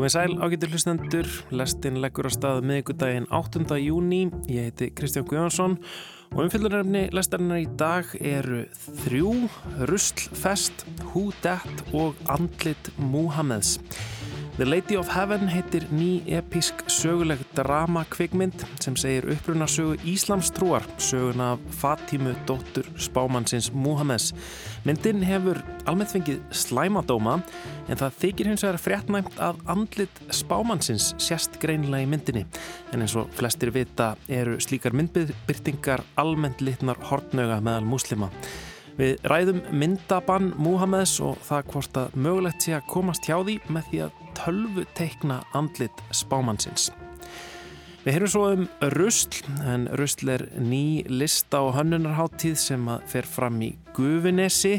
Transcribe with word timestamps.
Komið 0.00 0.14
sæl 0.14 0.34
ágættur 0.40 0.70
hlustendur, 0.72 1.26
lestin 1.52 1.98
leggur 2.00 2.24
á 2.24 2.32
stað 2.32 2.62
miðugudaginn 2.64 3.26
8. 3.36 3.76
júni, 3.84 4.20
ég 4.48 4.70
heiti 4.70 4.86
Kristján 4.96 5.26
Guðjónsson 5.28 5.74
og 6.30 6.38
umfyllunarefni 6.46 7.02
lestarinnar 7.12 7.60
í 7.60 7.66
dag 7.76 8.08
eru 8.16 8.62
þrjú, 9.02 9.34
Ruslfest, 9.90 10.86
Dat 11.44 11.84
og 11.92 12.16
Andlit 12.32 12.88
Muhammeds. 12.96 13.76
The 14.56 14.66
Lady 14.66 14.96
of 14.96 15.08
Heaven 15.08 15.48
heitir 15.48 15.86
ný 15.94 16.20
episk 16.36 16.82
söguleg 16.90 17.40
drama 17.56 18.02
kvikmynd 18.10 18.64
sem 18.82 18.96
segir 18.98 19.24
upprunarsögu 19.32 19.96
Íslamstrúar, 20.04 20.84
sögun 20.98 21.40
af 21.40 21.62
Fatímu 21.80 22.34
dóttur 22.48 22.88
spámannsins 22.98 23.70
Muhammeds. 23.72 24.34
Myndin 24.84 25.22
hefur 25.24 25.62
almennt 25.86 26.12
fengið 26.12 26.42
slæmadóma 26.52 27.38
en 27.88 28.00
það 28.00 28.18
þykir 28.24 28.50
hins 28.50 28.64
vegar 28.66 28.80
fréttnæmt 28.84 29.38
að 29.40 29.62
andlit 29.70 30.22
spámannsins 30.34 31.12
sérst 31.22 31.60
greinilega 31.62 32.04
í 32.04 32.10
myndinni. 32.10 32.46
En 32.92 33.04
eins 33.04 33.16
og 33.16 33.30
flestir 33.38 33.72
vita 33.72 34.12
eru 34.28 34.58
slíkar 34.60 34.96
myndbyrtingar 34.98 36.04
almennt 36.20 36.60
litnar 36.60 37.00
hortnöga 37.10 37.62
meðal 37.64 37.86
muslima. 37.86 38.32
Við 39.00 39.22
ræðum 39.30 39.62
myndabann 39.72 40.50
Múhameðs 40.60 41.14
og 41.24 41.38
það 41.46 41.68
hvort 41.72 42.00
að 42.02 42.16
mögulegt 42.20 42.66
sé 42.66 42.74
að 42.76 42.88
komast 42.90 43.24
hjá 43.24 43.38
því 43.38 43.54
með 43.72 43.86
því 43.88 44.00
að 44.04 44.19
tölvu 44.38 44.86
teikna 44.98 45.42
andlit 45.54 46.04
spámannsins. 46.14 46.90
Við 48.00 48.14
heyrum 48.16 48.30
svo 48.32 48.46
um 48.54 48.62
Rusl, 48.94 49.42
en 49.68 49.82
Rusl 50.00 50.30
er 50.32 50.46
ný 50.56 51.02
lista 51.12 51.58
og 51.60 51.74
hönnunarháttíð 51.76 52.54
sem 52.56 52.86
að 52.88 53.02
fer 53.12 53.28
fram 53.28 53.58
í 53.60 53.74
Gufinesi, 53.92 54.78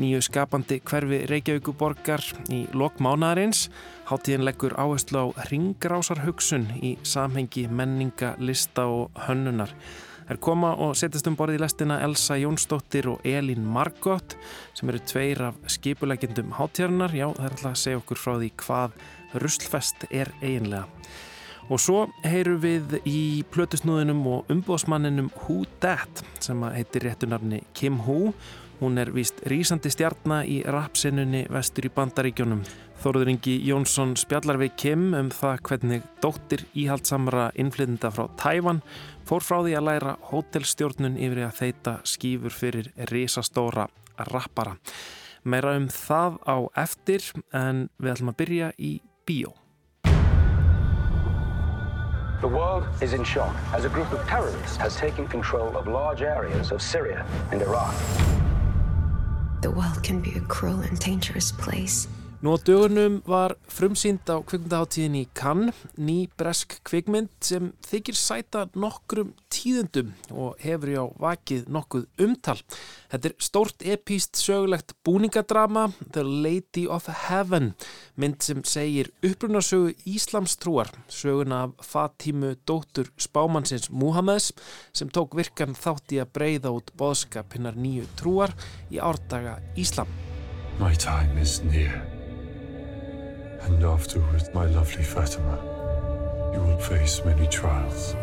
nýju 0.00 0.22
skapandi 0.24 0.78
hverfi 0.80 1.18
Reykjavíkuborgar 1.28 2.24
í 2.48 2.62
lokmánaðarins. 2.72 3.66
Háttíðin 4.08 4.46
leggur 4.48 4.78
áherslu 4.80 5.26
á 5.28 5.44
ringrásarhugsun 5.50 6.64
í 6.80 6.94
samhengi 7.04 7.66
menninga, 7.68 8.32
lista 8.40 8.88
og 8.88 9.12
hönnunar. 9.26 9.76
Þær 10.24 10.40
koma 10.40 10.70
og 10.80 10.94
setjast 10.96 11.26
um 11.28 11.36
borði 11.36 11.58
í 11.58 11.60
lestina 11.60 11.98
Elsa 12.04 12.38
Jónsdóttir 12.40 13.10
og 13.12 13.26
Elín 13.28 13.66
Margot 13.68 14.36
sem 14.72 14.88
eru 14.88 15.02
tveir 15.04 15.42
af 15.50 15.58
skipulegjendum 15.68 16.54
hátjarnar. 16.56 17.12
Já, 17.12 17.28
það 17.36 17.44
er 17.44 17.56
alltaf 17.58 17.70
að 17.74 17.82
segja 17.82 18.00
okkur 18.00 18.20
frá 18.22 18.32
því 18.38 18.50
hvað 18.64 18.98
Ruslfest 19.42 20.06
er 20.10 20.32
eiginlega. 20.40 20.86
Og 21.72 21.80
svo 21.80 22.02
heyru 22.24 22.58
við 22.60 22.98
í 23.08 23.20
plötusnúðinum 23.52 24.20
og 24.28 24.50
umbóðsmanninum 24.52 25.30
Who 25.44 25.62
Dat 25.80 26.24
sem 26.44 26.60
heitir 26.74 27.08
réttunarni 27.08 27.62
Kim 27.76 28.02
Hu. 28.04 28.34
Hún 28.80 29.00
er 29.00 29.12
víst 29.14 29.40
rýsandi 29.48 29.92
stjarnar 29.92 30.48
í 30.50 30.60
rapsinnunni 30.64 31.46
vestur 31.52 31.88
í 31.88 31.92
bandaríkjónum. 31.94 32.64
Þóruður 33.04 33.34
Ingi 33.34 33.54
Jónsson 33.60 34.14
spjallar 34.16 34.56
við 34.56 34.70
Kim 34.80 35.02
um 35.12 35.26
það 35.28 35.58
hvernig 35.68 36.04
dóttir 36.24 36.62
íhaldsamra 36.72 37.50
innflytenda 37.60 38.08
frá 38.08 38.30
Tæfan 38.40 38.80
fór 39.28 39.44
frá 39.44 39.58
því 39.58 39.74
að 39.76 39.84
læra 39.90 40.14
hótelstjórnun 40.30 41.18
yfir 41.20 41.42
að 41.44 41.58
þeita 41.58 41.94
skýfur 42.08 42.56
fyrir 42.56 42.88
risastóra 43.12 43.84
rappara. 44.30 44.78
Meira 45.44 45.74
um 45.76 45.90
það 45.92 46.40
á 46.48 46.56
eftir 46.86 47.28
en 47.52 47.84
við 48.00 48.14
ætlum 48.14 48.32
að 48.32 48.40
byrja 48.40 48.72
í 48.80 48.94
bíó. 49.28 49.52
The 52.40 52.48
world 52.48 52.88
is 53.04 53.12
in 53.12 53.28
shock 53.28 53.52
as 53.76 53.84
a 53.84 53.92
group 53.92 54.16
of 54.16 54.24
terrorists 54.24 54.80
has 54.80 54.96
taken 54.96 55.28
control 55.28 55.76
of 55.76 55.86
large 55.86 56.22
areas 56.22 56.72
of 56.72 56.80
Syria 56.80 57.26
and 57.52 57.60
Iraq. 57.60 57.92
The 59.60 59.70
world 59.70 60.00
can 60.02 60.24
be 60.24 60.38
a 60.40 60.44
cruel 60.48 60.80
and 60.80 60.98
dangerous 60.98 61.52
place. 61.52 62.08
Nú 62.44 62.52
á 62.52 62.60
dögunum 62.60 63.22
var 63.24 63.54
frumsýnd 63.72 64.28
á 64.28 64.36
kvikmyndaháttíðin 64.44 65.14
í 65.16 65.22
Cannes 65.32 65.78
ný 65.96 66.26
bresk 66.36 66.74
kvikmynd 66.84 67.30
sem 67.40 67.70
þykir 67.88 68.18
sæta 68.20 68.66
nokkrum 68.76 69.30
tíðendum 69.48 70.10
og 70.28 70.58
hefur 70.60 70.90
já 70.92 71.00
vakið 71.22 71.70
nokkuð 71.72 72.04
umtal. 72.20 72.58
Þetta 73.08 73.30
er 73.30 73.36
stórt 73.46 73.86
epíst 73.94 74.36
sögulegt 74.36 74.92
búningadrama 75.08 75.86
The 76.12 76.20
Lady 76.20 76.84
of 76.84 77.08
Heaven 77.08 77.70
mynd 78.20 78.44
sem 78.44 78.60
segir 78.68 79.08
upprunarsögu 79.24 79.94
Íslamstrúar 80.04 80.92
söguna 81.08 81.62
af 81.70 81.88
Fatímu 81.94 82.58
dóttur 82.68 83.08
spámannsins 83.16 83.88
Muhammeds 83.88 84.50
sem 84.92 85.08
tók 85.08 85.32
virkan 85.32 85.72
þátt 85.72 86.12
í 86.12 86.20
að 86.20 86.34
breyða 86.36 86.74
út 86.76 86.92
boðskap 87.00 87.56
hinnar 87.56 87.80
nýju 87.80 88.04
trúar 88.20 88.52
í 88.92 89.00
árdaga 89.00 89.62
Íslam. 89.80 90.12
My 90.76 90.92
time 90.92 91.40
is 91.40 91.62
near. 91.64 92.13
And 93.66 93.82
afterwards, 93.82 94.50
my 94.52 94.66
lovely 94.66 95.02
Fatima, 95.02 95.56
you 96.52 96.60
will 96.60 96.78
face 96.78 97.24
many 97.24 97.46
trials. 97.48 98.14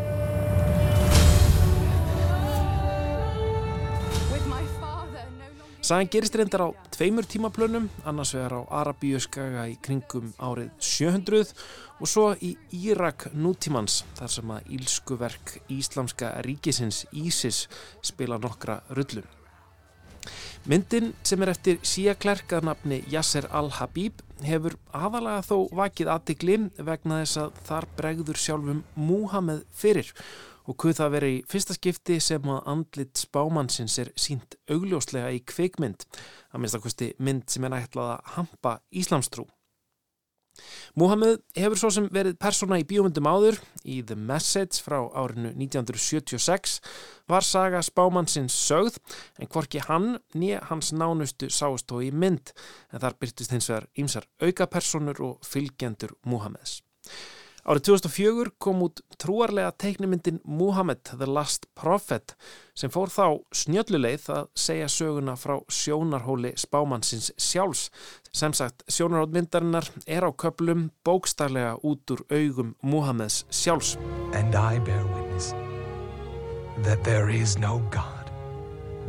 Sagan 5.82 6.06
gerist 6.06 6.36
reyndar 6.38 6.62
á 6.62 6.68
tveimur 6.94 7.26
tímaplönum, 7.26 7.88
annars 8.06 8.30
vegar 8.36 8.54
á 8.54 8.60
Arabíuskaga 8.70 9.66
í 9.66 9.74
kringum 9.82 10.30
árið 10.38 10.70
700 10.78 11.50
og 11.98 12.06
svo 12.06 12.28
í 12.38 12.54
Írak 12.70 13.32
nútímans 13.34 14.04
þar 14.14 14.30
sem 14.30 14.52
að 14.54 14.70
ílskuverk 14.78 15.56
Íslamska 15.66 16.36
ríkisins 16.46 17.02
Ísis 17.10 17.66
spila 17.98 18.38
nokkra 18.38 18.78
rullum. 18.94 19.26
Myndin 20.70 21.16
sem 21.26 21.42
er 21.42 21.50
eftir 21.50 21.82
Sia 21.82 22.14
Klerk 22.14 22.54
að 22.54 22.68
nafni 22.70 23.00
Yasser 23.10 23.50
Al-Habib 23.50 24.22
hefur 24.46 24.76
aðalega 24.94 25.42
þó 25.46 25.56
vakið 25.78 26.10
aðtikli 26.12 26.56
vegna 26.78 27.20
þess 27.22 27.40
að 27.42 27.60
þar 27.68 27.86
bregður 27.98 28.40
sjálfum 28.42 28.82
Múhameð 28.98 29.62
fyrir 29.74 30.12
og 30.68 30.78
hvað 30.78 30.98
það 31.00 31.14
veri 31.16 31.30
í 31.32 31.40
fyrsta 31.50 31.76
skipti 31.76 32.18
sem 32.22 32.50
að 32.50 32.68
andlit 32.74 33.22
spámannsins 33.24 33.98
er 34.02 34.12
sínt 34.14 34.56
augljóslega 34.70 35.32
í 35.34 35.42
kveikmynd 35.48 36.06
að 36.52 36.62
minnstakosti 36.62 37.10
mynd 37.18 37.48
sem 37.50 37.66
er 37.66 37.78
ætlað 37.80 38.14
að 38.16 38.32
hampa 38.36 38.76
Íslamstrú. 39.02 39.48
Muhammed 40.98 41.40
hefur 41.56 41.80
svo 41.80 41.90
sem 41.94 42.08
verið 42.12 42.38
persóna 42.42 42.78
í 42.80 42.86
bíómyndum 42.88 43.28
áður 43.28 43.58
í 43.88 44.00
The 44.06 44.16
Message 44.18 44.82
frá 44.84 44.98
árinu 45.16 45.52
1976 45.54 46.78
var 47.30 47.46
saga 47.46 47.82
spámannsins 47.84 48.56
sögð 48.68 48.98
en 49.40 49.50
hvorki 49.52 49.82
hann 49.86 50.16
nýja 50.36 50.62
hans 50.70 50.92
nánustu 50.92 51.50
sástó 51.52 52.02
í 52.04 52.12
mynd 52.12 52.54
en 52.92 53.02
þar 53.02 53.18
byrtist 53.20 53.54
hins 53.54 53.70
vegar 53.70 53.88
ýmsar 53.98 54.28
aukapersonur 54.42 55.22
og 55.24 55.46
fylgjendur 55.46 56.16
Muhammeds. 56.28 56.80
Árið 57.62 57.84
2004 57.86 58.50
kom 58.58 58.80
út 58.82 59.00
trúarlega 59.22 59.70
teiknimyndin 59.78 60.40
Muhammad 60.42 60.98
the 61.06 61.28
Last 61.30 61.68
Prophet 61.78 62.34
sem 62.74 62.90
fór 62.90 63.06
þá 63.06 63.38
snjölluleið 63.54 64.24
að 64.34 64.48
segja 64.58 64.88
söguna 64.90 65.36
frá 65.38 65.60
sjónarhóli 65.70 66.50
spámannsins 66.58 67.30
sjálfs. 67.38 67.92
Sem 68.34 68.50
sagt, 68.50 68.82
sjónarhóttmyndarinnar 68.90 69.86
er 70.10 70.26
á 70.26 70.30
köplum 70.34 70.88
bókstarlega 71.06 71.78
út 71.86 72.10
úr 72.10 72.26
augum 72.34 72.74
Muhammads 72.82 73.44
sjálfs. 73.54 73.94
And 74.34 74.58
I 74.58 74.82
bear 74.82 75.06
witness 75.14 75.54
that 76.82 77.04
there 77.04 77.30
is 77.30 77.58
no 77.58 77.78
God 77.94 78.26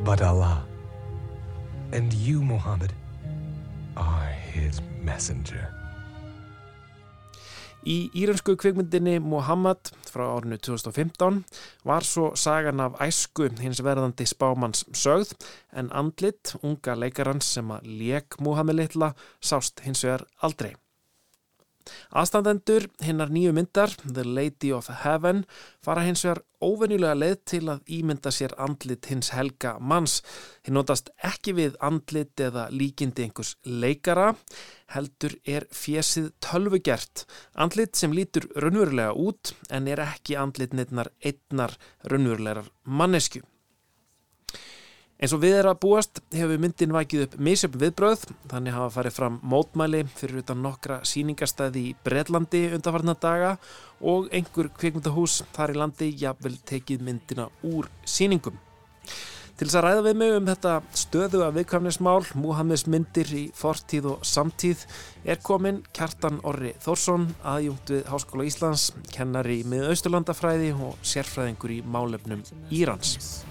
but 0.05 0.21
Allah 0.21 0.61
and 1.91 2.13
you 2.13 2.43
Muhammad 2.43 2.93
are 3.97 4.29
his 4.53 4.79
messenger. 5.01 5.73
Í 7.83 7.97
íransku 8.15 8.53
kvikmyndinni 8.55 9.17
Muhammad 9.19 9.89
frá 10.07 10.23
árinu 10.37 10.55
2015 10.55 11.41
var 11.83 12.05
svo 12.07 12.29
sagan 12.39 12.79
af 12.79 12.95
æsku 13.03 13.49
hins 13.59 13.81
verðandi 13.83 14.27
spámanns 14.29 14.85
sögð 14.95 15.33
en 15.75 15.91
andlit, 15.91 16.55
unga 16.63 16.95
leikarans 16.95 17.51
sem 17.57 17.75
að 17.75 17.89
leik 17.99 18.39
Muhammad 18.39 18.79
litla 18.79 19.11
sást 19.43 19.83
hins 19.83 20.05
vegar 20.07 20.23
aldrei. 20.39 20.71
Aðstandendur 22.13 22.87
hinnar 23.03 23.31
nýju 23.33 23.53
myndar, 23.55 23.93
The 24.03 24.23
Lady 24.23 24.71
of 24.75 24.89
Heaven, 25.03 25.43
fara 25.83 26.05
hins 26.05 26.23
vegar 26.25 26.43
óvenjulega 26.63 27.17
leið 27.17 27.37
til 27.49 27.61
að 27.73 27.93
ímynda 27.97 28.31
sér 28.31 28.55
andlit 28.61 29.09
hins 29.11 29.33
helga 29.35 29.75
manns. 29.79 30.21
Hinn 30.63 30.77
notast 30.79 31.11
ekki 31.23 31.55
við 31.59 31.77
andlit 31.83 32.39
eða 32.39 32.67
líkindi 32.71 33.27
einhvers 33.27 33.55
leikara, 33.67 34.31
heldur 34.95 35.37
er 35.43 35.67
fjesið 35.73 36.31
tölvugert. 36.43 37.25
Andlit 37.55 37.99
sem 37.99 38.15
lítur 38.15 38.47
raunverulega 38.55 39.13
út 39.13 39.55
en 39.69 39.89
er 39.91 40.03
ekki 40.07 40.37
andlit 40.39 40.75
neittnar 40.77 41.11
einnar 41.23 41.75
raunverulegar 42.07 42.71
mannesku. 42.83 43.43
Eins 45.21 45.33
og 45.35 45.43
við 45.43 45.59
erum 45.59 45.75
að 45.75 45.81
búast 45.83 46.19
hefur 46.33 46.59
myndin 46.59 46.93
vakið 46.95 47.27
upp 47.27 47.35
misjöfn 47.47 47.79
viðbröð 47.83 48.25
þannig 48.51 48.73
hafa 48.75 48.93
farið 48.95 49.17
fram 49.19 49.37
mótmæli 49.45 50.01
fyrir 50.17 50.41
utan 50.41 50.63
nokkra 50.65 50.97
síningastæði 51.07 51.83
í 51.91 51.93
Breitlandi 52.03 52.63
undanfarnar 52.73 53.19
daga 53.21 53.51
og 54.01 54.27
einhver 54.33 54.71
kvikmyndahús 54.73 55.43
þar 55.55 55.75
í 55.75 55.79
landi 55.79 56.09
jafnvel 56.19 56.57
tekið 56.67 57.05
myndina 57.07 57.47
úr 57.69 57.87
síningum. 58.09 58.57
Til 59.53 59.67
þess 59.69 59.77
að 59.77 59.83
ræða 59.85 60.03
við 60.07 60.15
mig 60.17 60.31
um 60.33 60.47
þetta 60.49 60.71
stöðu 60.97 61.41
að 61.45 61.57
viðkvæmnismál, 61.59 62.23
Múhammes 62.41 62.87
myndir 62.89 63.29
í 63.37 63.43
fortíð 63.53 64.07
og 64.15 64.25
samtíð, 64.25 64.81
er 65.29 65.37
komin 65.45 65.83
Kjartan 65.93 66.41
Orri 66.41 66.73
Þórsson, 66.81 67.29
aðjungt 67.45 67.93
við 67.93 68.09
Háskóla 68.09 68.49
Íslands, 68.49 68.89
kennari 69.13 69.61
með 69.61 69.91
Austurlandafræði 69.93 70.73
og 70.73 70.97
sérfræðingur 71.05 71.77
í 71.77 71.83
málefnum 71.85 72.41
Írans. 72.73 73.45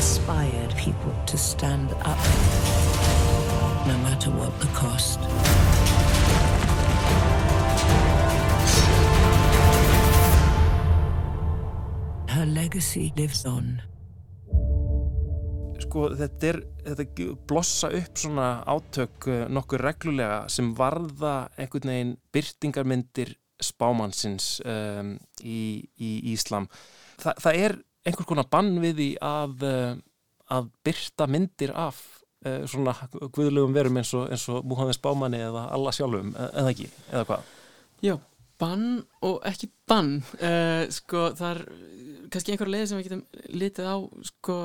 Inspired 0.00 0.74
people 0.76 1.12
to 1.26 1.36
stand 1.36 1.90
up, 1.92 2.16
no 3.86 3.98
matter 3.98 4.30
what 4.30 4.58
the 4.58 4.66
cost. 4.68 5.20
Her 12.30 12.46
legacy 12.46 13.12
lives 13.14 13.44
on 13.44 13.82
sko 15.84 16.06
þetta 16.16 16.48
er 16.48 16.60
þetta 16.86 17.28
blossa 17.52 17.92
upp 18.00 18.16
svona 18.24 18.48
átök 18.64 19.28
eh, 19.28 19.44
nokkur 19.52 19.84
reglulega 19.84 20.46
sem 20.48 20.72
varða 20.80 21.50
einhvern 21.58 21.92
veginn 21.92 22.16
byrtingarmyndir 22.32 23.36
spámannsins 23.60 24.62
um, 24.64 25.18
í, 25.44 25.84
í 26.00 26.10
Íslam. 26.32 26.70
Þa, 27.20 27.36
það 27.44 27.62
er 27.66 27.78
einhvers 28.06 28.28
konar 28.28 28.48
bann 28.50 28.72
við 28.82 28.96
því 29.00 29.10
að, 29.24 29.66
eh, 29.68 29.92
að 30.56 30.72
byrta 30.86 31.28
myndir 31.30 31.74
af 31.76 32.00
uh, 32.46 32.64
svona 32.70 32.94
guðlegum 33.20 33.76
verum 33.76 34.00
eins 34.00 34.14
og, 34.18 34.32
og 34.32 34.66
Múhammed 34.66 34.96
Spámanni 34.96 35.42
eða 35.44 35.68
alla 35.76 35.92
sjálfum, 35.94 36.32
eða 36.34 36.72
ekki, 36.72 36.88
eða 37.12 37.26
hvað? 37.28 37.52
Já, 38.02 38.14
bann 38.60 38.86
og 39.26 39.38
ekki 39.48 39.70
bann. 39.88 40.16
Uh, 40.40 40.88
sko 40.92 41.28
það 41.38 41.50
er 41.52 41.62
kannski 42.30 42.54
einhverja 42.54 42.74
leið 42.74 42.86
sem 42.88 43.00
við 43.00 43.08
getum 43.08 43.22
litið 43.60 43.88
á 43.90 43.96
sko, 44.28 44.56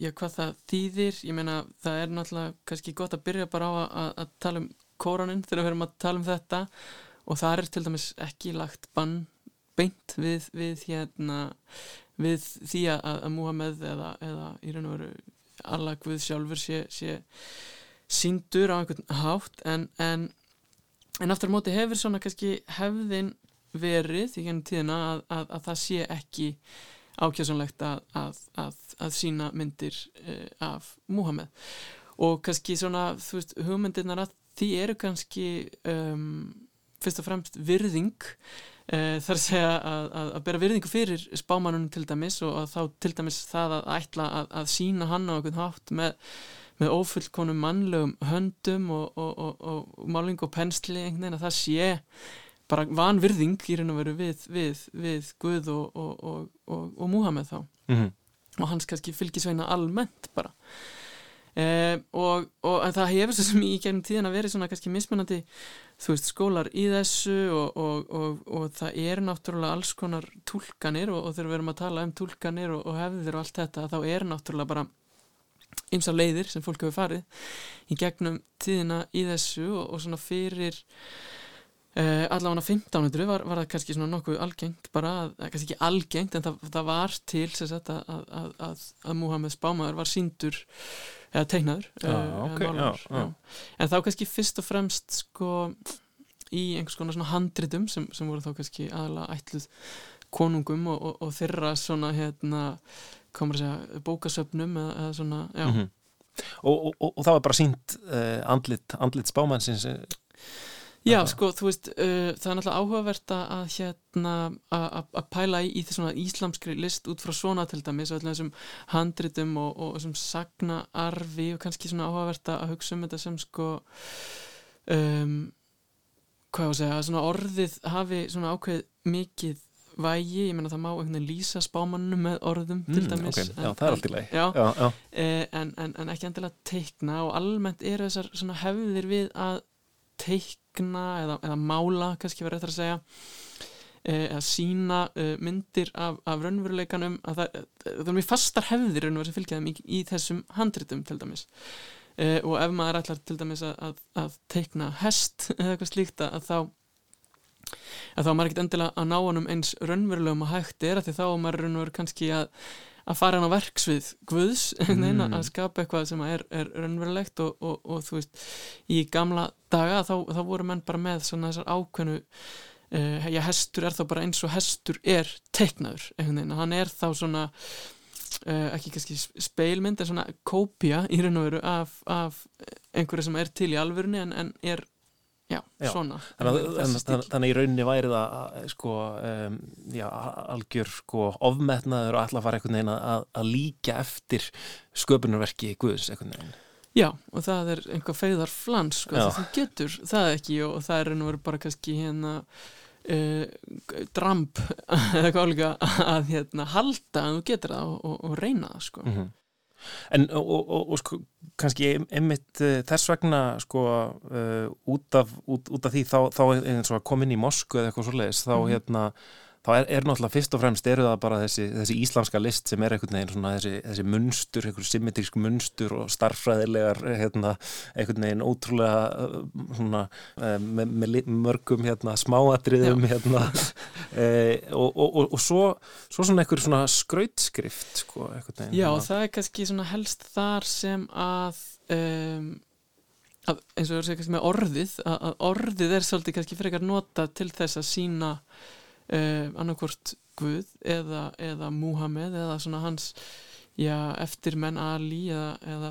já, 0.00 0.10
hvað 0.16 0.36
það 0.36 0.52
þýðir 0.72 1.20
ég 1.28 1.36
meina, 1.36 1.56
það 1.84 2.02
er 2.02 2.14
náttúrulega 2.16 2.54
kannski 2.70 2.94
gott 2.96 3.16
að 3.16 3.24
byrja 3.28 3.48
bara 3.52 3.68
á 3.68 3.72
að, 3.80 4.10
að 4.24 4.32
tala 4.44 4.62
um 4.62 4.70
kóraninn 5.00 5.44
þegar 5.44 5.62
við 5.62 5.70
höfum 5.70 5.86
að 5.86 5.96
tala 6.04 6.20
um 6.20 6.26
þetta 6.28 6.62
og 7.30 7.40
það 7.40 7.56
er 7.56 7.70
til 7.74 7.84
dæmis 7.86 8.06
ekki 8.28 8.54
lagt 8.56 8.88
bann 8.96 9.14
beint 9.78 10.16
við, 10.16 10.48
við 10.56 10.86
hérna 10.88 11.40
við 12.20 12.42
því 12.44 12.86
að, 12.94 13.04
að 13.12 13.30
Muhammed 13.34 13.84
eða, 13.92 14.14
eða 14.24 14.48
í 14.62 14.74
raun 14.74 14.88
og 14.90 14.96
veru 14.96 15.12
alla 15.70 15.96
Guð 16.00 16.20
sjálfur 16.24 16.60
sé, 16.60 16.82
sé 16.92 17.18
síndur 18.10 18.72
á 18.72 18.80
einhvern 18.80 19.04
hátt 19.22 19.62
en, 19.68 19.88
en, 20.00 20.28
en 21.20 21.32
aftur 21.32 21.52
á 21.52 21.54
móti 21.54 21.74
hefur 21.74 22.00
svona 22.00 22.20
kannski 22.22 22.58
hefðin 22.78 23.34
verið 23.76 24.38
í 24.40 24.46
gennum 24.46 24.64
tíðina 24.66 24.96
að, 25.12 25.22
að, 25.30 25.44
að 25.54 25.66
það 25.68 25.80
sé 25.84 26.06
ekki 26.10 26.48
ákjásanlegt 27.20 27.84
að, 27.84 28.00
sína 29.14 29.50
myndir 29.54 29.96
uh, 30.24 30.46
af 30.72 30.94
Muhammed 31.12 31.52
og 32.20 32.40
kannski 32.44 32.76
svona 32.76 33.12
veist 33.20 33.54
hugmyndirnar 33.64 34.24
að 34.24 34.34
því 34.58 34.70
eru 34.82 34.96
kannski 35.00 35.46
um, 35.88 36.50
fyrst 37.00 37.22
og 37.22 37.28
fremst 37.28 37.56
virðing 37.56 38.16
þar 38.90 39.36
að 39.36 39.42
segja 39.42 39.74
að 40.10 40.40
bera 40.46 40.58
virðingu 40.58 40.88
fyrir 40.90 41.26
spámanunum 41.38 41.90
til 41.94 42.02
dæmis 42.10 42.40
og 42.42 42.64
þá 42.72 42.80
til 42.98 43.12
dæmis 43.14 43.44
það 43.46 43.76
að 43.76 43.90
ætla 43.96 44.24
að 44.48 44.72
sína 44.72 45.06
hann 45.06 45.28
á 45.30 45.34
einhvern 45.36 45.60
hátt 45.60 45.92
með 45.94 46.16
með 46.80 46.94
ofullkonum 46.96 47.58
mannlegum 47.60 48.14
höndum 48.24 48.86
og, 48.96 49.18
og, 49.20 49.40
og, 49.40 49.90
og 50.00 50.06
máling 50.08 50.40
og 50.40 50.52
pensli 50.54 51.02
einhvern 51.02 51.26
veginn 51.26 51.36
að 51.36 51.44
það 51.44 51.56
sé 51.58 51.90
bara 52.70 52.86
vanvirðing 53.00 53.58
í 53.68 53.76
raun 53.78 53.92
og 53.92 54.00
veru 54.00 54.14
við, 54.16 54.46
við, 54.52 54.86
við 54.94 55.28
Guð 55.42 55.68
og, 55.74 55.98
og, 55.98 56.48
og, 56.70 56.86
og 56.96 57.10
Múhameð 57.10 57.50
þá 57.50 57.58
mm 57.60 57.96
-hmm. 57.96 58.10
og 58.62 58.68
hans 58.72 58.86
kannski 58.86 59.12
fylgisveina 59.12 59.68
almennt 59.68 60.30
bara 60.34 60.54
eh, 61.58 61.96
og 62.12 62.46
það 62.62 63.12
hefur 63.14 63.36
svo 63.36 63.46
sem 63.48 63.64
í 63.66 63.72
gegnum 63.82 64.04
tíðan 64.06 64.30
að 64.30 64.36
veri 64.38 64.52
svona 64.52 64.68
kannski 64.70 64.92
mismunandi 64.92 65.40
þú 66.00 66.14
veist 66.14 66.30
skólar 66.30 66.70
í 66.72 66.86
þessu 66.92 67.36
og 67.50 68.70
það 68.78 69.02
er 69.02 69.24
náttúrulega 69.24 69.76
alls 69.78 69.92
konar 69.98 70.28
tólkanir 70.48 71.12
og 71.14 71.32
þegar 71.34 71.50
við 71.50 71.58
erum 71.58 71.74
að 71.74 71.80
tala 71.82 72.06
um 72.06 72.14
tólkanir 72.20 72.76
og 72.78 72.94
hefðir 72.96 73.36
og 73.36 73.44
allt 73.44 73.60
þetta 73.62 73.90
þá 73.90 73.98
er 74.04 74.28
náttúrulega 74.30 74.72
bara 74.74 74.86
ymsa 75.94 76.14
leiðir 76.14 76.48
sem 76.50 76.64
fólk 76.64 76.84
hefur 76.84 76.96
farið 76.96 77.44
í 77.90 77.98
gegnum 77.98 78.40
tíðina 78.62 79.04
í 79.16 79.26
þessu 79.28 79.68
og 79.82 80.00
svona 80.02 80.20
fyrir 80.20 80.82
Uh, 81.90 82.22
allavega 82.30 82.62
á 82.62 82.70
1500 82.70 83.24
var, 83.26 83.42
var 83.50 83.58
það 83.58 83.70
kannski 83.72 83.94
svona 83.96 84.06
nokkuð 84.12 84.36
algengt 84.38 84.86
bara, 84.94 85.08
að, 85.24 85.32
kannski 85.50 85.72
ekki 85.72 85.78
algengt 85.82 86.36
en 86.38 86.44
það, 86.44 86.60
það 86.76 86.84
var 86.86 87.16
til 87.32 87.48
sagt, 87.50 87.90
að, 87.90 88.20
að, 88.62 88.84
að 89.02 89.16
Muhammed 89.18 89.50
Spámaður 89.50 89.98
var 89.98 90.06
síndur 90.06 90.60
eða 91.30 91.46
teiknaður 91.52 91.88
uh, 92.04 92.44
okay, 92.48 92.70
en 93.78 93.90
þá 93.90 93.98
kannski 94.04 94.28
fyrst 94.28 94.58
og 94.62 94.66
fremst 94.66 95.20
sko 95.22 95.50
í 96.50 96.64
einhvers 96.78 96.98
konar 96.98 97.14
svona 97.14 97.30
handritum 97.30 97.86
sem, 97.90 98.08
sem 98.16 98.30
voru 98.30 98.42
þá 98.42 98.56
kannski 98.58 98.88
aðalega 98.90 99.36
ætluð 99.36 99.68
konungum 100.34 100.88
og, 100.90 100.98
og, 100.98 101.22
og 101.26 101.32
þeirra 101.34 101.72
svona 101.78 102.10
hérna 102.14 102.64
komur 103.36 103.58
að 103.58 103.62
segja 103.62 104.02
bókasöpnum 104.06 104.76
eða, 104.78 104.96
eða 105.04 105.12
svona 105.20 105.40
já. 105.54 105.66
Mm 105.66 105.76
-hmm. 105.76 105.88
og, 106.62 106.94
og 107.00 107.24
það 107.24 107.32
var 107.32 107.46
bara 107.46 107.58
sínt 107.60 107.96
uh, 108.10 108.40
andlit, 108.50 108.96
andlit 108.98 109.30
spámannsins 109.30 109.86
Já, 111.08 111.22
sko, 111.30 111.48
þú 111.56 111.68
veist, 111.68 111.88
uh, 111.94 112.32
það 112.36 112.50
er 112.50 112.58
náttúrulega 112.58 112.80
áhugavert 112.80 113.32
að 113.32 113.62
hérna 113.76 114.34
að 114.68 115.30
pæla 115.32 115.62
í, 115.64 115.70
í 115.80 115.84
þessum 115.88 116.10
íslamskri 116.12 116.74
list 116.76 117.08
út 117.08 117.24
frá 117.24 117.32
svona 117.36 117.64
til 117.70 117.80
dæmis 117.86 118.12
og 118.12 118.20
þessum 118.24 118.52
handritum 118.92 119.54
og, 119.62 119.70
og 119.80 119.94
þessum 119.96 120.18
sagnaarfi 120.20 121.48
og 121.54 121.62
kannski 121.64 121.88
svona 121.88 122.10
áhugavert 122.10 122.52
að 122.52 122.74
hugsa 122.74 122.98
um 122.98 123.06
þetta 123.06 123.22
sem 123.22 123.40
sko 123.40 123.70
um, 124.92 125.40
hvað 126.50 126.66
ég 126.66 126.74
að 126.74 126.78
segja, 126.82 127.02
svona 127.08 127.26
orðið 127.30 127.80
hafi 127.94 128.22
svona 128.32 128.54
ákveð 128.54 128.84
mikið 129.08 129.66
vægi, 130.00 130.46
ég 130.48 130.54
menna 130.56 130.70
það 130.72 130.82
má 130.82 130.90
einhvern 130.90 131.16
veginn 131.16 131.28
lýsa 131.28 131.60
spámannu 131.64 132.18
með 132.20 132.38
orðum 132.48 132.84
til 132.88 133.02
mm, 133.02 133.08
dæmis 133.10 133.32
okay. 133.32 133.48
Já, 133.56 133.72
það 133.72 133.86
er 133.86 133.96
allt 133.96 134.06
í 134.06 134.12
leið 134.14 134.36
já, 134.36 134.44
já. 134.56 134.86
Eh, 135.10 135.42
en, 135.60 135.72
en, 135.82 135.96
en 136.00 136.12
ekki 136.12 136.28
endilega 136.28 136.68
teikna 136.70 137.18
og 137.26 137.34
almennt 137.40 137.84
eru 137.86 138.06
þessar 138.06 138.30
svona 138.32 138.56
hefðir 138.62 139.10
við 139.10 139.28
að 139.34 139.60
teikna 140.20 141.04
eða, 141.24 141.38
eða 141.46 141.60
mála 141.60 142.10
kannski 142.20 142.46
verður 142.46 142.62
þetta 142.62 142.72
að 142.72 142.78
segja 142.78 142.98
eh, 144.04 144.26
eða 144.30 144.42
sína 144.44 145.00
uh, 145.12 145.36
myndir 145.42 145.92
af, 145.94 146.18
af 146.28 146.44
raunveruleikanum 146.44 147.20
að 147.24 147.40
það, 147.42 147.62
það 147.86 148.12
er 148.12 148.18
mjög 148.18 148.28
fastar 148.32 148.68
hefðir 148.70 149.08
sem 149.10 149.38
fylgjaðum 149.38 149.70
í, 149.70 149.74
í 149.84 150.02
þessum 150.10 150.44
handritum 150.58 151.06
til 151.08 151.18
dæmis. 151.22 151.46
Uh, 152.20 152.38
og 152.44 152.58
ef 152.60 152.74
maður 152.76 153.00
ætlar 153.00 153.22
til 153.24 153.38
dæmis 153.40 153.64
að, 153.64 153.74
að, 153.86 154.04
að 154.24 154.36
teikna 154.52 154.90
hest 155.00 155.50
eða 155.58 155.74
eitthvað 155.74 155.94
slíkt 155.94 156.26
að 156.26 156.44
þá 156.48 156.58
að 158.18 158.26
þá 158.26 158.30
maður 158.34 158.48
ekkert 158.48 158.62
endilega 158.64 158.94
að 158.98 159.10
ná 159.10 159.16
honum 159.22 159.48
eins 159.52 159.74
raunverulegum 159.78 160.44
að 160.46 160.54
hægt 160.56 160.86
er 160.88 160.98
að 160.98 161.06
því 161.06 161.14
þá 161.18 161.24
maður 161.42 161.60
raunveruleg 161.64 161.96
kannski 161.96 162.30
að 162.34 162.48
að 163.10 163.18
fara 163.18 163.40
hann 163.40 163.50
á 163.50 163.56
verksvið 163.56 164.10
Guðs 164.30 164.64
mm. 164.88 165.22
að 165.28 165.46
skapa 165.50 165.84
eitthvað 165.84 166.08
sem 166.10 166.24
er, 166.26 166.44
er 166.54 166.72
raunverulegt 166.76 167.42
og, 167.44 167.56
og, 167.58 167.78
og 167.84 168.02
þú 168.06 168.18
veist 168.18 168.44
í 168.90 169.04
gamla 169.12 169.48
daga 169.72 170.02
þá, 170.06 170.14
þá 170.30 170.42
voru 170.48 170.68
menn 170.70 170.84
bara 170.86 171.02
með 171.02 171.24
svona 171.28 171.50
þessar 171.50 171.70
ákveðnu 171.70 172.18
uh, 172.20 173.30
já 173.30 173.40
hestur 173.46 173.88
er 173.88 173.96
þá 173.96 174.04
bara 174.12 174.26
eins 174.26 174.44
og 174.46 174.54
hestur 174.54 175.00
er 175.04 175.30
teiknaður, 175.56 176.10
hann 176.20 176.76
er 176.76 176.92
þá 176.92 177.08
svona 177.18 177.48
uh, 177.50 178.68
ekki 178.74 178.94
kannski 178.94 179.18
speilmynd 179.18 180.00
en 180.00 180.10
svona 180.12 180.26
kópia 180.46 181.04
í 181.10 181.20
raun 181.24 181.40
og 181.40 181.48
veru 181.48 181.62
af, 181.66 181.98
af 182.10 182.44
einhverju 182.96 183.28
sem 183.28 183.38
er 183.40 183.52
til 183.54 183.72
í 183.74 183.80
alvörunni 183.80 184.22
en, 184.22 184.34
en 184.34 184.54
er 184.62 184.84
Já, 185.50 185.60
já, 185.82 185.90
svona. 185.90 186.20
Þannig 186.38 187.50
í 187.50 187.54
rauninni 187.56 187.86
væri 187.86 188.10
það 188.12 188.58
sko, 188.70 188.96
um, 189.26 189.56
já, 189.90 190.06
algjör 190.54 190.90
sko, 190.94 191.24
ofmetnaður 191.50 192.18
og 192.18 192.22
alltaf 192.22 192.44
fara 192.46 192.60
einhvern 192.60 192.78
veginn 192.78 192.92
að, 192.94 193.24
að 193.40 193.48
líka 193.50 193.96
eftir 193.98 194.46
sköpunarverki 194.94 195.72
Guðs 195.80 196.10
einhvern 196.12 196.36
veginn. 196.36 196.52
Já, 196.94 197.08
og 197.10 197.44
það 197.46 197.72
er 197.74 197.82
einhver 197.96 198.18
feyðar 198.18 198.50
flans 198.50 199.02
sko, 199.04 199.26
þú 199.34 199.48
getur 199.54 199.98
það 200.10 200.30
ekki 200.36 200.60
og, 200.66 200.76
og 200.78 200.86
það 200.86 201.02
er 201.02 201.12
veru 201.24 201.42
bara 201.50 201.60
kannski 201.62 201.96
hérna 201.98 202.32
uh, 203.10 203.44
dramp 204.16 204.62
eða 205.18 205.46
líka 205.50 205.74
að 205.80 206.32
hérna, 206.32 206.66
halda 206.74 207.26
að 207.26 207.36
þú 207.36 207.44
getur 207.52 207.76
það 207.76 207.92
og, 207.92 208.00
og, 208.06 208.16
og 208.30 208.40
reyna 208.42 208.72
það 208.74 208.88
sko. 208.88 209.04
Mm 209.06 209.14
-hmm. 209.16 209.30
En 210.16 210.26
og, 210.30 210.50
og, 210.60 210.80
og 210.92 211.00
sko, 211.00 211.20
kannski 211.60 211.92
einmitt 212.10 212.62
uh, 212.64 212.80
þess 212.88 213.12
vegna 213.12 213.42
sko 213.62 213.84
uh, 213.84 214.66
út, 214.90 215.20
af, 215.20 215.32
út, 215.46 215.70
út 215.70 215.86
af 215.86 215.94
því 215.94 216.04
þá, 216.08 216.18
þá 216.36 216.42
eins 216.58 216.90
og 216.90 217.00
að 217.00 217.06
koma 217.12 217.26
inn 217.26 217.36
í 217.36 217.40
Moskvu 217.40 217.80
eða 217.80 217.90
eitthvað 217.90 218.10
svolítið 218.10 218.42
þá 218.42 218.54
mm 218.54 218.60
-hmm. 218.60 218.74
hérna 218.74 219.04
þá 219.60 219.70
er, 219.74 219.86
er 219.92 220.06
náttúrulega 220.08 220.32
fyrst 220.32 220.54
og 220.56 220.62
fremst 220.62 220.86
eru 220.88 221.04
það 221.04 221.16
bara 221.20 221.38
þessi, 221.42 221.66
þessi 221.74 221.96
íslamska 222.00 222.40
list 222.40 222.70
sem 222.70 222.84
er 222.86 222.94
einhvern 222.96 223.16
veginn 223.18 223.32
svona 223.34 223.50
þessi, 223.58 223.72
þessi 223.84 224.04
munstur, 224.08 224.68
einhver 224.70 224.86
symmetrísk 224.88 225.36
munstur 225.44 225.94
og 225.98 226.12
starffræðilegar 226.14 227.02
hérna, 227.20 227.52
einhvern 227.92 228.24
veginn 228.24 228.44
ótrúlega 228.46 229.02
uh, 229.26 229.34
svona, 229.76 230.02
uh, 230.40 230.54
með, 230.64 230.94
með 231.02 231.28
mörgum 231.44 231.84
hérna, 231.84 232.16
smáatriðum 232.20 233.04
hérna, 233.10 233.44
eh, 234.22 234.64
og, 234.72 234.88
og, 234.88 235.04
og, 235.10 235.36
og 235.36 235.44
svo, 235.44 235.66
svo 236.08 236.24
svona 236.24 236.46
einhver 236.46 236.64
svona 236.64 236.80
skrautskrift 236.88 238.04
sko, 238.06 238.30
veginn 238.32 238.74
Já, 238.80 238.88
að- 238.94 239.06
það 239.10 239.28
er 239.28 239.32
kannski 239.36 239.68
svona 239.68 239.88
helst 239.92 240.24
þar 240.32 240.70
sem 240.72 241.06
að, 241.12 241.62
um, 241.92 242.50
að 243.44 243.64
eins 243.76 243.92
og 243.92 244.00
þú 244.00 244.02
segir 244.08 244.22
kannski 244.22 244.38
með 244.38 244.50
orðið 244.54 244.98
að, 245.04 245.16
að 245.20 245.40
orðið 245.52 245.96
er 246.00 246.08
svolítið 246.08 246.40
kannski 246.40 246.62
frekar 246.64 246.92
nota 246.96 247.28
til 247.28 247.52
þess 247.52 247.84
að 247.84 247.90
sína 247.92 248.34
um, 249.12 249.54
annarkvort 249.62 250.14
Guð 250.40 250.68
eða, 250.88 251.26
eða 251.36 251.68
Múhamed 251.74 252.32
eða 252.32 252.54
svona 252.62 252.78
hans 252.84 253.10
já, 253.80 253.96
eftirmenn 254.22 254.78
Ali 254.80 255.26
eða, 255.32 255.50
eða 255.74 255.90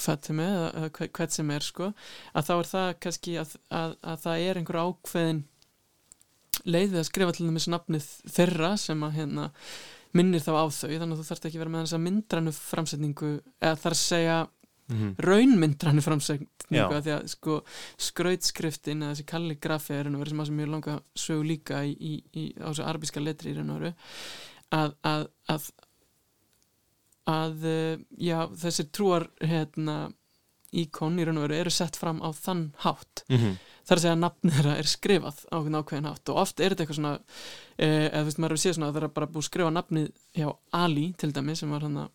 Fatime 0.00 0.46
eða, 0.48 0.68
eða 0.78 0.92
hve- 0.96 1.10
hvern 1.18 1.34
sem 1.34 1.50
er 1.52 1.66
sko. 1.66 1.90
Að 2.32 2.46
þá 2.48 2.54
er 2.58 2.70
það 2.70 2.88
kannski 3.04 3.34
að, 3.42 3.56
að, 3.80 3.96
að 4.14 4.22
það 4.24 4.46
er 4.46 4.60
einhver 4.62 4.80
ákveðin 4.86 5.42
leið 6.64 6.94
við 6.94 7.00
að 7.02 7.08
skrifa 7.10 7.34
til 7.36 7.46
dæmis 7.50 7.68
nafnið 7.74 8.08
þeirra 8.38 8.72
sem 8.80 9.04
að 9.04 9.16
hérna 9.18 9.46
minnir 10.14 10.44
þá 10.44 10.52
á 10.54 10.64
þau. 10.70 10.88
Þannig 10.94 11.12
að 11.12 11.20
þú 11.20 11.28
þarft 11.28 11.48
ekki 11.50 11.58
að 11.58 11.64
vera 11.64 11.74
með 11.74 11.84
þessa 11.84 12.02
myndrannu 12.06 12.52
framsetningu 12.56 13.30
eða 13.58 13.78
þar 13.82 13.96
að 13.96 14.00
segja 14.04 14.36
Mhm. 14.88 15.14
raunmyndrannu 15.18 16.02
framsetningu 16.04 16.76
Já. 16.76 16.88
að 16.92 17.02
því 17.06 17.12
að 17.14 17.28
sko 17.32 17.54
skrautskriftin 17.96 19.02
eða 19.02 19.14
þessi 19.14 19.26
kalligrafi 19.30 19.94
er 19.96 20.10
verið 20.12 20.28
sem 20.34 20.40
að 20.40 20.46
sem 20.50 20.56
mjög 20.60 20.70
langa 20.74 20.96
sögu 21.16 21.46
líka 21.48 21.80
í, 21.88 21.94
í, 21.96 22.12
í, 22.34 22.44
á 22.60 22.68
þessu 22.68 22.84
arbíska 22.84 23.20
letri 23.24 23.50
í 23.52 23.56
raun 23.56 23.70
og 23.70 23.80
veru 23.80 23.94
að, 24.74 24.94
að, 25.04 25.26
að 25.48 25.70
að 27.30 27.64
eh, 27.64 27.98
já, 28.20 28.42
þessir 28.60 28.90
trúar 28.92 29.28
hérna 29.40 29.96
íkon 30.74 31.16
í 31.22 31.24
raun 31.24 31.38
og 31.40 31.46
veru 31.46 31.56
eru 31.62 31.70
sett 31.72 31.96
fram 31.96 32.20
á 32.20 32.28
þann 32.36 32.66
hátt 32.84 33.22
Mhm. 33.30 33.56
þar 33.86 33.96
að 33.96 34.02
segja 34.02 34.14
að 34.16 34.22
nafnið 34.24 34.54
þeirra 34.58 34.76
er 34.80 34.88
skrifað 34.90 35.38
á 35.48 35.54
einhvern 35.56 35.78
ákveðin 35.80 36.08
hátt 36.10 36.28
og 36.32 36.36
oft 36.42 36.60
er 36.60 36.70
þetta 36.74 36.84
eitthvað 36.84 36.98
svona 37.00 37.14
eh, 37.78 38.08
eða 38.10 38.20
þú 38.20 38.24
veist 38.28 38.38
maður 38.42 38.54
hefur 38.56 38.64
séð 38.64 38.74
svona 38.76 38.88
að 38.88 38.94
það 38.98 39.02
er 39.08 39.14
bara 39.16 39.26
búið 39.32 39.42
að 39.44 39.48
skrifa 39.48 39.74
nafnið 39.78 40.08
hjá 40.36 40.48
Ali 40.72 41.06
til 41.16 41.32
dæmi 41.32 41.56
sem 41.56 41.70
var 41.70 41.80
hann 41.86 41.96
að 42.04 42.10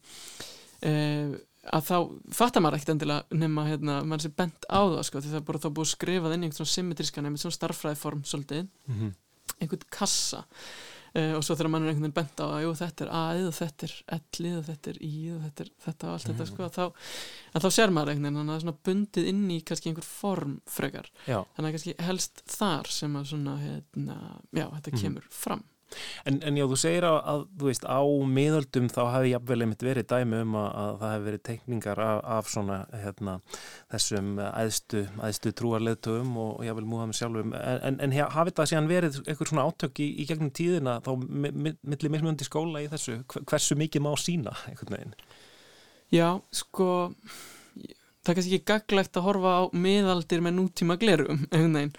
eh, 0.82 1.32
að 1.74 1.84
þá 1.90 1.96
fattar 2.34 2.62
maður 2.64 2.78
ekkert 2.80 2.94
endilega 2.96 3.40
nema 3.44 3.66
hérna, 3.68 3.98
maður 4.08 4.22
sé 4.28 4.30
bent 4.36 4.66
á 4.72 4.80
það 4.80 5.04
sko, 5.10 5.20
því 5.22 5.30
það 5.34 5.42
er 5.42 5.48
bara 5.50 5.60
þá 5.60 5.70
búið 5.76 5.90
skrifað 5.96 6.34
inn 6.36 6.44
í 6.44 6.48
einhvern 6.48 6.60
svona 6.62 6.76
symmetrískan 6.76 7.26
einhvern 7.28 7.44
svona 7.44 7.58
starffræðiform 7.60 8.24
svolítið 8.24 8.68
Mhm. 8.88 9.12
einhvern 9.60 9.90
kassa. 9.92 10.46
Uh, 11.10 11.34
og 11.40 11.42
svo 11.44 11.56
þegar 11.58 11.70
mann 11.74 11.84
er 11.84 11.90
einhvern 11.90 12.06
veginn 12.06 12.14
bent 12.14 12.38
á 12.38 12.46
að 12.54 12.64
jú, 12.64 12.72
þetta 12.78 13.02
er 13.02 13.10
A-ið 13.18 13.46
og 13.50 13.56
þetta 13.58 13.84
er 13.90 13.94
L-ið 14.40 14.58
og 14.60 14.66
þetta 14.70 14.90
er 14.92 14.98
I-ið 15.02 15.32
og 15.36 15.42
þetta 15.42 15.64
er 15.66 15.70
þetta 15.86 16.04
og 16.06 16.14
allt 16.14 16.28
þetta 16.30 16.46
sko, 16.46 16.64
að 16.68 16.76
þá, 16.78 16.84
að 17.58 17.64
þá 17.66 17.70
sér 17.74 17.90
maður 17.96 18.12
einhvern 18.14 18.28
veginn 18.30 18.38
þannig 18.38 18.46
að 18.46 18.54
það 18.54 18.60
er 18.60 18.66
svona 18.68 18.84
bundið 18.90 19.30
inn 19.32 19.42
í 19.50 19.58
kannski 19.66 19.90
einhver 19.90 20.06
form 20.06 20.54
frekar. 20.70 21.10
Þannig 21.26 21.66
að 21.66 21.74
kannski 21.80 21.96
helst 22.06 22.44
þar 22.46 22.86
sem 22.94 23.18
að 23.18 23.26
svona 23.34 23.58
hérna, 23.58 24.18
já, 24.54 24.68
þetta 24.70 24.92
Mhm. 24.94 25.02
kemur 25.02 25.26
fram 25.34 25.64
En, 26.30 26.38
en 26.46 26.58
já, 26.60 26.66
þú 26.70 26.78
segir 26.80 27.06
að, 27.08 27.18
að 27.34 27.44
þú 27.60 27.68
veist, 27.70 27.86
á 27.90 28.00
miðöldum 28.38 28.90
þá 28.94 29.00
hefði 29.16 29.32
jafnvel 29.34 29.58
einmitt 29.66 29.86
verið 29.88 30.08
dæmi 30.12 30.42
um 30.46 30.58
að, 30.60 30.68
að 30.84 30.92
það 31.02 31.14
hefði 31.16 31.28
verið 31.30 31.44
teikningar 31.50 32.02
af, 32.06 32.20
af 32.38 32.52
svona 32.54 32.78
hérna, 33.04 33.36
þessum 33.94 34.32
æðstu, 34.50 35.04
æðstu 35.30 35.54
trúarleðtugum 35.62 36.38
og, 36.46 36.64
jafnvel 36.68 36.88
múðum 36.94 37.16
sjálfum. 37.18 37.56
En, 37.60 37.82
en, 37.90 38.00
en 38.08 38.18
hafi 38.38 38.56
það 38.60 38.72
síðan 38.74 38.92
verið 38.92 39.20
einhver 39.26 39.52
svona 39.54 39.68
átök 39.70 40.04
í, 40.06 40.10
í 40.24 40.28
gegnum 40.30 40.54
tíðina 40.60 40.98
þá 41.06 41.12
mi- 41.26 41.54
mi- 41.56 41.78
milli 41.82 42.14
mismunandi 42.16 42.48
skóla 42.48 42.84
í 42.86 42.90
þessu? 42.92 43.20
Hver- 43.34 43.48
hversu 43.50 43.80
mikið 43.80 44.06
má 44.06 44.12
sína 44.20 44.54
einhvern 44.70 44.96
veginn? 44.98 45.18
Já, 46.14 46.28
sko 46.56 46.88
það 48.20 48.32
er 48.34 48.38
kannski 48.38 48.58
ekki 48.60 48.68
gaglegt 48.70 49.18
að 49.18 49.26
horfa 49.30 49.52
á 49.58 49.64
miðaldir 49.74 50.42
með 50.46 50.58
nútíma 50.60 50.98
glerum 51.02 51.46
einhvern 51.50 51.78
veginn 51.80 51.94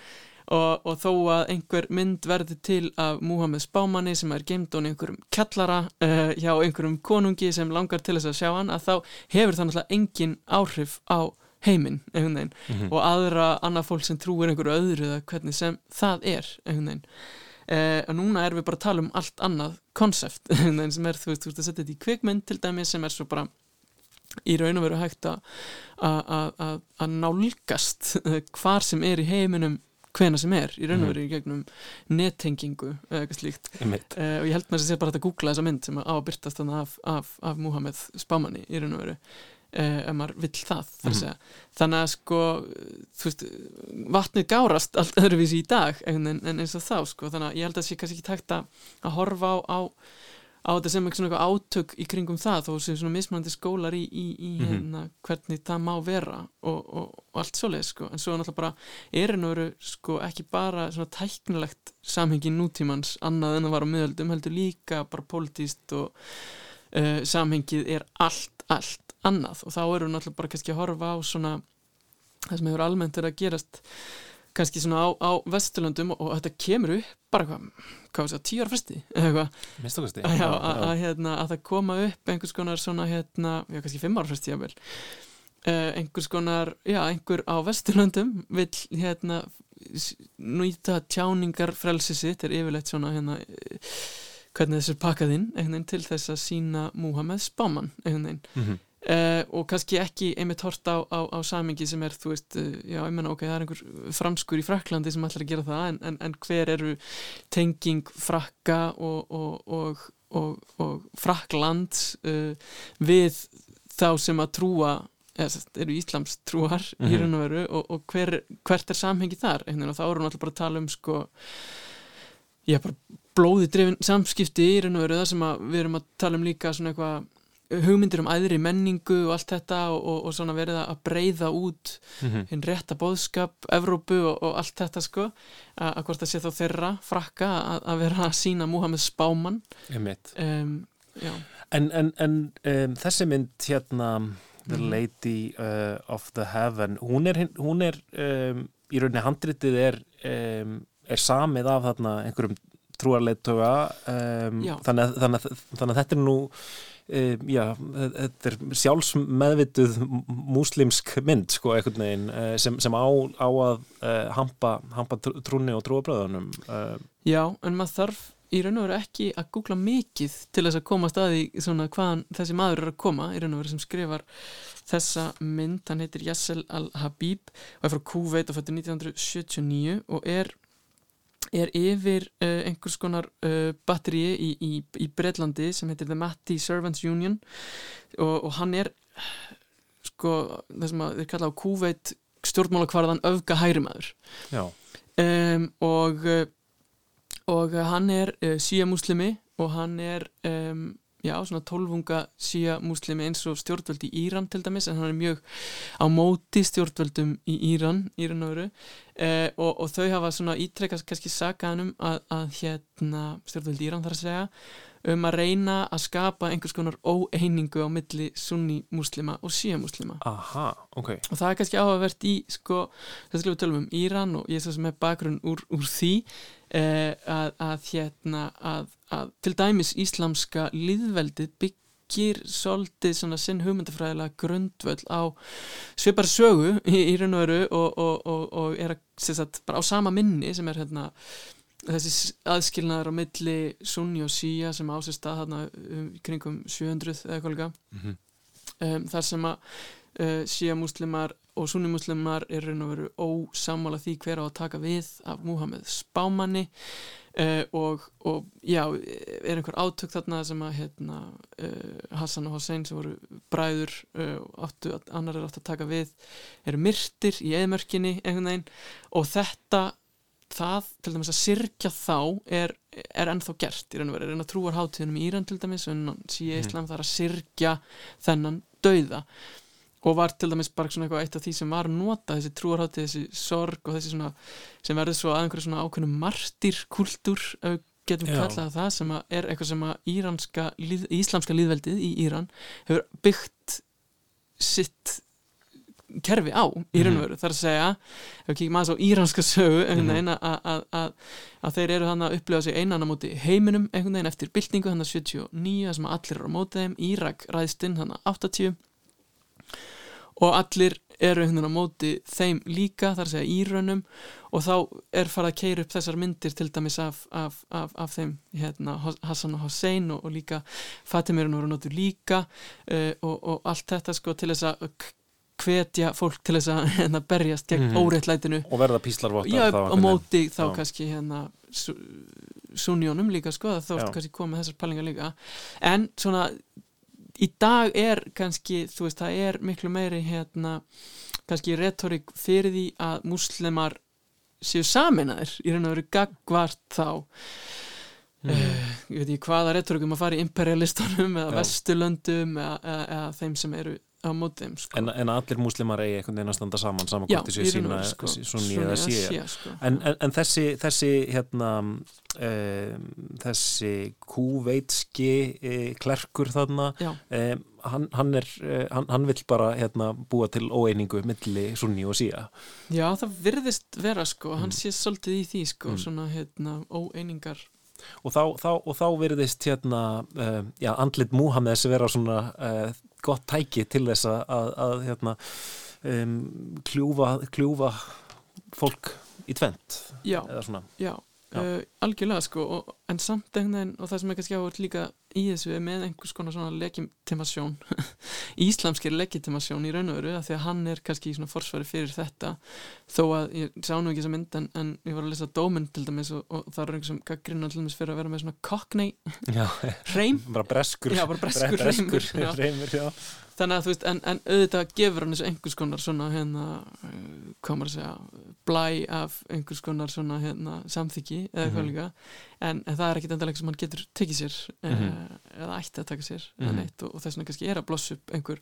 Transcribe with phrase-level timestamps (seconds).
[0.54, 4.88] og, og þó að einhver mynd verði til af Múhammed Spámanni sem er geimd og
[4.88, 8.94] einhverjum kjallara uh, hjá einhverjum konungi sem langar til þess að sjá hann að þá
[9.36, 11.20] hefur það náttúrulega engin áhrif á
[11.66, 12.88] heiminn einhvern veginn.
[12.88, 17.06] Og aðra annað fólk sem trúir einhverju öðru eða hvernig sem það er einhvern veginn.
[17.70, 20.50] Uh, og núna erum við bara að tala um allt annað konsept
[20.96, 23.14] sem er, þú veist, þú veist að setja þetta í kvikmynd til dæmi sem er
[23.14, 23.46] svo bara
[24.46, 29.78] í raun og veru hægt að nálgast eh, hvar sem er í heiminum
[30.16, 31.62] hvena sem er, í raun og veru í gegnum
[32.10, 33.70] nettengingu eða eitthvað slíkt.
[34.16, 36.26] Uh, og ég held þess að sé bara að googla þessa mynd sem á að
[36.28, 40.52] byrtast þannig af, af, af Muhammed Spámanni í raun og veru uh, ef maður vill
[40.56, 41.34] það að segja.
[41.78, 42.40] Þannig að sko
[43.22, 43.46] veist,
[44.16, 47.68] vatnið gárast allt öðruvísi í dag en, en eins og þá sko, þannig að ég
[47.68, 49.80] held að sé kannski ekki tækt að horfa á, á
[50.60, 54.24] á þetta sem eitthvað átök í kringum það þó sem svona mismunandi skólar í, í,
[54.36, 58.10] í hérna, hvernig það má vera og, og, og allt svoleið sko.
[58.12, 63.16] En svo er náttúrulega bara er nú veru sko ekki bara svona tæknilegt samhengi nútímans
[63.24, 68.66] annað en að vara á miðöldum heldur líka bara pólitíst og uh, samhengið er allt,
[68.68, 69.64] allt annað.
[69.64, 71.56] Og þá eru náttúrulega bara kannski að horfa á svona
[72.46, 73.82] það sem hefur almennt verið að gerast
[74.56, 77.66] kannski svona á, á Vesturlöndum og, og þetta kemur upp bara hvað,
[78.10, 79.00] hvað það, tíu ára fresti
[80.90, 84.56] að, hérna, að það koma upp einhvers konar svona hérna, já kannski fimm ára fresti
[84.56, 89.44] uh, einhvers konar, já einhver á Vesturlöndum vill hérna
[90.38, 93.78] nýta tjáningar frelsi sitt er yfirleitt svona hérna eh,
[94.56, 98.42] hvernig þessu pakkað inn einhvern veginn til þess að sína Múhameð spáman einhvern veginn.
[98.54, 98.80] Mhm.
[99.00, 102.66] Uh, og kannski ekki einmitt hort á, á, á samingi sem er, þú veist, uh,
[102.84, 105.84] já, ég menna ok, það er einhver franskur í Fraklandi sem ætlar að gera það
[105.88, 106.90] en, en, en hver eru
[107.56, 110.04] tenging Frakka og, og, og,
[110.36, 111.96] og, og Frakland
[112.28, 112.52] uh,
[113.00, 113.40] við
[113.96, 114.92] þá sem að trúa
[115.40, 117.18] eða eru Íslams trúar í Mhm.
[117.24, 118.36] raun og veru og, og hver,
[118.68, 120.92] hvert er samhengi þar einhvern veginn og þá erum við alltaf bara að tala um
[120.92, 121.18] sko
[122.68, 122.94] já, bara
[123.38, 126.44] blóði drefin samskipti í raun og veru það sem að við erum að tala um
[126.52, 127.28] líka svona eitthvað
[127.70, 131.92] hugmyndir um æðri menningu og allt þetta og, og, og svona verið að breyða út
[132.22, 132.46] Mhm.
[132.50, 136.50] hinn rétta bóðskap Evrópu og, og allt þetta sko að, að hvort það sé þá
[136.58, 137.50] þeirra frakka
[137.86, 139.60] að, vera að sína Múhammed Spáman
[140.38, 140.86] um,
[141.72, 142.32] En, en, en
[142.66, 144.10] um, þessi mynd hérna
[144.66, 144.90] The Mhm.
[144.90, 149.96] Lady uh, of the Heaven hún er, hún er um, í rauninni handritið er,
[151.10, 152.56] er samið af þarna einhverjum
[153.00, 153.70] trúarleituga
[154.10, 154.74] um, Já.
[154.84, 155.46] þannig, þannig,
[155.78, 156.34] þannig að þetta er nú
[157.10, 163.06] já, þetta er sjálfsmeðvituð múslimsk mynd sko veginn uh, sem, sem á,
[163.38, 168.60] á að uh, hampa, hampa trú- trúnni og trúabröðunum uh, já, en maður þarf í
[168.64, 172.56] raun og veru ekki að googla mikið til þess að koma staði svona hvaðan þessi
[172.58, 174.24] maður er að koma í raun og veru sem skrifar
[174.90, 180.50] þessa mynd, hann heitir Yassel Al-Habib og er frá Kuveit og fættur 1979 og er
[181.50, 186.58] er yfir uh, einhvers konar uh, batteríi í, í, í Breitlandi sem heitir The Matty
[186.62, 187.40] Servants Union.
[188.18, 188.92] Og, og hann er
[190.06, 190.34] sko
[190.68, 192.14] það sem að þeir kalla á kúveit
[192.46, 194.14] stjórnmálakvarðan öfga hægrimæður
[194.48, 194.62] Já,
[195.20, 196.46] um, og uh,
[197.50, 200.86] og hann er uh, síja muslimi og hann er um,
[201.24, 205.18] já, svona tólfunga síja muslimi eins og stjórnvöld í Íran til dæmis en hann er
[205.18, 205.40] mjög
[206.00, 211.32] á móti stjórnvöldum í Íran, Íran öru uh, og, og þau hafa svona ítrekkast kannski
[211.32, 214.46] sagaðanum að, að hérna stjórnvöld í Íran þarf að segja
[215.08, 220.18] um að reyna að skapa einhvers konar óeiningu á milli sunni muslima og síja muslima
[220.28, 221.14] aha, ok.
[221.30, 222.82] Og það er kannski áhugavert í sko,
[223.32, 226.12] þess að við tölum um Íran og ég svo sem er bakgrunn úr, úr því
[226.76, 235.04] eh, að, að hérna að, að til dæmis íslamska líðveldið byggir svolítið sinn hugmyndafræðilega grundvöld
[235.10, 235.30] á
[235.98, 239.84] svipar sögu í, í raun og veru og, og, og, er að, sagt, bara á
[239.86, 241.10] sama minni sem er hérna
[241.86, 247.38] þessi aðskilnaður á milli sunni og síja sem ásist stað þarna um, kringum 700 eða
[247.38, 247.70] eitthvað líka.
[248.80, 249.56] Um, þar sem að
[250.20, 254.56] uh, síja múslimar og sunni múslimar er raun og veru ósamála því hver á að
[254.60, 256.66] taka við af Múhameð spámanni
[257.40, 261.20] uh, og, og já, er einhver átök þarna sem að hérna,
[261.60, 263.14] uh, Hassan og Hossein sem voru
[263.52, 266.12] bræður uh, áttu, annar er átt að taka við
[266.68, 268.68] eru myrtir í eðmörkinni einhvern veginn.
[269.16, 269.86] Og þetta
[270.50, 272.18] það til dæmis að sirkja þá
[272.60, 272.74] er,
[273.14, 275.60] er ennþá gert í raun og veru, er enn að trúar hátíðunum í Íran til
[275.62, 277.74] dæmis en síja Íslam það er að sirkja
[278.26, 279.22] þennan dauða
[280.00, 283.06] og var til dæmis bara svona eitthvað eitt af því sem var nota þessi trúarháttið,
[283.06, 284.32] þessi sorg og þessi svona,
[284.86, 287.46] sem verður svo að einhverju svona ákveðnum martyrkultúr
[288.08, 288.36] getum Já.
[288.40, 292.48] kallað það sem er eitthvað sem að íranska, líð, íslamska líðveldið í Íran
[292.88, 293.80] hefur byggt
[294.60, 295.20] sitt
[296.24, 299.44] kerfi á í raun og veru, þar að segja ef við kíkjum aðeins á íranska
[299.46, 301.12] sögu veginn að,
[301.76, 305.06] þeir eru þannig að upplifa sig einan á móti heiminum einhvern veginn eftir byltingu þannig
[305.06, 306.96] að 79 þar sem allir eru á móti þeim.
[307.10, 308.74] Írak ræðstinn þannig að 80
[310.40, 313.98] og allir eru einhvern veginn á móti þeim líka þar að segja írönum
[314.56, 314.74] og þá
[315.20, 318.94] er farið að keira upp þessar myndir til dæmis af, af, af, af þeim hérna,
[319.28, 320.62] Hassan og Hossein og, og líka
[321.04, 324.88] Fatimirinn voru notur líka uh, og, og allt þetta sko til þess að
[325.60, 328.00] hvetja fólk til þess að hérna, berjast gegn Mhm.
[328.00, 330.00] óréttlætinu Og verða píslarvottar veginn.
[330.06, 330.74] móti þá Já.
[330.80, 331.98] kannski hérna su-
[332.74, 335.32] sunjónum líka sko, þá ertu kannski komið þessar pælingar líka
[335.82, 336.48] en svona
[337.40, 340.80] í dag er kannski, þú veist, það er miklu meiri hérna,
[341.48, 343.96] kannski retorik fyrir því að múslimar
[344.60, 347.06] séu saminaðir í raun og veru gagvart þá
[348.40, 348.52] Mhm.
[348.56, 351.56] uh, ég veit ekki hvaða retorikum að fara í imperialistunum eða Já.
[351.58, 354.98] vesturlöndum eða, eða, eða þeim sem eru á móti þeim sko.
[355.00, 358.26] En, en allir múslimar eigi einhvern veginn að standa saman saman hvort þessi sína sko.
[358.28, 359.72] sunni eða síja sko.
[359.80, 361.94] En, en, en þessi, þessi hérna um,
[363.40, 363.92] þessi
[364.30, 365.30] kúveitski
[365.62, 370.68] e, klerkur þarna um, hann, hann er eh, hann, hann vill bara hérna búa til
[370.68, 372.48] óeiningu milli sunni og síja
[372.92, 374.76] Já, það virðist vera sko, hann Mm.
[374.76, 375.98] sé svolítið í því sko, Mm.
[376.04, 377.58] svona hérna óeiningar
[378.24, 380.02] og þá, þá, og þá virðist hérna
[380.36, 382.92] uh, já, andlit Múhameðs vera svona uh,
[383.24, 384.72] gott tæki til þess að, að,
[385.08, 385.34] hérna
[386.12, 386.36] um,
[386.86, 387.90] kljúfa, kljúfa
[388.76, 389.14] fólk
[389.50, 390.40] í tvent já,
[391.00, 391.14] Já.
[391.58, 395.02] Uh, algjörlega sko og, en samt einhvern veginn og það sem er kannski áhvert líka
[395.38, 397.76] í þessu er með einhvers konar svona legitimasjón
[398.68, 402.10] íslamskir legitimasjón í raun og af því að hann er kannski í svona forsvari fyrir
[402.14, 402.54] þetta.
[403.10, 405.90] Þó að ég sá nú ekki þessa mynd en, en ég var að lesa dóminn
[405.94, 408.44] til dæmis og, og það er einhver sem gaggrinn til dæmis fyrir að vera með
[408.44, 409.14] svona cockney
[410.14, 410.42] hreim.
[410.54, 411.14] Bara breskur.
[411.14, 412.50] Já, bara breskur breskur hreimur, já.
[412.58, 413.06] hreimur, já.
[413.60, 416.64] Þannig að þú veist, en, en auðvitað gefur hann þessu einhvers konar svona hérna,
[417.04, 418.84] uh, hvað maður að segja blæ
[419.20, 421.90] af einhvers konar svona hérna, samþyggi eða eitthvað Mhm.
[421.90, 422.06] líka
[422.60, 425.38] en, en það er ekkit endalega sem hann getur tekið sér mm Mhm.
[425.60, 428.14] eða ætti að taka sér mm neitt, og, og þess vegna kannski er að blossa
[428.18, 428.60] upp einhver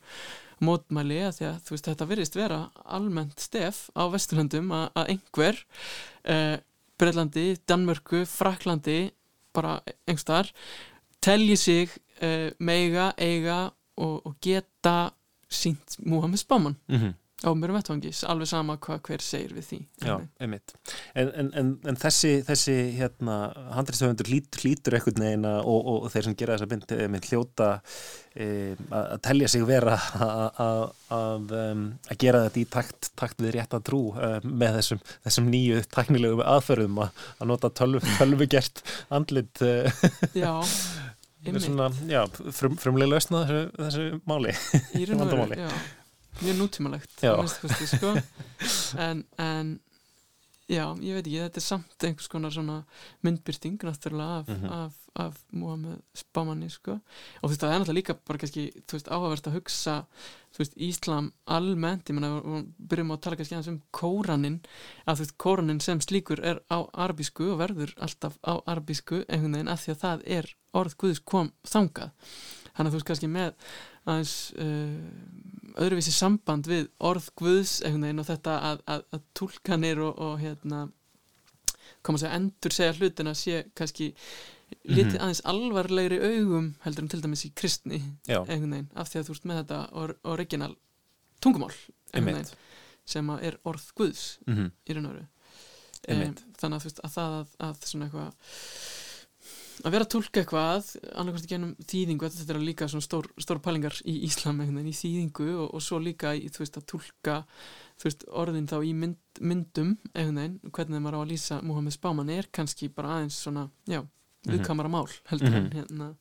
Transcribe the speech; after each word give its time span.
mótmæli 0.61 1.19
að 1.27 1.33
því 1.39 1.45
að 1.49 1.59
þú 1.65 1.75
veist, 1.75 1.87
þetta 1.89 2.09
virðist 2.09 2.35
vera 2.35 2.59
almennt 2.85 3.39
stef 3.39 3.89
á 3.95 4.03
Vesturlöndum 4.11 4.71
að, 4.75 4.89
einhver 5.15 5.63
uh, 6.27 6.57
Breitlandi, 6.99 7.57
Danmörku, 7.67 8.25
Fraklandi 8.27 9.11
bara 9.55 9.77
einhverstaðar 10.07 10.49
telji 11.23 11.55
sig 11.57 11.89
uh, 12.21 12.49
meiga, 12.59 13.13
eiga 13.17 13.71
og, 13.99 14.19
og 14.25 14.37
geta 14.41 14.97
sínt 15.49 15.99
Múhammed 16.05 16.39
Spáman 16.41 16.75
Mm 16.87 17.13
á 17.39 17.55
mjög 17.55 17.71
vettvangis, 17.71 18.17
alveg 18.27 18.49
sama 18.51 18.73
hvað 18.83 18.97
hver 19.07 19.21
segir 19.23 19.53
við 19.55 19.63
því 19.69 19.77
Já, 20.03 20.15
einmitt. 20.43 20.73
En, 21.15 21.29
en, 21.39 21.51
en, 21.55 21.69
en 21.87 21.95
þessi, 21.95 22.33
þessi 22.43 22.73
hérna, 22.97 23.37
handriðstöfundur 23.77 24.27
hlýtur, 24.27 24.59
hlýtur 24.65 24.97
einhvern 24.97 25.23
veginn 25.23 25.47
að- 25.47 25.61
og, 25.63 25.77
og, 25.87 26.01
og 26.03 26.11
þeir 26.11 26.27
sem 26.27 26.35
gera 26.41 26.57
þessa 26.57 26.67
mynd 26.73 26.91
með 27.15 27.29
hljóta 27.29 27.69
e, 28.35 28.49
að 28.91 29.21
telja 29.29 29.47
sig 29.55 29.63
vera 29.71 29.95
að- 31.15 31.55
um, 31.61 31.85
gera 32.25 32.43
þetta 32.49 32.59
í 32.59 32.67
takt, 32.75 33.11
takt 33.23 33.39
við 33.39 33.55
rétt 33.55 33.77
að 33.79 33.87
trú 33.87 34.01
uh, 34.19 34.41
með 34.43 34.81
þessum, 34.81 34.99
þessum 35.29 35.47
nýju 35.55 35.79
tæknilegu 35.95 36.43
aðferðum 36.43 36.99
að, 37.05 37.23
nota 37.53 37.71
tölvu, 37.71 38.03
tölvugert 38.19 38.83
andlit 39.15 39.63
Já. 40.35 40.57
svona, 41.63 41.91
já, 42.09 42.25
frum, 42.55 42.75
frumlega 42.79 43.13
lausna 43.13 43.45
þessu, 43.47 43.61
þessu 43.79 44.09
máli. 44.29 44.57
í 44.99 45.07
raun 45.09 45.23
og 45.23 45.33
veru, 45.33 45.63
já 45.63 45.71
mjög 46.39 46.57
nútímalegt 46.57 47.11
sko. 47.87 48.15
en, 49.05 49.23
en 49.37 49.79
já, 50.69 50.85
ég 51.01 51.15
veit 51.17 51.25
ekki, 51.27 51.39
þetta 51.41 51.57
er 51.61 51.65
samt 51.65 52.03
einhvers 52.05 52.27
konar 52.29 52.51
svona 52.53 52.75
myndbyrting 53.25 53.79
náttúrulega 53.81 54.39
af, 54.39 54.47
Mhm. 54.53 54.65
af, 54.71 54.93
af 55.15 55.37
Mohamed 55.51 56.01
Spámanni 56.15 56.69
sko. 56.69 56.91
og 57.41 57.49
þú 57.49 57.49
veist, 57.49 57.61
það 57.63 57.71
er 57.73 57.79
náttúrulega 57.79 57.97
líka 57.99 58.17
bara 58.27 58.37
kannski, 58.39 58.63
þú 58.87 58.93
veist, 58.97 59.09
áhugavert 59.09 59.47
að 59.49 59.57
hugsa 59.57 59.95
þú 60.53 60.57
veist, 60.63 60.75
Íslam 60.77 61.31
almennt 61.47 62.05
ég 62.09 62.13
menna, 62.15 62.41
við 62.41 62.67
byrjum 62.87 63.11
að 63.15 63.21
tala 63.21 63.35
kannski 63.35 63.55
aðeins 63.57 63.67
um 63.73 63.81
kóranin, 63.93 64.59
að 65.07 65.15
þú 65.15 65.19
veist, 65.25 65.37
kóranin 65.37 65.81
sem 65.81 65.99
slíkur 65.99 66.39
er 66.43 66.61
á 66.69 66.85
arabísku 66.93 67.51
og 67.53 67.59
verður 67.59 67.93
alltaf 67.99 68.37
á 68.45 68.61
arabísku 68.67 69.25
einhvern 69.27 69.53
veginn 69.53 69.67
af 69.73 69.81
því 69.85 69.91
að 69.95 70.01
það 70.05 70.23
er 70.27 70.53
orð 70.73 70.95
Guðs 70.97 71.19
kom 71.25 71.51
þangað 71.65 72.11
þannig 72.79 72.87
að 72.87 72.93
þú 72.93 72.99
veist 73.01 73.09
kannski 73.11 73.29
með 73.29 73.49
aðeins 74.07 74.35
uh, 74.63 75.81
öðruvísi 75.83 76.13
samband 76.15 76.69
við 76.71 76.87
orð 77.11 77.27
Guðs 77.37 77.75
veginn 78.07 78.23
og 78.23 78.29
þetta 78.31 78.55
að, 78.71 78.79
að, 78.95 79.03
að 79.13 79.25
túlkanir 79.37 79.99
og, 80.07 80.15
og 80.23 80.39
hérna 80.41 80.85
koma 82.01 82.15
að 82.17 82.23
segja 82.23 82.37
endur 82.39 82.71
segja 82.75 82.95
hlutina 82.95 83.35
sé 83.35 83.59
kannski 83.75 84.13
litið 84.85 85.15
Mhm. 85.17 85.21
aðeins 85.25 85.39
alvarlegri 85.49 86.17
augum 86.21 86.67
heldur 86.83 87.03
en 87.03 87.09
til 87.09 87.21
dæmis 87.23 87.41
í 87.47 87.51
kristni 87.57 87.99
veginn 88.71 88.89
af 88.95 89.09
því 89.09 89.19
að 89.19 89.27
þú 89.29 89.33
ert 89.35 89.47
með 89.49 89.57
þetta 89.63 89.79
or, 89.97 90.13
original 90.23 90.75
tungumál 91.41 91.73
veginn 92.13 92.51
sem 93.09 93.29
að 93.33 93.43
er 93.49 93.57
orð 93.65 93.87
Guðs 93.97 94.37
Mhm. 94.47 94.71
í 94.87 94.93
raun 94.93 95.05
og 95.09 95.15
veru 95.17 95.27
Einmitt. 96.07 96.43
þannig 96.61 96.77
að, 96.77 96.83
þú 96.83 96.87
veist, 96.89 96.99
að 97.03 97.15
það 97.17 97.33
að, 97.39 97.47
að 97.67 97.81
svona 97.89 98.05
eitthvað 98.05 98.33
að 99.85 99.91
vera 99.95 100.05
að 100.05 100.11
tólka 100.13 100.41
eitthvað 100.41 100.89
annarkvæmst 101.15 101.45
ekki 101.47 101.55
ennum 101.57 101.75
þýðingu 101.87 102.29
þetta 102.35 102.53
er 102.55 102.59
líka 102.63 102.87
svona 102.91 103.05
stór, 103.05 103.27
stór 103.39 103.59
pælingar 103.63 103.95
í 104.05 104.15
Íslam 104.27 104.59
í 104.89 104.95
þýðingu 104.97 105.49
og, 105.63 105.67
og 105.77 105.81
svo 105.85 105.99
líka 106.03 106.33
í, 106.35 106.49
veist 106.51 106.77
að 106.79 106.87
tólka 106.93 107.37
veist 108.03 108.25
orðin 108.31 108.67
þá 108.67 108.77
í 108.87 108.93
mynd, 108.95 109.17
myndum 109.39 109.97
veginn, 110.13 110.59
hvernig 110.71 111.01
maður 111.03 111.19
á 111.19 111.21
að 111.23 111.31
lýsa 111.33 111.61
Mohamed 111.63 111.95
Spáman 111.95 112.29
er 112.35 112.47
kannski 112.51 112.89
bara 112.93 113.17
aðeins 113.19 113.39
svona 113.43 113.69
já, 113.87 114.01
Mhm. 114.39 114.53
viðkamara 114.55 114.87
mál 114.89 115.07
heldur 115.27 115.53
en 115.53 115.65
Mhm. 115.67 115.73
hérna 115.75 116.15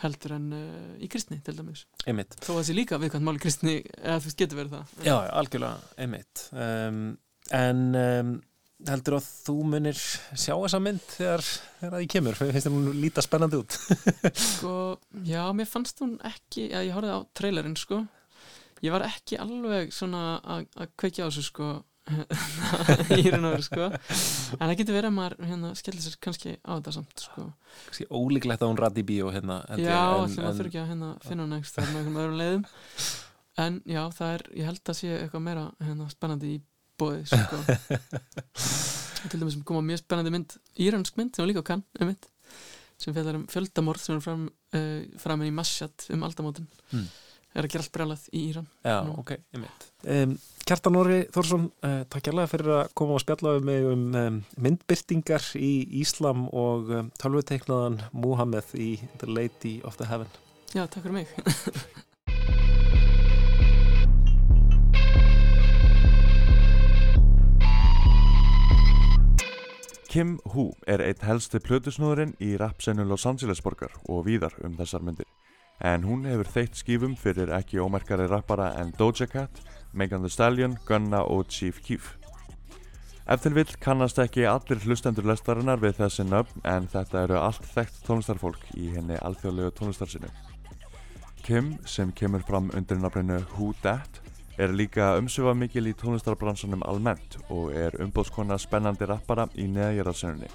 heldur 0.00 0.32
en 0.32 0.52
uh, 0.52 0.94
í 1.02 1.08
kristni 1.10 1.40
til 1.44 1.56
dæmis 1.58 1.82
einmitt 2.06 2.36
þó 2.40 2.54
að 2.54 2.60
það 2.60 2.66
sé 2.68 2.74
líka 2.78 2.98
viðkvæmt 3.02 3.26
mál 3.26 3.36
í 3.36 3.42
kristni 3.42 3.74
eða 3.98 4.20
þú 4.22 4.28
veist 4.30 4.38
getur 4.38 4.58
verið 4.62 4.76
það 4.76 5.04
já, 5.04 5.16
algjörlega, 5.40 5.80
einmitt 5.98 6.44
um, 6.52 7.18
En 7.50 7.78
um, 7.96 8.42
heldur 8.86 9.16
að 9.18 9.26
þú 9.48 9.54
munir 9.72 9.98
sjá 9.98 10.52
þessa 10.54 10.78
mynd 10.84 11.00
þegar, 11.16 11.42
þegar 11.80 11.94
það 11.96 12.04
í 12.04 12.08
kemur? 12.14 12.36
Finnst 12.38 12.68
það 12.68 12.76
hún 12.76 13.00
líta 13.02 13.24
spennandi 13.26 13.58
út? 13.58 13.74
Sko, 14.52 14.74
já, 15.26 15.42
mér 15.58 15.66
fannst 15.70 15.98
hún 16.04 16.14
ekki 16.28 16.68
já, 16.70 16.78
ég 16.86 16.94
horfði 16.94 17.16
á 17.16 17.20
trailerinn, 17.40 17.74
sko. 17.80 18.04
Ég 18.84 18.94
var 18.94 19.02
ekki 19.08 19.38
alveg 19.42 19.90
svona 19.94 20.20
að 20.46 20.68
að 20.78 20.92
kveikja 21.02 21.26
á 21.26 21.28
þessu, 21.32 21.42
sko 21.50 21.70
í 23.18 23.24
raun 23.28 23.44
og 23.48 23.56
veru, 23.56 23.64
sko. 23.66 23.88
En 24.56 24.62
það 24.70 24.76
getur 24.80 24.96
verið 24.96 25.10
að 25.10 25.16
maður, 25.18 25.34
hérna, 25.50 25.72
skellir 25.76 26.04
sér 26.06 26.14
kannski 26.24 26.54
á 26.62 26.70
þetta 26.78 26.94
samt, 26.96 27.24
sko. 27.26 27.48
Kanski 27.90 28.06
ólíklegt 28.14 28.62
að 28.64 28.70
hún 28.70 28.78
rætti 28.80 29.02
í 29.02 29.08
bíó 29.10 29.32
hérna 29.34 29.58
já, 29.74 29.98
maður 30.22 30.38
en- 30.38 30.56
þurfi 30.62 30.70
ekki 30.70 30.80
að 30.84 30.90
hérna 30.94 31.10
finna 31.26 31.44
hún 31.48 31.58
þar 31.68 31.90
með 31.90 31.98
einhverjum 31.98 32.22
öðrum 32.22 32.38
leiðum. 32.44 32.64
En 33.58 33.80
já, 33.90 34.02
það 34.14 34.32
er, 34.38 34.46
ég 34.62 34.70
held 34.70 34.92
að 34.94 34.98
sé 35.02 35.10
eitthvað 35.18 35.44
meira 35.50 35.66
hérna, 35.82 36.08
spennandi 36.14 36.54
í 36.54 36.58
bóði, 36.98 37.22
sko. 37.30 37.62
Til 39.28 39.40
dæmis 39.40 39.56
sem 39.56 39.64
koma 39.66 39.82
mjög 39.84 40.02
spennandi 40.04 40.32
mynd, 40.34 40.58
íransk 40.78 41.16
mynd 41.18 41.34
sem 41.34 41.42
var 41.44 41.50
líka 41.50 41.64
á 41.66 41.70
kann, 41.72 41.86
um 42.00 42.10
mitt 42.10 42.28
sem 42.98 43.14
fjallar 43.14 43.38
um 43.38 43.46
fjöldamorð 43.50 44.02
sem 44.02 44.18
er 44.18 44.22
fram, 44.24 44.44
uh, 44.74 45.00
fram 45.22 45.42
í 45.46 45.52
Masjad 45.54 46.06
um 46.14 46.24
aldamótin. 46.26 46.68
Hmm. 46.90 47.08
er 47.54 47.64
að 47.66 47.72
gera 47.72 47.84
allt 47.84 47.94
brjálað 47.94 48.24
í 48.36 48.40
Íran 48.50 48.66
Já, 48.84 48.96
Nú. 49.06 49.14
ok, 49.22 49.30
einmitt. 49.56 49.86
Um, 50.04 50.34
Kjartan 50.68 50.98
Orri 51.00 51.20
Þórsson, 51.32 51.64
uh, 51.86 52.02
takk 52.12 52.28
hérlega 52.28 52.50
fyrir 52.52 52.72
að 52.76 52.90
koma 52.98 53.16
og 53.16 53.22
spjalla 53.24 53.54
við 53.56 53.64
mig 53.70 53.86
um, 53.88 54.02
um 54.20 54.36
myndbyrtingar 54.66 55.46
í 55.58 55.72
Íslam 56.02 56.44
og 56.52 56.92
um, 56.92 57.08
tölvuteiknaðan 57.18 58.02
Muhammed 58.12 58.74
í 58.76 58.90
The 59.22 59.30
Lady 59.32 59.78
of 59.82 59.96
the 59.98 60.10
Heaven. 60.10 60.28
Já, 60.74 60.84
takk 60.84 61.06
fyrir 61.06 61.22
mig 61.22 61.32
Kim 70.08 70.38
Hu 70.54 70.70
er 70.88 71.02
eitt 71.04 71.20
helsti 71.28 71.58
plötusnúðurinn 71.60 72.30
í 72.40 72.54
rapsenu 72.56 73.04
Los 73.04 73.26
Angeles 73.28 73.60
borgar 73.60 73.92
og 74.08 74.22
víðar 74.24 74.54
um 74.64 74.72
þessar 74.78 75.02
myndir. 75.04 75.26
En 75.84 76.06
hún 76.08 76.24
hefur 76.24 76.48
þeitt 76.48 76.78
skífum 76.80 77.12
fyrir 77.12 77.52
ekki 77.52 77.76
ómerkari 77.76 78.24
rappara 78.30 78.70
en 78.80 78.94
Doja 78.96 79.26
Cat, 79.28 79.60
Megan 79.92 80.24
Thee 80.24 80.32
Stallion, 80.32 80.78
Gunna 80.88 81.20
og 81.28 81.52
Chief 81.52 81.82
Keef. 81.84 82.14
Ef 83.28 83.44
til 83.44 83.52
vill 83.52 83.74
kannast 83.84 84.16
ekki 84.24 84.46
allir 84.48 84.80
hlustendur 84.80 85.28
lestarinnar 85.28 85.82
við 85.82 86.00
þessi 86.00 86.24
nöfn 86.24 86.64
en 86.64 86.88
þetta 86.88 87.26
eru 87.26 87.36
allt 87.42 87.68
þekkt 87.74 88.00
tónlistarfólk 88.08 88.64
í 88.80 88.88
henni 88.94 89.20
alþjóðlegu 89.20 89.74
tónlistarsinu. 89.76 90.32
Kim, 91.44 91.74
sem 91.84 92.16
kemur 92.16 92.40
fram 92.48 92.72
undir 92.72 92.96
nafninu 92.96 93.42
Who 93.58 93.74
Dat, 93.84 94.22
er 94.58 94.72
líka 94.74 95.12
umsöfa 95.18 95.54
mikil 95.54 95.86
í 95.86 95.94
tónlistarbransanum 95.94 96.82
almennt 96.90 97.36
og 97.48 97.70
er 97.78 97.94
umbóðskona 98.02 98.58
spennandi 98.58 99.06
rappara 99.06 99.46
í 99.54 99.68
neðgjörðarsönunni. 99.70 100.50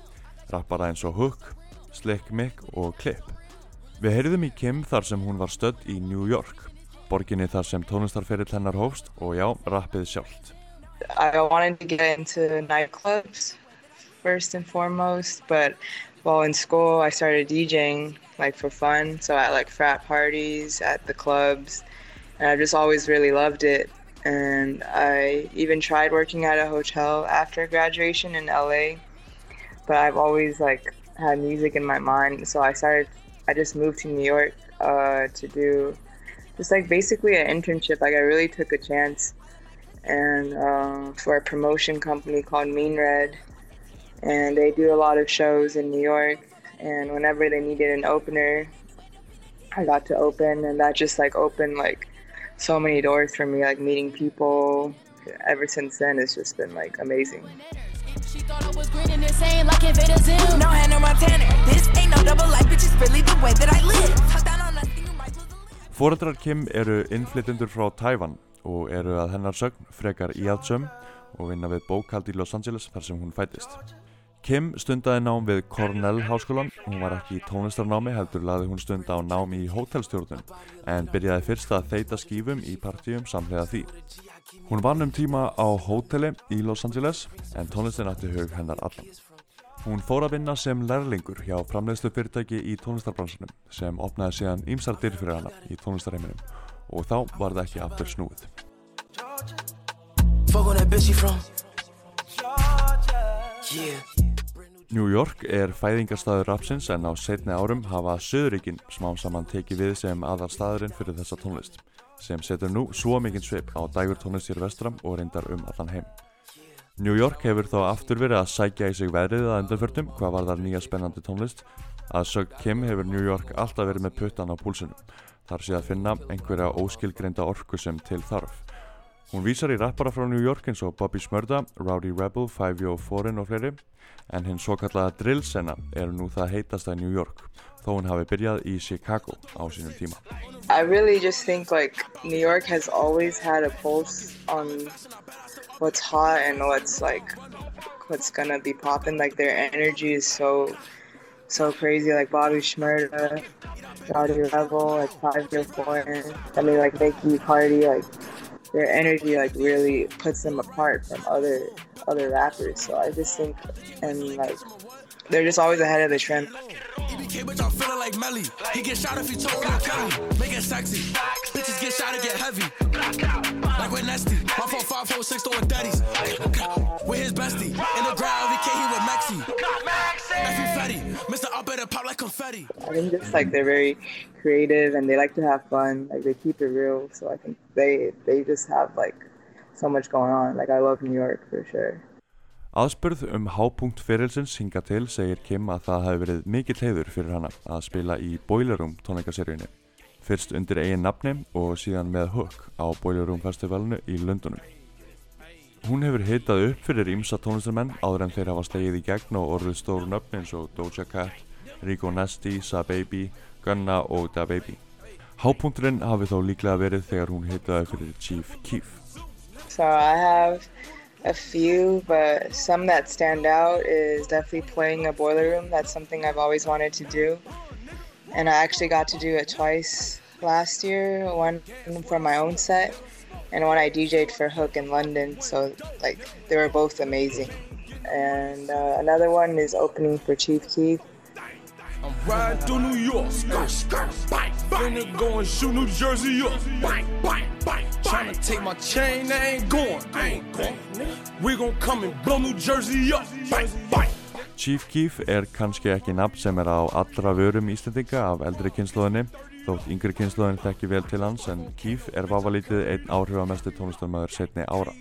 Rappara 0.52 0.90
eins 0.92 1.06
og 1.08 1.16
Hook, 1.16 1.54
Slick 1.96 2.32
Mick 2.32 2.60
og 2.74 2.98
Clip. 3.00 3.24
Við 4.04 4.18
heyrðum 4.18 4.44
í 4.50 4.52
Kim 4.52 4.84
þar 4.84 5.08
sem 5.08 5.24
hún 5.24 5.40
var 5.40 5.54
stödd 5.54 5.80
í 5.88 5.96
New 6.04 6.28
York, 6.28 6.68
borginni 7.08 7.48
þar 7.48 7.70
sem 7.70 7.88
tónlistarferill 7.88 8.52
hennar 8.52 8.76
hófst 8.76 9.08
og 9.24 9.38
já, 9.40 9.48
rappið 9.72 10.08
sjálft. 10.18 10.52
I 11.16 11.40
wanted 11.40 11.80
to 11.80 11.88
get 11.88 12.20
into 12.20 12.62
nightclubs 12.68 13.56
first 14.22 14.54
and 14.56 14.66
foremost, 14.68 15.44
but 15.48 15.76
while 16.24 16.44
in 16.44 16.54
school, 16.54 17.02
I 17.02 17.10
started 17.10 17.48
DJing 17.48 18.18
like 18.38 18.56
for 18.56 18.70
fun. 18.70 19.20
So 19.22 19.38
at 19.38 19.52
like 19.52 19.70
frat 19.70 20.06
parties, 20.08 20.82
at 20.82 21.06
the 21.06 21.14
clubs, 21.14 21.84
and 22.40 22.48
I've 22.48 22.60
just 22.60 22.74
always 22.74 23.08
really 23.08 23.32
loved 23.32 23.64
it. 23.64 23.90
And 24.26 24.84
I 24.84 25.50
even 25.54 25.80
tried 25.80 26.12
working 26.12 26.46
at 26.46 26.58
a 26.58 26.68
hotel 26.68 27.26
after 27.26 27.68
graduation 27.68 28.36
in 28.36 28.46
LA, 28.46 28.96
but 29.86 29.98
I've 29.98 30.18
always 30.18 30.60
like 30.60 30.94
had 31.18 31.40
music 31.40 31.76
in 31.76 31.84
my 31.84 32.00
mind. 32.00 32.48
So 32.48 32.62
I 32.62 32.74
started, 32.74 33.08
I 33.48 33.54
just 33.54 33.76
moved 33.76 34.00
to 34.00 34.08
New 34.08 34.24
York 34.24 34.56
uh, 34.80 35.28
to 35.34 35.48
do 35.48 35.98
just 36.58 36.72
like 36.72 36.88
basically 36.88 37.36
an 37.36 37.48
internship. 37.48 38.00
Like 38.02 38.14
I 38.14 38.20
really 38.20 38.48
took 38.48 38.72
a 38.72 38.78
chance 38.78 39.34
and 40.04 40.54
uh, 40.54 41.12
for 41.14 41.38
a 41.38 41.42
promotion 41.42 42.00
company 42.00 42.42
called 42.42 42.68
Mean 42.68 42.98
Red. 42.98 43.38
And 44.22 44.58
they 44.58 44.72
do 44.72 44.94
a 44.94 44.96
lot 44.96 45.18
of 45.18 45.30
shows 45.30 45.76
in 45.76 45.92
New 45.92 46.00
York. 46.00 46.40
And 46.80 47.12
whenever 47.12 47.50
they 47.50 47.60
needed 47.60 47.92
an 47.92 48.06
opener, 48.06 48.68
I 49.76 49.86
got 49.86 50.06
to 50.08 50.16
open, 50.16 50.66
and 50.66 50.80
that 50.80 50.96
just 50.96 51.18
like 51.18 51.36
opened 51.36 51.78
like 51.78 52.08
so 52.64 52.80
many 52.80 53.02
doors 53.02 53.36
for 53.36 53.46
me, 53.46 53.62
like 53.62 53.80
meeting 53.80 54.12
people. 54.12 54.96
Ever 55.46 55.68
since 55.68 55.98
then, 55.98 56.18
it's 56.18 56.36
just 56.36 56.56
been 56.58 56.74
like 56.74 56.98
amazing. 57.00 57.44
She 58.32 58.40
thought 58.40 58.64
I 58.64 58.72
was 58.78 58.90
green 58.90 59.10
and 59.12 59.24
insane 59.24 59.68
like 59.68 59.84
Invader 59.84 60.18
Zim. 60.24 60.60
No 60.60 60.68
Hannah 60.68 61.00
Montana. 61.00 61.48
This 61.68 61.88
ain't 61.98 62.12
no 62.16 62.24
double 62.24 62.48
life, 62.48 62.68
bitch. 62.72 62.86
It's 62.88 62.96
really 63.04 63.22
the 63.22 63.38
way 63.44 63.54
that 63.60 63.70
I 63.72 63.80
live. 63.84 64.16
Fóreldrar 65.94 66.36
Kim 66.40 66.68
eru 66.74 67.04
innflytjendur 67.12 67.70
frá 67.70 67.92
Tævan 67.94 68.38
og 68.66 68.90
eru 68.92 69.20
að 69.22 69.36
hennar 69.36 69.56
sögn 69.60 69.92
frekar 69.94 70.34
íhaldsöm 70.34 70.88
og 71.38 71.52
vinna 71.52 71.70
við 71.70 71.86
bókald 71.90 72.32
í 72.32 72.36
Los 72.36 72.56
Angeles 72.58 72.90
þar 72.96 73.06
sem 73.06 73.20
hún 73.20 73.36
fættist. 73.36 73.78
Kim 74.44 74.74
stundaði 74.76 75.22
nám 75.24 75.46
við 75.48 75.62
Cornell 75.72 76.18
háskólan, 76.28 76.68
hún 76.84 77.00
var 77.00 77.14
ekki 77.16 77.38
í 77.38 77.44
tónlistarnámi 77.48 78.12
heldur 78.12 78.44
laði 78.44 78.68
hún 78.68 78.82
stunda 78.82 79.16
á 79.16 79.24
nám 79.24 79.54
í 79.56 79.62
hótelstjórnun 79.72 80.44
en 80.92 81.08
byrjaði 81.14 81.46
fyrst 81.48 81.72
að 81.72 81.88
þeita 81.94 82.20
skífum 82.20 82.60
í 82.68 82.76
partíum 82.76 83.24
samlega 83.24 83.64
því. 83.72 83.84
Hún 84.68 84.84
vann 84.84 85.06
um 85.06 85.14
tíma 85.16 85.46
á 85.56 85.68
hóteli 85.88 86.34
í 86.52 86.60
Los 86.60 86.84
Angeles 86.84 87.30
en 87.56 87.72
tónlistin 87.72 88.12
ætti 88.12 88.34
hug 88.36 88.52
hennar 88.52 88.84
allan. 88.84 89.08
Hún 89.86 90.04
fór 90.04 90.28
að 90.28 90.36
vinna 90.36 90.58
sem 90.60 90.84
lærlingur 90.92 91.40
hjá 91.48 91.64
framleiðslu 91.72 92.12
fyrirtæki 92.12 92.60
í 92.60 92.76
tónlistarbransunum 92.84 93.52
sem 93.72 93.96
opnaði 94.04 94.42
síðan 94.42 94.68
ýmsar 94.68 95.00
dyr 95.00 95.16
fyrir 95.22 95.40
hana 95.40 95.56
í 95.72 95.80
tónlistarheiminum 95.80 96.44
og 96.92 97.08
þá 97.08 97.18
var 97.40 97.56
það 97.56 97.64
ekki 97.64 97.84
aftur 97.88 98.12
snúið. 98.12 98.44
Fuck 103.74 104.13
New 104.92 105.08
York 105.08 105.46
er 105.48 105.72
fæðingarstaður 105.72 106.50
rapsins 106.50 106.90
en 106.92 107.06
á 107.08 107.12
setni 107.16 107.54
árum 107.56 107.84
hafa 107.88 108.18
Söðuríkin 108.20 108.80
smám 108.92 109.16
saman 109.22 109.48
tekið 109.48 109.84
við 109.84 109.94
sem 110.02 110.26
aðal 110.28 110.50
staðurinn 110.52 110.96
fyrir 110.98 111.16
þessa 111.18 111.38
tónlist 111.40 111.80
sem 112.24 112.42
setur 112.44 112.72
nú 112.72 112.86
svo 112.96 113.20
mikinn 113.24 113.44
svip 113.44 113.72
á 113.76 113.88
dægur 113.92 114.20
tónlist 114.20 114.52
hér 114.52 114.62
vestram 114.64 114.98
og 115.04 115.18
reyndar 115.20 115.48
um 115.52 115.64
allan 115.72 115.92
heim. 115.92 116.06
New 116.98 117.16
York 117.18 117.44
hefur 117.44 117.68
þá 117.68 117.80
aftur 117.90 118.22
verið 118.22 118.40
að 118.42 118.52
sækja 118.54 118.92
í 118.92 118.98
sig 118.98 119.12
veðrið 119.14 119.50
að 119.50 119.64
undanförtum 119.64 120.12
hvað 120.18 120.36
var 120.38 120.50
þar 120.52 120.64
nýja 120.64 120.84
spennandi 120.84 121.24
tónlist. 121.26 121.64
Að 122.14 122.30
sög 122.30 122.58
Kim 122.62 122.84
hefur 122.88 123.08
New 123.08 123.24
York 123.24 123.54
alltaf 123.58 123.88
verið 123.90 124.08
með 124.08 124.18
puttan 124.20 124.52
á 124.52 124.56
púlsunum 124.60 125.08
þar 125.50 125.64
sé 125.66 125.76
að 125.76 125.90
finna 125.90 126.16
einhverja 126.32 126.72
óskilgreinda 126.80 127.44
orku 127.44 127.80
sem 127.80 127.98
til 128.08 128.22
þarf 128.24 128.63
Hún 129.34 129.42
vísar 129.42 129.72
í 129.74 129.80
rappara 129.82 130.12
frá 130.14 130.28
New 130.30 130.44
York 130.46 130.68
eins 130.70 130.84
og 130.86 130.94
Bobby 130.94 131.18
Smurda, 131.18 131.64
Rowdy 131.82 132.12
Rebel, 132.14 132.46
Five 132.46 132.84
Yo 132.86 132.92
Foreign 133.02 133.42
og 133.42 133.48
fleiri 133.50 133.72
en 134.30 134.46
hinn 134.46 134.60
svo 134.62 134.76
kallaða 134.78 135.16
drillsena 135.18 135.74
er 135.98 136.12
nú 136.14 136.28
það 136.36 136.52
heitasta 136.52 136.94
New 137.00 137.10
York 137.10 137.42
þó 137.82 137.96
hún 137.96 138.10
hafi 138.12 138.28
byrjað 138.30 138.62
í 138.70 138.76
Chicago 138.78 139.34
á 139.58 139.66
sínum 139.74 139.96
tíma. 139.98 140.22
I 140.70 140.86
really 140.86 141.20
just 141.20 141.46
think 141.50 141.72
like 141.72 142.06
New 142.24 142.38
York 142.38 142.64
has 142.70 142.88
always 142.88 143.40
had 143.40 143.64
a 143.64 143.72
pulse 143.82 144.38
on 144.48 144.70
what's 145.80 146.00
hot 146.00 146.40
and 146.46 146.62
what's 146.62 147.02
like 147.02 147.34
what's 148.08 148.30
gonna 148.30 148.60
be 148.60 148.74
popping. 148.74 149.18
Like 149.18 149.36
their 149.36 149.58
energy 149.58 150.14
is 150.14 150.28
so 150.28 150.78
so 151.48 151.72
crazy. 151.72 152.14
Like 152.14 152.30
Bobby 152.30 152.62
Shmurda, 152.62 153.44
Rowdy 154.14 154.42
Rebel, 154.54 155.02
like 155.02 155.14
Five 155.20 155.50
Year 155.52 155.64
Foreign. 155.64 156.24
I 156.56 156.62
mean 156.62 156.78
like 156.78 157.00
Nicki 157.02 157.40
Cardi, 157.40 157.88
like 157.88 158.06
their 158.74 158.92
energy 158.92 159.38
like 159.38 159.54
really 159.56 160.06
puts 160.18 160.44
them 160.44 160.60
apart 160.60 161.06
from 161.06 161.24
other 161.28 161.68
other 162.08 162.30
rappers. 162.30 162.82
So 162.82 162.98
I 162.98 163.12
just 163.12 163.38
think 163.38 163.56
and 164.02 164.36
like 164.36 164.58
they're 165.30 165.44
just 165.44 165.60
always 165.60 165.80
ahead 165.80 166.02
of 166.02 166.10
the 166.10 166.20
trend. 166.20 166.48
EBK, 166.48 167.46
bitch, 167.46 167.64
I'm 167.64 167.72
feeling 167.72 168.00
like 168.00 168.18
Melly. 168.18 168.44
He 168.74 168.82
get 168.82 168.98
shot 168.98 169.18
if 169.18 169.30
he 169.30 169.36
told 169.36 169.64
Kelly. 169.64 170.12
Make 170.40 170.58
it 170.58 170.64
sexy. 170.64 171.14
Bitches 171.54 171.80
get 171.80 171.94
shot 171.94 172.14
and 172.14 172.24
get 172.24 172.36
heavy. 172.36 172.64
Like 173.80 173.92
we're 173.92 174.02
nasty. 174.02 174.36
My 174.36 174.68
phone 174.68 174.82
546 174.82 175.44
throwing 175.44 175.68
daddies. 175.68 176.02
With 177.08 177.20
his 177.20 177.34
bestie. 177.34 177.68
In 177.68 178.04
the 178.04 178.16
ground, 178.16 178.50
VK, 178.52 178.68
he 178.74 178.86
with. 178.92 179.04
Effie 180.32 180.68
Fetty. 180.78 181.16
Mr. 181.28 181.46
Up 181.54 181.90
pop 181.90 182.06
like 182.06 182.18
confetti. 182.18 182.68
I 182.82 182.94
think 182.94 183.12
just 183.12 183.34
like 183.34 183.52
they're 183.52 183.64
very 183.64 183.98
creative 184.44 184.96
and 184.98 185.10
they 185.10 185.18
like 185.18 185.34
to 185.40 185.46
have 185.52 185.62
fun. 185.76 186.08
Like 186.12 186.24
they 186.28 186.36
keep 186.46 186.62
it 186.62 186.72
real. 186.80 187.10
So 187.18 187.32
I 187.34 187.38
think 187.42 187.58
they 187.80 188.12
they 188.28 188.44
just 188.52 188.70
have 188.70 188.90
like 189.04 189.20
so 189.82 189.90
much 189.96 190.10
going 190.16 190.34
on. 190.42 190.58
Like 190.62 190.70
I 190.70 190.80
love 190.80 191.02
New 191.02 191.18
York 191.24 191.42
for 191.50 191.64
sure. 191.72 191.94
Aðspurð 192.74 193.28
um 193.38 193.48
hápunkt 193.54 194.00
fyrirlsins 194.02 194.56
hinga 194.58 194.82
til 194.82 195.06
segir 195.06 195.42
Kim 195.46 195.68
að 195.70 195.84
það 195.88 196.06
hefði 196.08 196.22
verið 196.24 196.46
mikill 196.56 196.80
heiður 196.80 197.12
fyrir 197.16 197.36
hana 197.36 197.52
að 197.70 197.84
spila 197.88 198.18
í 198.18 198.32
Boiler 198.50 198.82
Room 198.82 198.96
tónleikaseríunni. 199.06 199.68
Fyrst 200.26 200.56
undir 200.58 200.82
eigin 200.82 201.04
nafni 201.06 201.36
og 201.54 201.76
síðan 201.78 202.10
með 202.10 202.32
Hook 202.34 202.72
á 202.82 202.90
Boiler 203.04 203.30
Room 203.30 203.44
festivalinu 203.44 204.00
í 204.10 204.18
Lundunum. 204.18 204.64
Hún 205.84 206.06
hefur 206.08 206.26
hitað 206.26 206.66
upp 206.72 206.86
fyrir 206.88 207.14
ímsa 207.14 207.38
tónlistarmenn 207.44 207.94
áður 208.02 208.26
en 208.26 208.34
þeir 208.34 208.54
hafa 208.54 208.66
stegið 208.66 208.98
í 208.98 209.06
gegn 209.06 209.38
og 209.38 209.50
orðið 209.60 209.80
stóru 209.84 210.08
nöfni 210.10 210.40
eins 210.40 210.54
og 210.58 210.70
Doja 210.78 211.04
Cat, 211.06 211.42
Rico 211.84 212.10
Nasty, 212.10 212.62
Sa 212.64 212.82
Baby, 212.88 213.28
Gunna 213.66 214.02
og 214.02 214.30
Da 214.36 214.46
Baby. 214.46 214.78
Hápunkturinn 215.44 216.02
hafi 216.06 216.28
þó 216.32 216.38
líklega 216.48 216.80
verið 216.80 217.08
þegar 217.10 217.32
hún 217.34 217.48
hitaði 217.50 217.90
fyrir 217.92 218.14
Chief 218.20 218.56
Keef. 218.64 218.92
So 219.68 219.84
I 219.84 220.16
have 220.18 220.68
a 221.26 221.34
few, 221.34 222.04
but 222.08 222.54
some 222.56 222.86
that 222.88 223.10
stand 223.10 223.46
out 223.46 223.86
is 223.86 224.28
definitely 224.28 224.62
playing 224.74 225.08
a 225.08 225.14
boiler 225.14 225.50
room. 225.52 225.70
That's 225.70 225.92
something 225.92 226.26
I've 226.26 226.38
always 226.38 226.66
wanted 226.66 226.94
to 226.94 227.04
do. 227.06 227.40
And 228.34 228.50
I 228.50 228.54
actually 228.54 228.88
got 228.88 229.08
to 229.10 229.18
do 229.18 229.36
it 229.36 229.48
twice 229.48 230.22
last 230.42 230.84
year, 230.84 231.34
one 231.34 231.62
for 232.08 232.20
my 232.20 232.38
own 232.38 232.58
set 232.58 232.96
and 233.52 233.64
one 233.66 233.78
I 233.78 233.90
DJ'd 233.90 234.32
for 234.32 234.50
Hook 234.50 234.76
in 234.76 234.90
London. 234.90 235.40
So 235.40 235.74
like 236.02 236.20
they 236.50 236.58
were 236.58 236.70
both 236.70 237.00
amazing. 237.00 237.50
And 238.12 238.70
uh, 238.70 238.98
another 239.00 239.30
one 239.30 239.58
is 239.58 239.74
opening 239.74 240.18
for 240.18 240.36
Chief 240.36 240.68
Keef. 240.74 241.00
I'm 242.04 242.14
riding 242.28 242.60
through 242.66 242.80
New 242.80 242.98
York, 242.98 243.32
skirt, 243.32 243.70
skirt, 243.70 244.10
bite, 244.30 244.54
Finna 244.70 245.18
go 245.18 245.40
and 245.40 245.48
shoot 245.48 245.74
New 245.74 245.88
Jersey 245.88 246.42
up, 246.42 246.60
bite, 246.82 247.06
bite, 247.22 247.48
bite, 247.66 247.88
Tryna 248.04 248.46
take 248.46 248.62
my 248.62 248.74
chain, 248.74 249.32
I 249.32 249.56
ain't 249.56 249.70
going, 249.70 250.04
I 250.14 250.28
ain't 250.28 250.52
going. 250.58 250.78
We 251.42 251.56
gon' 251.56 251.76
come 251.80 252.04
and 252.04 252.22
blow 252.24 252.40
New 252.40 252.54
Jersey 252.56 253.14
up, 253.14 253.26
bite, 253.50 253.72
bite. 253.90 254.12
Chief 254.58 254.86
Keef 254.90 255.20
er 255.28 255.46
kannski 255.46 255.90
ekki 255.96 256.14
nafn 256.14 256.38
sem 256.38 256.60
er 256.60 256.68
á 256.68 256.84
allra 256.92 257.34
vörum 257.34 257.72
Íslandinga 257.72 258.20
af 258.34 258.44
eldri 258.48 258.70
kynnslóðinni 258.76 259.26
þótt 259.64 259.88
yngri 259.92 260.14
kynnslóðin 260.18 260.60
þekki 260.60 260.90
vel 260.92 261.04
til 261.08 261.24
hans 261.24 261.48
en 261.52 261.66
Keef 261.80 262.10
er 262.14 262.28
vafalítið 262.28 262.84
einn 262.84 263.10
áhrifamestu 263.10 263.72
tónlistarmæður 263.78 264.36
setni 264.36 264.68
ára. 264.68 264.92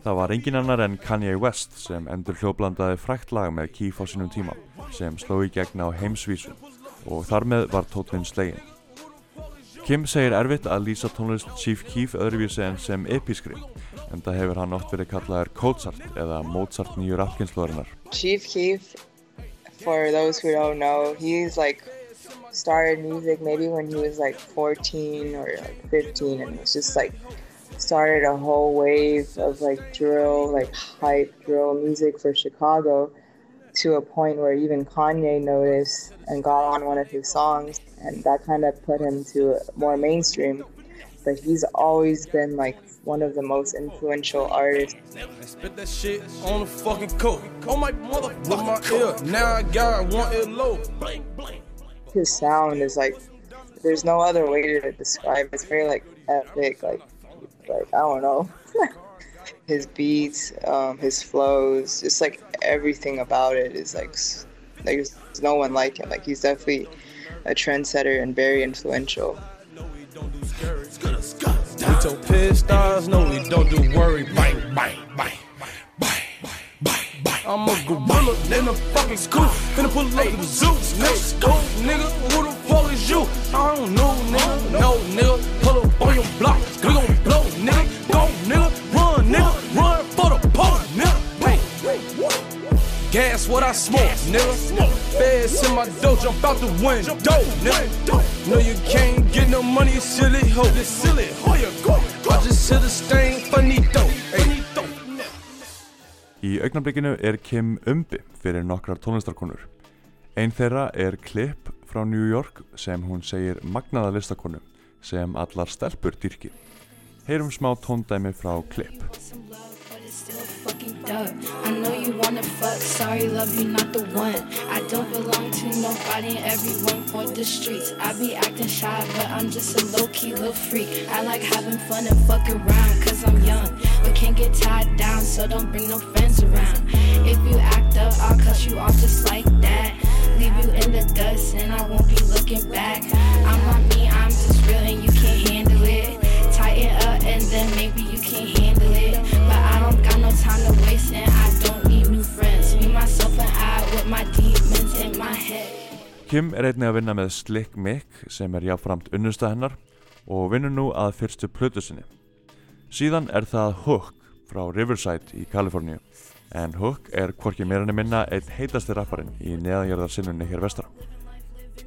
Það 0.00 0.16
var 0.16 0.32
engin 0.32 0.56
annar 0.56 0.80
en 0.80 0.96
Kanye 0.96 1.36
West 1.36 1.74
sem 1.76 2.06
endur 2.08 2.38
hljóblandaði 2.40 2.96
frækt 3.02 3.34
lag 3.36 3.50
með 3.52 3.72
Keef 3.76 3.98
á 4.00 4.04
sínum 4.08 4.30
tíma 4.32 4.54
sem 4.96 5.18
sló 5.20 5.42
í 5.44 5.50
gegn 5.52 5.82
á 5.84 5.92
heimsvísu 5.92 6.54
og 7.04 7.26
þar 7.28 7.44
með 7.52 7.66
var 7.74 7.88
tótlinn 7.92 8.24
slegin. 8.24 8.62
Kim 9.84 10.06
segir 10.08 10.32
erfitt 10.36 10.68
að 10.70 10.86
lýsa 10.88 11.10
tónlist 11.12 11.52
Chief 11.60 11.84
Keef 11.88 12.14
öðruvísi 12.16 12.64
en 12.64 12.80
sem 12.80 13.04
episkri 13.12 13.58
en 14.10 14.24
það 14.24 14.40
hefur 14.40 14.62
hann 14.62 14.76
oft 14.76 14.92
verið 14.94 15.10
kallaðar 15.12 15.52
Mozart 15.60 16.16
eða 16.16 16.40
Mozart 16.48 16.96
nýju 16.96 17.20
rappkynnslóðarinnar. 17.20 17.92
Chief 18.10 18.46
Keef, 18.48 18.94
for 19.84 20.10
those 20.12 20.38
who 20.38 20.52
don't 20.52 20.78
know, 20.78 21.14
he's 21.18 21.56
like 21.58 21.84
started 22.52 23.04
music 23.04 23.40
maybe 23.40 23.68
when 23.68 23.86
he 23.86 23.94
was 23.94 24.18
like 24.18 24.38
14 24.38 25.34
or 25.34 25.46
like 25.60 25.90
15 25.90 26.40
and 26.40 26.58
it's 26.58 26.72
just 26.72 26.96
like 26.96 27.12
started 27.80 28.24
a 28.24 28.36
whole 28.36 28.74
wave 28.74 29.36
of 29.38 29.60
like 29.60 29.92
drill, 29.92 30.52
like 30.52 30.74
hype 30.74 31.34
drill 31.44 31.74
music 31.74 32.20
for 32.20 32.34
Chicago 32.34 33.10
to 33.74 33.94
a 33.94 34.02
point 34.02 34.36
where 34.36 34.52
even 34.52 34.84
Kanye 34.84 35.42
noticed 35.42 36.14
and 36.26 36.42
got 36.42 36.64
on 36.72 36.84
one 36.84 36.98
of 36.98 37.10
his 37.10 37.28
songs 37.28 37.80
and 38.00 38.22
that 38.24 38.44
kind 38.44 38.64
of 38.64 38.82
put 38.84 39.00
him 39.00 39.24
to 39.32 39.58
more 39.76 39.96
mainstream. 39.96 40.64
But 41.24 41.38
he's 41.38 41.64
always 41.74 42.26
been 42.26 42.56
like 42.56 42.78
one 43.04 43.22
of 43.22 43.34
the 43.34 43.42
most 43.42 43.74
influential 43.74 44.46
artists. 44.46 44.96
Spit 45.42 45.76
that 45.76 45.88
shit 45.88 46.22
on 46.44 46.60
the 46.60 46.66
fucking 46.66 47.10
coat. 47.18 47.42
On 47.68 47.78
my 47.78 47.92
motherfucking 47.92 49.26
ear. 49.26 49.30
Now 49.30 49.52
I 49.54 49.62
got 49.62 50.08
one 50.08 50.32
ear 50.32 50.44
low. 50.44 50.78
His 52.14 52.36
sound 52.36 52.80
is 52.80 52.96
like 52.96 53.16
there's 53.82 54.04
no 54.04 54.20
other 54.20 54.50
way 54.50 54.80
to 54.80 54.92
describe 54.92 55.46
it. 55.46 55.54
It's 55.54 55.64
very 55.64 55.86
like 55.86 56.04
epic, 56.28 56.82
like 56.82 57.00
like 57.70 57.94
I 57.94 57.98
don't 57.98 58.22
know. 58.22 58.48
his 59.66 59.86
beats, 59.86 60.52
um, 60.66 60.98
his 60.98 61.22
flows, 61.22 62.00
just 62.00 62.20
like 62.20 62.42
everything 62.62 63.20
about 63.20 63.56
it 63.56 63.74
is 63.74 63.94
like 63.94 64.16
like 64.84 64.96
there's 64.96 65.42
no 65.42 65.54
one 65.54 65.72
like 65.72 65.98
him. 65.98 66.10
Like 66.10 66.24
he's 66.24 66.40
definitely 66.40 66.88
a 67.44 67.54
trendsetter 67.54 68.22
and 68.22 68.34
very 68.34 68.62
influential. 68.62 69.38
With 72.02 72.28
pit 72.28 72.56
stars, 72.56 73.08
no, 73.08 73.28
we 73.28 73.48
don't 73.48 73.68
do 73.70 73.96
worry. 73.96 74.24
Bang, 74.24 74.74
bang, 74.74 74.96
bang, 75.16 75.38
bang. 75.98 76.20
I'm 77.46 77.68
a 77.68 77.74
gorilla 77.84 78.34
in 78.56 78.64
the 78.64 78.74
fucking 78.94 79.16
school. 79.16 79.50
Finna 79.74 79.90
pull 79.90 80.06
up 80.06 80.24
to 80.24 80.36
the 80.36 80.42
zoo. 80.44 80.70
Let's 81.02 81.32
go, 81.34 81.48
nigga. 81.82 82.08
Who 82.32 82.44
the 82.44 82.52
fuck 82.68 82.92
is 82.92 83.10
you? 83.10 83.26
I 83.52 83.74
don't 83.74 83.94
know, 83.94 84.14
nigga. 84.30 84.80
No, 84.80 84.98
nigga. 85.16 85.62
Pull 85.62 85.82
up 85.82 86.00
on 86.00 86.14
your 86.14 86.24
block. 86.38 86.58
We 86.84 86.94
gon' 86.94 87.09
nigga. 87.66 88.12
Go, 88.12 88.22
nigga. 88.50 88.70
Run, 88.94 89.26
nigga. 89.34 89.76
Run 89.76 90.04
for 90.16 90.28
the 90.30 90.48
party, 90.48 90.86
nigga. 90.98 91.20
Gas 93.12 93.48
what 93.48 93.62
I 93.62 93.72
smoke, 93.72 94.18
nigga. 94.34 94.88
Feds 95.18 95.62
in 95.66 95.74
my 95.74 95.88
dough, 96.00 96.16
jump 96.16 96.44
out 96.44 96.58
the 96.58 96.66
window, 96.84 97.38
nigga. 97.66 98.48
No, 98.48 98.58
you 98.58 98.74
can't 98.88 99.32
get 99.32 99.48
no 99.48 99.62
money, 99.62 99.98
silly 100.00 100.48
hoe. 100.50 100.72
You 100.76 100.84
silly 100.84 101.28
hoe, 101.42 101.56
you 101.56 101.70
go. 101.84 101.94
I 102.30 102.40
just 102.42 102.70
hit 102.70 102.82
a 102.82 102.88
stain, 102.88 103.40
finito. 103.50 104.00
Hey. 104.34 104.60
Í 106.40 106.54
augnablikinu 106.64 107.18
er 107.20 107.36
Kim 107.36 107.74
umbi 107.84 108.22
fyrir 108.40 108.62
nokkrar 108.64 108.96
tónlistarkonur. 109.04 109.66
Einn 110.40 110.54
þeirra 110.56 110.86
er 110.96 111.18
Clip 111.20 111.68
frá 111.84 112.06
New 112.08 112.30
York 112.30 112.62
sem 112.80 113.02
hún 113.04 113.20
segir 113.20 113.60
magnaða 113.60 114.14
listakonu 114.14 114.62
sem 115.04 115.36
allar 115.36 115.68
stelpur 115.68 116.16
dyrki. 116.16 116.48
Heyrum 117.30 117.50
smá 117.50 117.76
tóndæmi 117.76 118.32
frá 118.32 118.60
Clip. 118.74 118.90
I 121.64 121.70
know 121.80 121.94
you 121.94 122.18
wanna 122.18 122.42
fuck, 122.42 122.80
sorry 122.82 123.28
love 123.28 123.54
you 123.54 123.68
not 123.68 123.92
the 123.92 124.02
one. 124.18 124.42
I 124.68 124.80
don't 124.90 125.08
belong 125.12 125.46
to 125.60 125.66
nobody 125.78 126.38
everyone 126.38 127.02
for 127.06 127.24
the 127.32 127.44
streets. 127.44 127.94
I 128.00 128.14
be 128.14 128.34
acting 128.34 128.66
shy 128.66 129.00
but 129.14 129.28
I'm 129.30 129.48
just 129.48 129.80
a 129.80 129.82
low-key 129.96 130.34
little 130.34 130.52
freak. 130.52 131.06
I 131.08 131.22
like 131.22 131.42
having 131.42 131.78
fun 131.88 132.08
and 132.08 132.18
fuck 132.26 132.48
around 132.48 132.94
cause 133.04 133.22
I'm 133.24 133.40
young 133.44 133.70
But 134.02 134.16
can't 134.16 134.36
get 134.36 134.52
tied 134.52 134.96
down 134.96 135.20
so 135.20 135.46
don't 135.46 135.70
bring 135.70 135.88
no 135.88 136.00
friends 136.00 136.42
around. 136.42 136.82
If 137.32 137.38
you 137.46 137.56
act 137.60 137.96
up 137.96 138.12
I'll 138.26 138.38
cut 138.40 138.66
you 138.66 138.80
off 138.80 138.98
just 139.00 139.30
like 139.30 139.46
that. 139.60 139.94
Leave 140.40 140.56
you 140.62 140.70
in 140.82 140.90
the 140.98 141.04
dust 141.14 141.54
and 141.54 141.72
I 141.72 141.86
won't 141.88 142.08
be 142.08 142.18
looking 142.34 142.68
back. 142.70 143.04
I'm 143.46 143.60
not 143.66 143.82
me, 143.94 144.08
I'm 144.08 144.30
just 144.30 144.66
real 144.66 144.82
and 144.90 145.04
you 145.04 145.09
then 147.50 147.68
maybe 147.74 148.02
you 148.02 148.18
can 148.18 148.46
handle 148.46 148.92
it 148.94 149.14
But 149.48 149.60
I 149.72 149.80
don't 149.82 150.02
got 150.02 150.18
no 150.20 150.30
time 150.30 150.62
to 150.66 150.72
waste 150.86 151.12
and 151.12 151.30
I 151.30 151.46
don't 151.64 151.84
need 151.88 152.08
new 152.08 152.22
friends 152.22 152.74
Me, 152.76 152.88
myself 152.88 153.38
and 153.38 153.50
I 153.50 153.80
with 153.92 154.06
my 154.06 154.24
demons 154.36 155.00
in 155.00 155.18
my 155.18 155.34
head 155.34 155.76
Kim 156.30 156.52
er 156.54 156.68
einnig 156.68 156.86
að 156.86 156.94
vinna 157.00 157.14
með 157.18 157.32
Slick 157.34 157.72
Mick 157.74 158.20
sem 158.30 158.52
er 158.54 158.62
jáfnframt 158.62 159.08
unnusta 159.16 159.48
hennar 159.50 159.72
og 160.30 160.52
vinnur 160.52 160.70
nú 160.70 160.84
að 160.94 161.16
fyrstu 161.18 161.48
plötu 161.50 161.82
sinni. 161.82 162.04
Síðan 162.86 163.26
er 163.34 163.48
það 163.50 163.72
Hook 163.86 164.12
frá 164.46 164.60
Riverside 164.70 165.34
í 165.34 165.42
Kaliforníu 165.50 165.98
en 166.54 166.76
Hook 166.78 167.10
er 167.10 167.32
hvorki 167.34 167.66
meirinni 167.66 167.96
minna 167.98 168.22
einn 168.30 168.46
heitasti 168.60 168.94
rapparinn 168.94 169.34
í 169.42 169.56
neðanjörðarsinnunni 169.58 170.46
hér 170.46 170.62
vestra. 170.62 170.86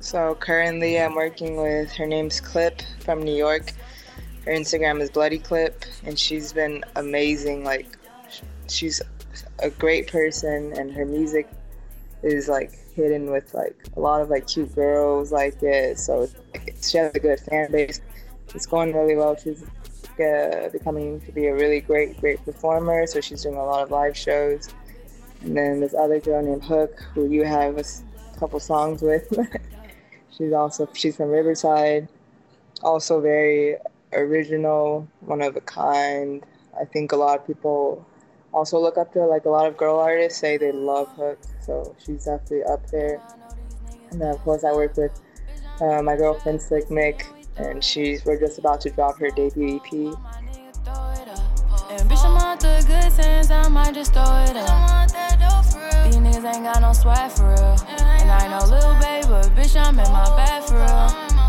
So 0.01 0.35
currently 0.35 0.99
I'm 0.99 1.15
working 1.15 1.55
with 1.55 1.95
her 1.95 2.05
name's 2.05 2.41
Clip 2.41 2.83
from 2.99 3.23
New 3.23 3.35
York. 3.35 3.71
Her 4.45 4.51
Instagram 4.51 5.01
is 5.01 5.09
Bloody 5.09 5.39
Clip 5.39 5.85
and 6.05 6.17
she's 6.19 6.51
been 6.51 6.83
amazing. 6.95 7.63
Like 7.63 7.97
she's 8.67 9.01
a 9.59 9.69
great 9.69 10.07
person 10.07 10.73
and 10.77 10.91
her 10.91 11.05
music 11.05 11.49
is 12.23 12.47
like 12.47 12.71
hidden 12.93 13.31
with 13.31 13.53
like 13.53 13.75
a 13.95 13.99
lot 13.99 14.21
of 14.21 14.29
like 14.29 14.47
cute 14.47 14.73
girls 14.75 15.31
like 15.31 15.61
it. 15.63 15.97
So 15.97 16.27
she 16.81 16.97
has 16.97 17.13
a 17.13 17.19
good 17.19 17.39
fan 17.39 17.71
base. 17.71 18.01
It's 18.53 18.65
going 18.65 18.93
really 18.93 19.15
well. 19.15 19.35
She's 19.35 19.63
uh, 20.19 20.69
becoming 20.71 21.21
to 21.21 21.31
be 21.31 21.47
a 21.47 21.53
really 21.53 21.81
great, 21.81 22.19
great 22.19 22.43
performer. 22.45 23.07
So 23.07 23.21
she's 23.21 23.43
doing 23.43 23.55
a 23.55 23.65
lot 23.65 23.83
of 23.83 23.91
live 23.91 24.15
shows. 24.15 24.69
And 25.41 25.57
then 25.57 25.81
this 25.81 25.93
other 25.93 26.19
girl 26.19 26.41
named 26.43 26.63
Hook, 26.63 27.01
who 27.13 27.29
you 27.29 27.43
have 27.43 27.77
a 27.77 27.83
couple 28.39 28.59
songs 28.59 29.01
with. 29.01 29.27
she's 30.37 30.53
also 30.53 30.87
she's 30.93 31.15
from 31.15 31.29
Riverside. 31.29 32.07
Also 32.81 33.21
very 33.21 33.77
original, 34.15 35.07
one 35.21 35.41
of 35.41 35.55
a 35.55 35.61
kind. 35.61 36.43
I 36.79 36.85
think 36.85 37.11
a 37.11 37.15
lot 37.15 37.39
of 37.39 37.47
people 37.47 38.05
also 38.53 38.79
look 38.79 38.97
up 38.97 39.13
to 39.13 39.19
her. 39.19 39.27
Like 39.27 39.45
a 39.45 39.49
lot 39.49 39.67
of 39.67 39.77
girl 39.77 39.99
artists 39.99 40.39
say 40.39 40.57
they 40.57 40.71
love 40.71 41.09
Hook, 41.15 41.39
so 41.61 41.95
she's 42.03 42.25
definitely 42.25 42.63
up 42.63 42.87
there. 42.89 43.21
And 44.11 44.21
then 44.21 44.29
of 44.29 44.39
course 44.39 44.63
I 44.63 44.71
work 44.71 44.95
with 44.97 45.19
uh, 45.81 46.01
my 46.01 46.15
girlfriend 46.15 46.61
Slick 46.61 46.87
Mick, 46.87 47.25
and 47.57 47.83
she's 47.83 48.25
we're 48.25 48.39
just 48.39 48.59
about 48.59 48.81
to 48.81 48.89
drop 48.89 49.17
her 49.19 49.29
debut 49.29 49.77
EP. 49.77 50.17
Ain't 56.45 56.65
got 56.65 56.81
no 56.81 56.93
for 56.93 57.49
real. 57.49 57.75
And 57.87 58.29
I 58.29 58.65
little 58.65 58.93
baby, 58.95 59.27
bitch, 59.55 59.75
I'm 59.75 59.97
in 59.97 60.11
my 60.11 60.25
bag 60.35 60.63
for 60.63 60.75
real. 60.75 61.42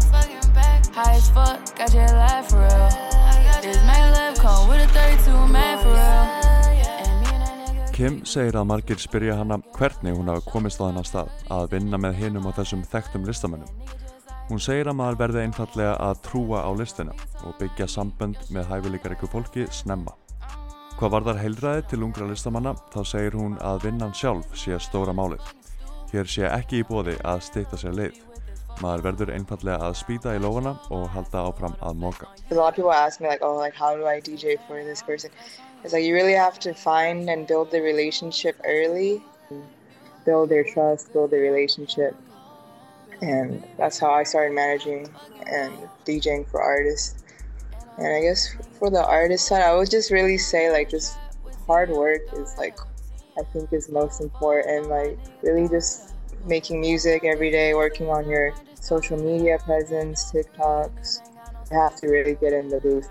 High 0.95 1.17
as 1.17 1.29
fuck, 1.31 1.77
got 1.77 1.93
your 1.93 2.07
life 2.07 2.51
for 2.51 2.61
real. 2.61 2.89
This 3.63 3.83
man 3.83 4.13
left 4.13 4.41
come 4.41 4.69
with 4.69 4.79
a 4.79 4.87
32 4.95 5.47
man 5.49 5.79
for 5.83 5.91
real. 5.91 6.27
Kim 7.91 8.23
segir 8.23 8.55
að 8.55 8.69
margir 8.71 8.95
spyrja 9.03 9.35
hana 9.41 9.59
hvernig 9.75 10.15
hún 10.15 10.31
hafi 10.31 10.47
komist 10.53 10.79
á 10.79 10.87
þennan 10.87 11.03
stað 11.09 11.29
að 11.51 11.71
vinna 11.73 11.99
með 11.99 12.15
hinum 12.21 12.47
og 12.47 12.55
þessum 12.55 12.87
þekktum 12.93 13.27
listamönnum. 13.27 13.67
Hún 14.53 14.61
segir 14.63 14.87
að 14.87 14.99
maður 15.01 15.19
verði 15.25 15.43
einfallega 15.43 15.99
að 15.99 16.23
trúa 16.29 16.59
á 16.63 16.71
listina 16.79 17.11
og 17.43 17.59
byggja 17.59 17.91
sambönd 17.91 18.39
með 18.55 18.71
hæfileikaríku 18.71 19.27
fólki 19.33 19.67
snemma. 19.75 20.15
Hvað 21.01 21.11
var 21.17 21.27
þar 21.27 21.43
heilræði 21.43 21.83
til 21.91 22.07
ungra 22.07 22.31
listamanna 22.31 22.79
þá 22.95 23.03
segir 23.03 23.35
hún 23.41 23.59
að 23.59 23.83
vinnan 23.89 24.15
sjálf 24.15 24.47
sé 24.55 24.79
stóra 24.79 25.11
málið. 25.11 25.43
Hér 26.15 26.27
sé 26.31 26.47
ekki 26.53 26.85
í 26.85 26.87
bóði 26.87 27.19
að 27.27 27.43
stýta 27.49 27.75
sér 27.83 27.99
leið. 27.99 28.23
Maður 28.83 29.05
verður 29.07 29.31
einfallega 29.35 29.87
að 29.87 29.99
spýta 30.01 30.35
í 30.35 30.41
og 30.43 31.05
halda 31.15 31.45
áfram 31.47 31.77
að 31.81 31.95
móka. 31.97 32.27
A 32.51 32.55
lot 32.55 32.69
of 32.69 32.77
people 32.77 32.93
ask 32.93 33.21
me 33.21 33.29
like, 33.29 33.43
oh, 33.43 33.57
like 33.57 33.75
how 33.75 33.97
do 33.97 34.07
I 34.07 34.21
DJ 34.21 34.59
for 34.67 34.83
this 34.83 35.03
person? 35.03 35.31
It's 35.85 35.93
like 35.93 36.05
you 36.05 36.15
really 36.15 36.33
have 36.33 36.59
to 36.61 36.73
find 36.73 37.29
and 37.29 37.47
build 37.47 37.71
the 37.71 37.81
relationship 37.81 38.57
early, 38.65 39.23
build 40.25 40.49
their 40.49 40.65
trust, 40.65 41.13
build 41.13 41.31
the 41.31 41.39
relationship, 41.39 42.17
and 43.21 43.63
that's 43.77 43.99
how 43.99 44.13
I 44.13 44.23
started 44.23 44.55
managing 44.55 45.09
and 45.47 45.73
DJing 46.07 46.49
for 46.49 46.61
artists. 46.61 47.23
And 47.99 48.09
I 48.09 48.21
guess 48.23 48.57
for 48.79 48.91
the 48.91 49.05
artist 49.05 49.47
side, 49.47 49.63
I 49.63 49.75
would 49.75 49.91
just 49.91 50.11
really 50.11 50.39
say 50.39 50.71
like 50.71 50.91
just 50.91 51.17
hard 51.67 51.91
work 51.91 52.23
is 52.33 52.57
like 52.59 52.79
I 53.39 53.43
think 53.53 53.73
is 53.73 53.89
most 53.89 54.21
important. 54.21 54.89
Like 54.89 55.19
really 55.43 55.69
just 55.69 56.14
making 56.47 56.81
music 56.81 57.25
every 57.25 57.51
day, 57.51 57.75
working 57.75 58.09
on 58.09 58.29
your 58.29 58.55
social 58.75 59.19
media 59.19 59.59
presence, 59.59 60.31
TikToks. 60.33 61.21
You 61.71 61.79
have 61.79 61.97
to 61.97 62.09
really 62.09 62.35
get 62.35 62.53
in 62.53 62.69
the 62.69 62.81
booth. 62.81 63.09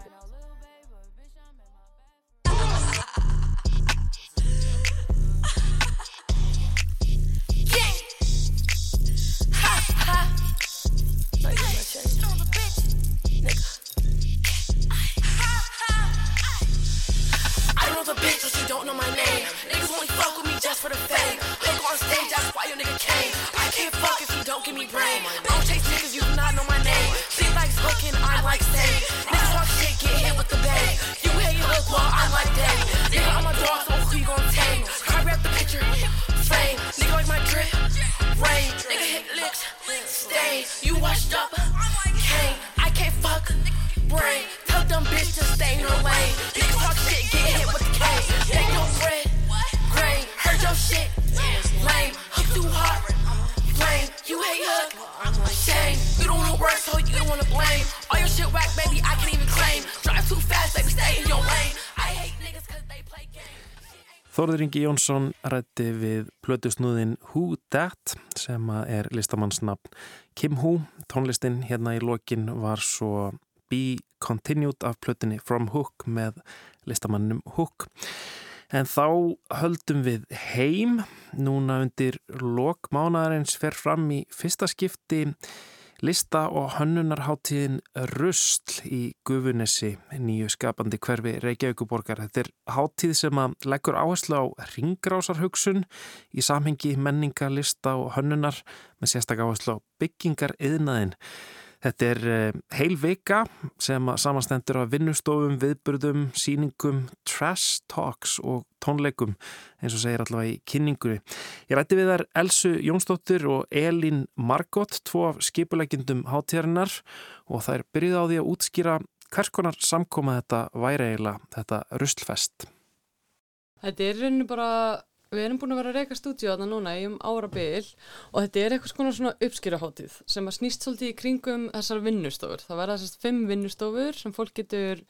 Ingi 64.73 64.87
Jónsson 64.87 65.25
rætti 65.45 65.91
við 66.01 66.29
plötusnúðin 66.41 67.11
Who 67.29 67.59
Dat 67.69 68.15
sem 68.33 68.71
er 68.73 69.05
listamannsnafn 69.13 69.91
Kim 70.33 70.55
Hu. 70.63 70.79
Tónlistin 71.05 71.59
hérna 71.69 71.93
í 71.93 71.99
lokin 72.01 72.47
var 72.57 72.81
svo 72.81 73.35
Be 73.69 73.99
Continued 74.17 74.81
af 74.81 74.97
plötunni 74.97 75.37
From 75.37 75.69
Hook 75.75 76.07
með 76.09 76.39
listamannum 76.89 77.43
Hook. 77.53 77.85
En 78.73 78.89
þá 78.89 79.37
höldum 79.59 80.01
við 80.07 80.25
heim, 80.55 81.03
núna 81.37 81.83
undir 81.85 82.17
lok 82.41 82.89
mánadarins 82.89 83.53
fer 83.53 83.77
fram 83.77 84.09
í 84.09 84.23
fyrsta 84.33 84.65
skipti 84.73 85.27
lista 86.03 86.47
og 86.51 86.73
hönnunarháttíðin 86.77 87.79
Rustl 88.11 88.83
í 88.91 89.01
Gufunessi, 89.27 89.93
nýju 90.19 90.49
skapandi 90.51 90.99
hverfi 90.99 91.37
Reykjavíkuborgar. 91.43 92.19
Þetta 92.25 92.43
er 92.43 92.49
háttíð 92.75 93.13
sem 93.21 93.39
að 93.39 93.55
leggur 93.71 93.95
áherslu 93.95 94.35
á 94.35 94.43
ringrásarhugsun 94.75 95.85
í 96.35 96.43
samhengi 96.43 96.97
menninga, 96.99 97.47
lista 97.47 97.95
og 97.99 98.17
hönnunar 98.17 98.59
með 98.99 99.13
sérstak 99.13 99.43
áherslu 99.45 99.79
á 99.79 99.83
byggingar 100.03 100.57
yðnaðin. 100.59 101.15
Þetta 101.83 102.07
er 102.07 102.21
eh, 102.31 102.59
heil 102.77 102.95
vika 102.99 103.41
sem 103.81 104.07
samanstendur 104.21 104.79
af 104.83 104.91
vinnustofum, 104.93 105.57
viðburðum, 105.59 106.29
síningum, 106.39 107.03
trash 107.27 107.81
talks 107.91 108.37
og 108.39 108.63
tónleikum 108.83 109.33
eins 109.83 109.97
og 109.97 110.03
segir 110.05 110.23
allavega 110.23 110.53
í 110.53 110.61
kynningunni. 110.69 111.19
Ég 111.67 111.79
rætti 111.79 111.99
við 111.99 112.11
þar 112.13 112.25
Elsu 112.39 112.71
Jónsdóttir 112.79 113.47
og 113.51 113.65
Elin 113.71 114.23
Margot, 114.39 115.01
tvo 115.03 115.27
af 115.33 115.43
skipulegjendum 115.43 116.23
hátíðarinnar 116.31 117.01
og 117.51 117.65
það 117.65 117.79
er 117.79 117.87
byrjuð 117.95 118.15
á 118.15 118.23
því 118.31 118.39
að 118.39 118.53
útskýra 118.53 118.99
hvers 119.33 119.51
konar 119.51 119.79
samkoma 119.81 120.37
þetta 120.39 120.61
væri 120.77 121.09
eiginlega, 121.11 121.41
þetta 121.57 121.81
ruslfest. 121.99 122.67
Þetta 123.83 124.05
er 124.07 124.21
rauninu 124.21 124.47
bara, 124.47 124.69
við 125.33 125.45
erum 125.47 125.59
búin 125.61 125.73
að 125.73 125.79
vera 125.81 125.91
að 125.91 125.97
reyka 125.99 126.17
stúdíu 126.17 126.49
þarna 126.51 126.67
núna 126.69 126.93
í 126.99 127.05
um 127.09 127.17
ára 127.21 127.49
bil 127.51 127.85
og 128.31 128.37
þetta 128.43 128.61
er 128.63 128.75
eitthvað 128.75 128.93
svona 128.93 129.13
svona 129.17 129.33
uppskýraháttíð 129.47 130.17
sem 130.35 130.49
að 130.49 130.57
snýst 130.57 130.85
svolítið 130.85 131.11
í 131.11 131.15
kringum 131.19 131.65
þessar 131.73 132.03
vinnustofur. 132.05 132.63
Það 132.63 132.79
verða 132.81 132.97
þessast 132.97 133.23
fimm 133.23 133.41
vinnustofur 133.49 134.19
sem 134.19 134.35
fólk 134.35 134.53
getur 134.59 135.03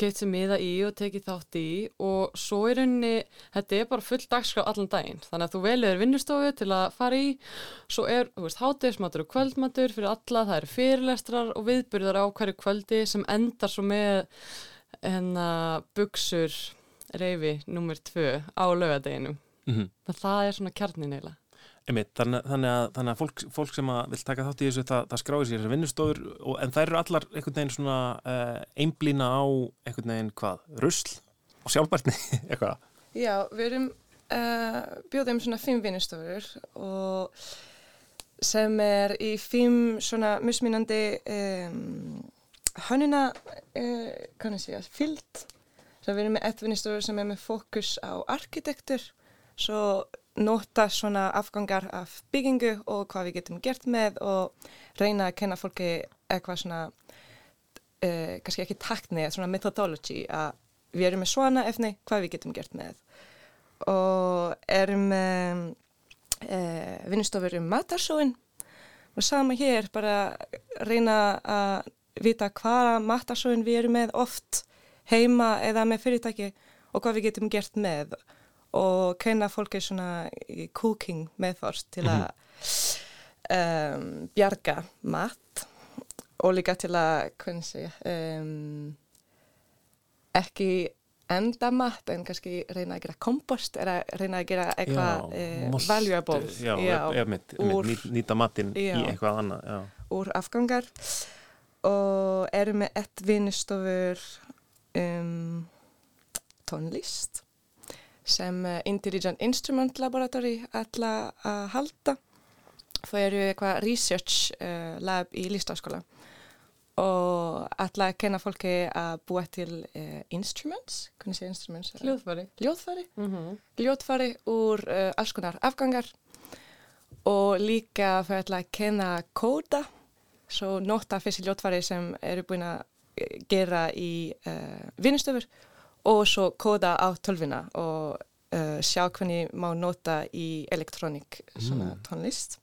keitt 0.00 0.20
sem 0.20 0.32
miða 0.32 0.58
í 0.62 0.72
og 0.86 0.96
tekið 1.00 1.26
þátt 1.28 1.60
í 1.60 1.68
og 2.02 2.38
svo 2.38 2.62
er 2.70 2.80
rauninni, 2.80 3.12
þetta 3.56 3.78
er 3.78 3.90
bara 3.90 4.06
full 4.06 4.22
dagskrá 4.30 4.64
allan 4.66 4.90
daginn. 4.90 5.22
Þannig 5.26 5.46
að 5.48 5.54
þú 5.54 5.62
velur 5.66 6.00
vinnustofu 6.00 6.50
til 6.60 6.70
að 6.74 6.86
fara 6.96 7.20
í, 7.20 7.30
svo 7.90 8.06
er, 8.10 8.32
hátíðismatur 8.60 9.24
og 9.24 9.30
kvöldmatur 9.34 9.94
fyrir 9.94 10.10
alla, 10.10 10.46
það 10.48 10.58
eru 10.58 10.72
fyrirlestrar 10.74 11.54
og 11.56 11.68
viðbyrðar 11.68 12.20
á 12.20 12.24
hverju 12.28 12.58
kvöldi 12.60 13.04
sem 13.08 13.24
endar 13.30 13.72
svo 13.72 13.86
með 13.86 14.26
hennar 15.06 15.86
buksur 15.96 16.52
reyfi 17.20 17.60
nummer 17.66 17.96
tvö 17.96 18.40
á 18.54 18.64
lögadeginum. 18.74 19.38
Mm 19.66 19.74
-hmm. 19.76 20.14
það 20.24 20.46
er 20.46 20.52
svona 20.52 20.70
kjarnin 20.70 21.12
eiginlega 21.12 21.36
Einmitt, 21.88 22.10
þannig, 22.18 22.44
þannig 22.46 22.70
að, 22.70 22.84
þannig 22.96 23.12
að 23.12 23.20
fólk, 23.20 23.42
fólk 23.54 23.72
sem 23.74 23.90
að 23.90 24.12
vil 24.12 24.20
taka 24.28 24.44
þátt 24.46 24.60
í 24.62 24.66
þessu, 24.68 24.84
það, 24.90 25.06
það 25.10 25.22
skráir 25.22 25.46
sér 25.48 25.58
þessar 25.58 25.72
vinnustofur, 25.72 26.20
og, 26.38 26.58
en 26.62 26.74
þær 26.76 26.82
eru 26.84 26.98
allar 27.00 27.26
einhvern 27.30 27.56
veginn 27.56 27.72
svona 27.74 27.96
uh, 28.20 28.60
einblýna 28.84 29.26
á 29.26 29.44
einhvern 29.88 30.12
veginn 30.12 30.30
hvað, 30.40 30.62
rusl 30.84 31.16
og 31.64 31.74
sjálfbærtni, 31.74 32.14
eitthvað. 32.50 32.86
Já, 33.16 33.34
við 33.56 33.64
erum 33.66 33.88
uh, 33.90 34.80
bjóðum 35.10 35.42
svona 35.42 35.60
fimm 35.62 35.82
vinnustofur 35.84 36.50
og 36.78 37.40
sem 38.50 38.76
er 38.84 39.16
í 39.20 39.32
fimm 39.40 39.98
svona 40.04 40.36
musminandi 40.44 41.00
um, 41.32 42.20
hönnuna, 42.90 43.24
uh, 43.32 44.10
kannu 44.40 44.60
segja, 44.62 44.84
fyllt. 44.84 45.46
Svo 46.00 46.14
við 46.14 46.26
erum 46.26 46.38
með 46.38 46.46
ett 46.48 46.62
vinnustofur 46.64 47.02
sem 47.04 47.18
er 47.20 47.32
með 47.32 47.42
fókus 47.42 47.96
á 48.04 48.20
arkitektur, 48.30 49.02
svo 49.60 49.82
nota 50.40 50.88
svona 50.88 51.30
afgangar 51.36 51.88
af 51.92 52.20
byggingu 52.32 52.78
og 52.86 53.08
hvað 53.10 53.28
við 53.28 53.36
getum 53.40 53.60
gert 53.62 53.86
með 53.90 54.20
og 54.24 54.70
reyna 55.00 55.28
að 55.28 55.36
kenna 55.42 55.58
fólki 55.58 55.90
eitthvað 56.30 56.62
svona, 56.62 56.80
uh, 56.88 58.34
kannski 58.44 58.64
ekki 58.64 58.78
takni, 58.80 59.26
svona 59.30 59.50
methodology 59.50 60.22
að 60.28 60.56
við 60.94 61.10
erum 61.10 61.24
með 61.24 61.32
svona 61.32 61.66
efni, 61.70 61.94
hvað 62.08 62.24
við 62.24 62.34
getum 62.36 62.54
gert 62.56 62.74
með. 62.74 62.96
Og 63.90 64.56
erum 64.68 65.06
með 65.10 65.62
uh, 66.46 66.96
vinnustofur 67.10 67.58
um 67.60 67.68
matarsóin 67.70 68.34
og 69.16 69.24
sama 69.26 69.56
hér 69.58 69.90
bara 69.92 70.36
reyna 70.86 71.20
að 71.42 71.90
vita 72.22 72.50
hvaða 72.54 72.98
matarsóin 73.02 73.64
við 73.66 73.82
erum 73.82 73.96
með 73.98 74.12
oft 74.14 74.64
heima 75.10 75.58
eða 75.66 75.86
með 75.88 76.04
fyrirtæki 76.04 76.52
og 76.94 77.02
hvað 77.02 77.16
við 77.18 77.26
getum 77.30 77.50
gert 77.50 77.76
með. 77.76 78.14
og 78.14 78.39
kenna 79.18 79.48
fólki 79.50 79.80
svona 79.82 80.28
cooking 80.76 81.28
methods 81.42 81.84
til 81.90 82.06
að 82.10 82.28
um, 83.50 84.06
bjarga 84.34 84.82
mat 85.02 85.66
og 86.40 86.54
líka 86.56 86.76
til 86.78 86.94
að 86.96 87.30
segja 87.66 87.90
um, 88.06 88.92
ekki 90.36 90.70
enda 91.30 91.70
mat 91.74 92.10
en 92.10 92.24
kannski 92.26 92.64
reyna 92.74 92.96
að 92.96 93.04
gera 93.04 93.18
kompost 93.22 93.76
eða 93.78 94.00
reyna 94.18 94.40
að 94.40 94.48
gera 94.50 94.68
eitthvað 94.74 95.34
uh, 95.34 95.76
valuable. 95.86 96.40
Já, 96.58 96.74
já, 96.82 96.96
já 97.14 97.24
mitt, 97.26 97.54
úr, 97.58 97.86
mitt, 97.86 98.06
nýta 98.10 98.38
matinn 98.38 98.72
í 98.74 98.88
eitthvað 98.94 99.42
annað 99.44 99.68
úr 100.14 100.32
afgangar. 100.34 100.88
Og 101.86 102.48
erum 102.52 102.82
með 102.82 102.98
ett 103.02 103.22
vinnustofur 103.24 104.24
um 105.00 105.68
tónlist 106.68 107.44
sem 108.30 108.64
Intelligent 108.88 109.40
Instrument 109.42 109.98
Laboratory 109.98 110.60
ætla 110.76 111.32
að 111.46 111.62
halda. 111.74 112.16
Það 113.00 113.26
eru 113.26 113.42
eitthvað 113.46 113.82
research 113.84 114.50
uh, 114.60 114.96
lab 115.00 115.30
í 115.32 115.46
listaskóla 115.52 116.02
og 117.00 117.68
ætla 117.80 118.10
að 118.10 118.16
kenna 118.20 118.40
fólki 118.42 118.72
að 118.92 119.22
búa 119.30 119.44
til 119.48 119.70
uh, 119.96 120.18
instruments, 120.36 121.06
hvernig 121.20 121.38
sé 121.38 121.48
instruments? 121.48 121.94
Ljóðfari. 122.04 122.44
Ljóðfari, 122.60 123.06
mm 123.16 123.30
-hmm. 123.30 123.54
ljóðfari 123.80 124.28
úr 124.52 124.84
uh, 124.84 125.12
alls 125.16 125.32
konar 125.32 125.56
afgangar 125.62 126.10
og 127.24 127.60
líka 127.60 128.22
fyrir 128.24 128.44
ætla 128.44 128.60
að 128.60 128.70
kenna 128.72 129.22
kóda, 129.32 129.84
svo 130.48 130.80
nota 130.80 131.20
þessi 131.20 131.46
ljóðfari 131.46 131.80
sem 131.82 132.14
eru 132.22 132.42
búin 132.42 132.62
að 132.62 132.82
gera 133.48 133.90
í 133.92 134.32
vinnustöfur 134.96 135.44
og 136.04 136.26
svo 136.28 136.50
kóda 136.56 136.96
á 136.96 137.08
tölvina 137.20 137.64
og 137.74 138.16
uh, 138.54 138.78
sjá 138.80 139.08
hvernig 139.08 139.52
má 139.52 139.72
nota 139.74 140.22
í 140.32 140.66
elektrónik 140.72 141.42
svona 141.58 141.94
mm. 141.94 142.02
tónlist. 142.08 142.58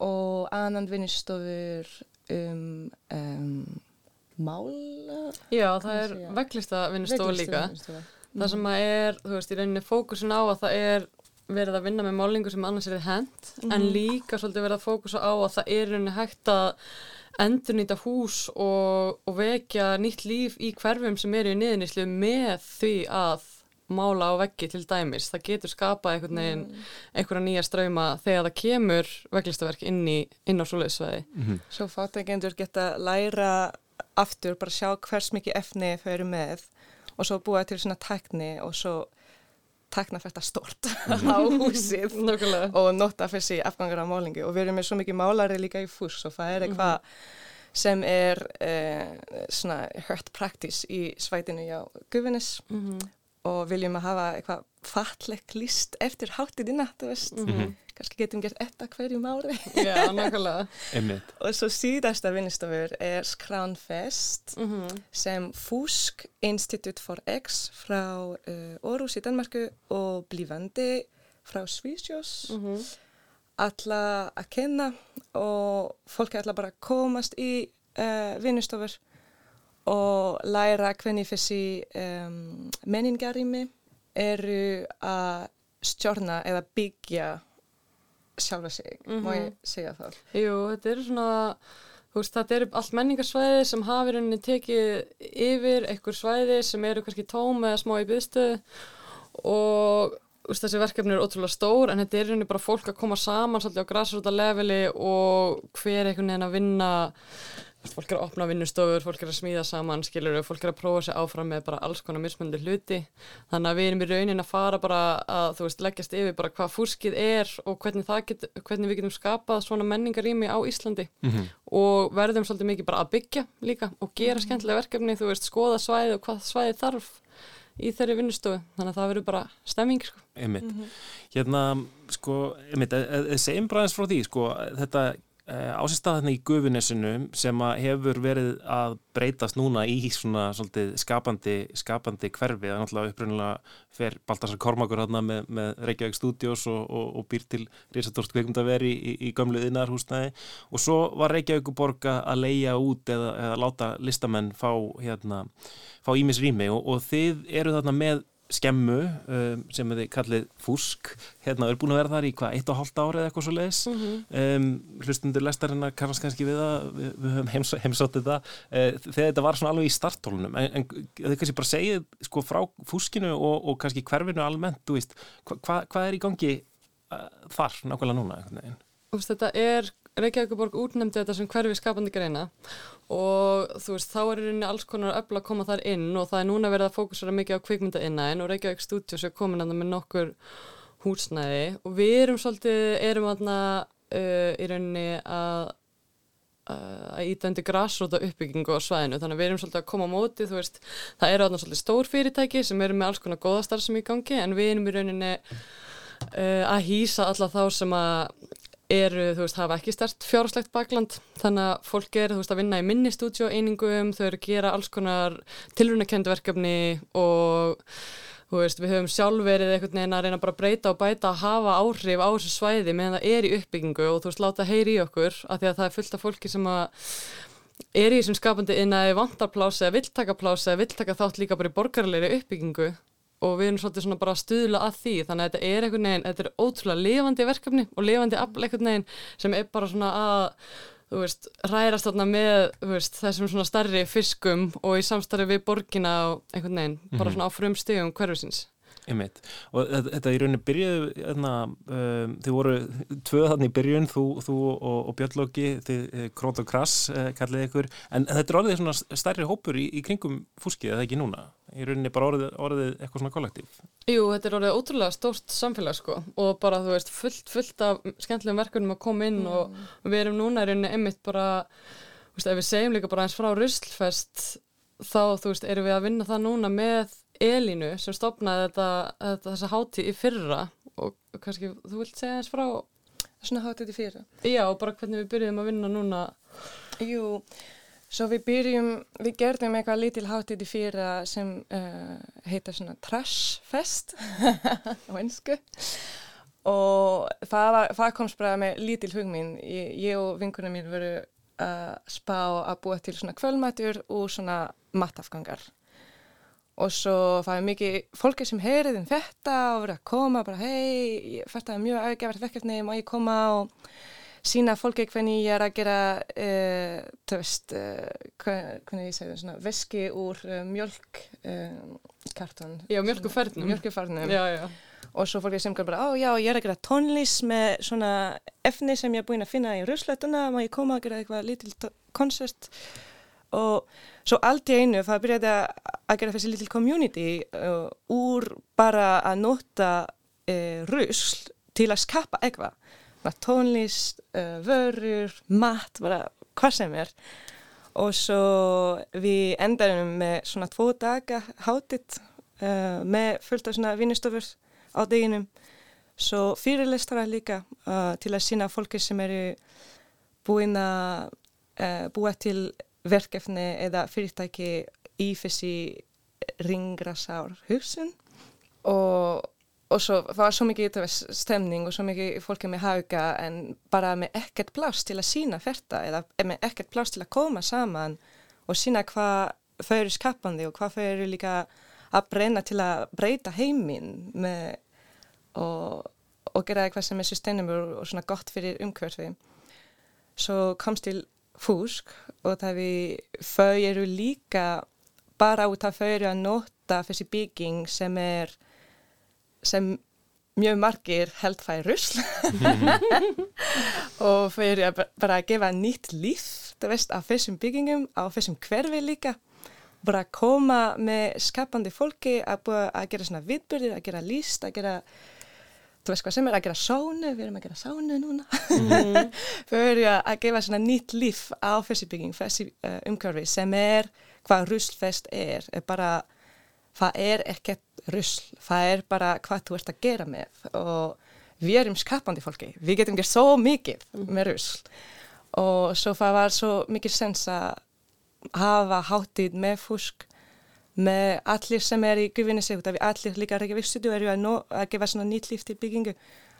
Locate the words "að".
8.70-8.84, 10.40-10.58, 11.76-11.86, 14.78-14.86, 15.34-15.54, 16.48-16.68, 23.20-23.48, 53.96-54.06, 74.36-74.48, 85.02-85.48, 102.90-102.98, 106.48-106.56, 108.18-108.26, 109.30-109.38, 110.72-110.80, 113.70-113.78, 114.42-114.50, 115.24-115.54, 123.00-123.10, 128.92-128.98, 138.70-138.92, 152.22-152.44, 161.94-162.00, 185.38-185.46, 186.88-186.96, 189.62-189.72, 195.24-195.76, 196.70-197.28, 199.36-199.40, 199.80-199.88, 206.70-206.86, 207.96-208.59, 211.68-211.86, 212.54-212.60, 214.40-214.48, 220.16-220.24, 220.56-220.62, 221.30-221.42, 225.70-225.78, 226.66-227.06, 234.36-234.42, 234.86-234.96, 235.44-235.50, 240.20-240.42, 268.96-269.02, 275.96-276.06, 285.62-285.68, 301.60-301.94, 302.66-302.82, 309.98-310.06, 315.64-315.74, 326.60-326.64, 329.42-329.52, 330.98-331.04, 335.52-336.18, 339.26-339.42, 341.90-342.02, 358.34-358.44, 360.78-361.30, 375.20-375.28, 377.24-377.32, 382.10-382.30, 382.82-383.04, 396.30-396.40, 405.38-405.46, 410.24-410.30, 412.40-412.70, 412.88-413.10, 413.96-414.04, 414.64-414.76, 416.56-416.64, 417.58-417.64, 420.32-420.40, 429.92-430.00, 437.50-437.80, 444.32-444.46, 444.70-444.88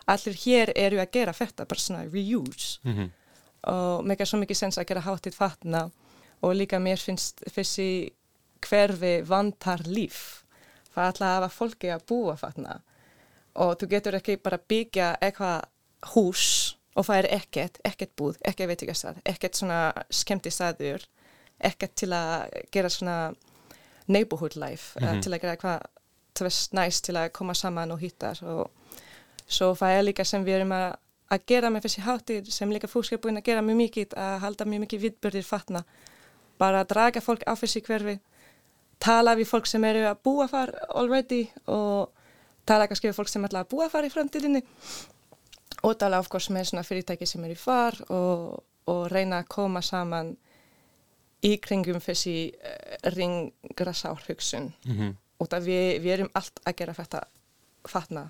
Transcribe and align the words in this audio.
allir 0.06 0.38
hér 0.44 0.72
eru 0.76 1.00
að 1.00 1.10
gera 1.12 1.32
þetta, 1.32 1.66
bara 1.66 1.80
svona 1.80 2.04
reuse. 2.04 2.78
Mm 2.84 2.94
-hmm. 2.96 3.10
og 3.72 4.04
mér 4.04 4.20
er 4.20 4.26
svo 4.26 4.38
mikið 4.38 4.56
sens 4.56 4.78
að 4.78 4.88
gera 4.88 5.00
háttið 5.00 5.34
fatna. 5.34 5.90
Og 6.40 6.54
líka 6.54 6.78
mér 6.78 6.96
finnst 6.96 7.42
þessi 7.54 8.12
hverfi 8.60 9.22
vantar 9.28 9.80
líf, 9.86 10.44
það 10.94 11.02
er 11.02 11.06
alltaf 11.06 11.26
að 11.26 11.34
hafa 11.34 11.48
fólki 11.48 11.88
að 11.88 12.06
búa 12.06 12.36
fatna 12.36 12.80
og 13.58 13.76
þú 13.80 13.88
getur 13.90 14.18
ekki 14.18 14.38
bara 14.42 14.58
byggja 14.58 15.14
eitthvað 15.20 15.66
hús 16.14 16.46
og 16.98 17.06
það 17.06 17.22
er 17.22 17.28
ekkert, 17.36 17.78
ekkert 17.86 18.12
búð, 18.18 18.38
ekkert 18.46 18.70
veitikastað, 18.72 19.20
ekkert 19.28 19.58
svona 19.58 19.80
skemmti 20.10 20.52
staður, 20.52 21.04
ekkert 21.58 21.94
til 21.98 22.10
að 22.14 22.56
gera 22.72 22.90
svona 22.92 23.16
neighborhood 24.10 24.56
life 24.58 24.98
mm 24.98 25.06
-hmm. 25.06 25.22
til 25.22 25.32
að 25.32 25.40
gera 25.40 25.54
eitthvað 25.56 25.80
næst 26.72 27.04
til 27.04 27.16
að 27.16 27.32
koma 27.32 27.54
saman 27.54 27.90
og 27.90 27.98
hitta 27.98 28.32
og 28.42 28.70
svo 29.48 29.74
það 29.74 29.98
er 29.98 30.02
líka 30.02 30.24
sem 30.24 30.44
við 30.44 30.60
erum 30.60 30.72
að, 30.72 30.94
að 31.30 31.46
gera 31.46 31.70
með 31.70 31.86
þessi 31.86 32.04
hátir 32.06 32.50
sem 32.50 32.70
líka 32.70 32.88
fólk 32.88 33.12
er 33.12 33.18
búin 33.18 33.40
að 33.40 33.48
gera 33.50 33.62
mjög 33.62 33.76
mikið 33.76 34.16
að 34.16 34.38
halda 34.44 34.64
mjög 34.64 34.80
mikið 34.80 35.02
viðbörðir 35.04 35.46
fatna. 35.46 35.84
Bara 36.58 36.80
að 36.80 36.88
draga 36.94 37.20
fólk 37.20 37.42
á 37.46 37.54
þessi 37.54 37.82
hverfi 37.82 38.18
tala 39.00 39.34
við 39.38 39.48
fólk 39.48 39.66
sem 39.66 39.84
eru 39.84 40.04
að 40.10 40.20
búa 40.24 40.46
þar 40.50 40.74
already 40.88 41.46
og 41.66 42.10
tala 42.68 42.86
kannski 42.86 43.08
við 43.08 43.16
fólk 43.16 43.32
sem 43.32 43.44
ætla 43.44 43.64
að 43.64 43.72
búa 43.72 43.88
þar 43.88 44.06
í 44.06 44.12
framtíðinni. 44.12 44.62
Og 45.82 45.96
tala 45.98 46.20
of 46.20 46.28
course 46.28 46.52
með 46.52 46.70
svona 46.70 46.84
fyrirtæki 46.84 47.26
sem 47.26 47.44
eru 47.44 47.56
í 47.56 47.60
far 47.60 47.96
og, 48.12 48.60
og 48.90 49.06
reyna 49.10 49.40
að 49.40 49.50
koma 49.56 49.82
saman 49.82 50.34
í 51.46 51.56
kringum 51.62 52.00
þessi 52.04 52.36
uh, 52.52 53.10
ringrasárhugsun 53.16 54.72
mm 54.84 54.96
-hmm. 54.96 55.12
og 55.38 55.52
það 55.52 55.68
við, 55.70 55.84
við 56.04 56.16
erum 56.16 56.32
allt 56.34 56.60
að 56.64 56.76
gera 56.82 56.96
þetta 56.96 57.26
fatna. 57.88 58.26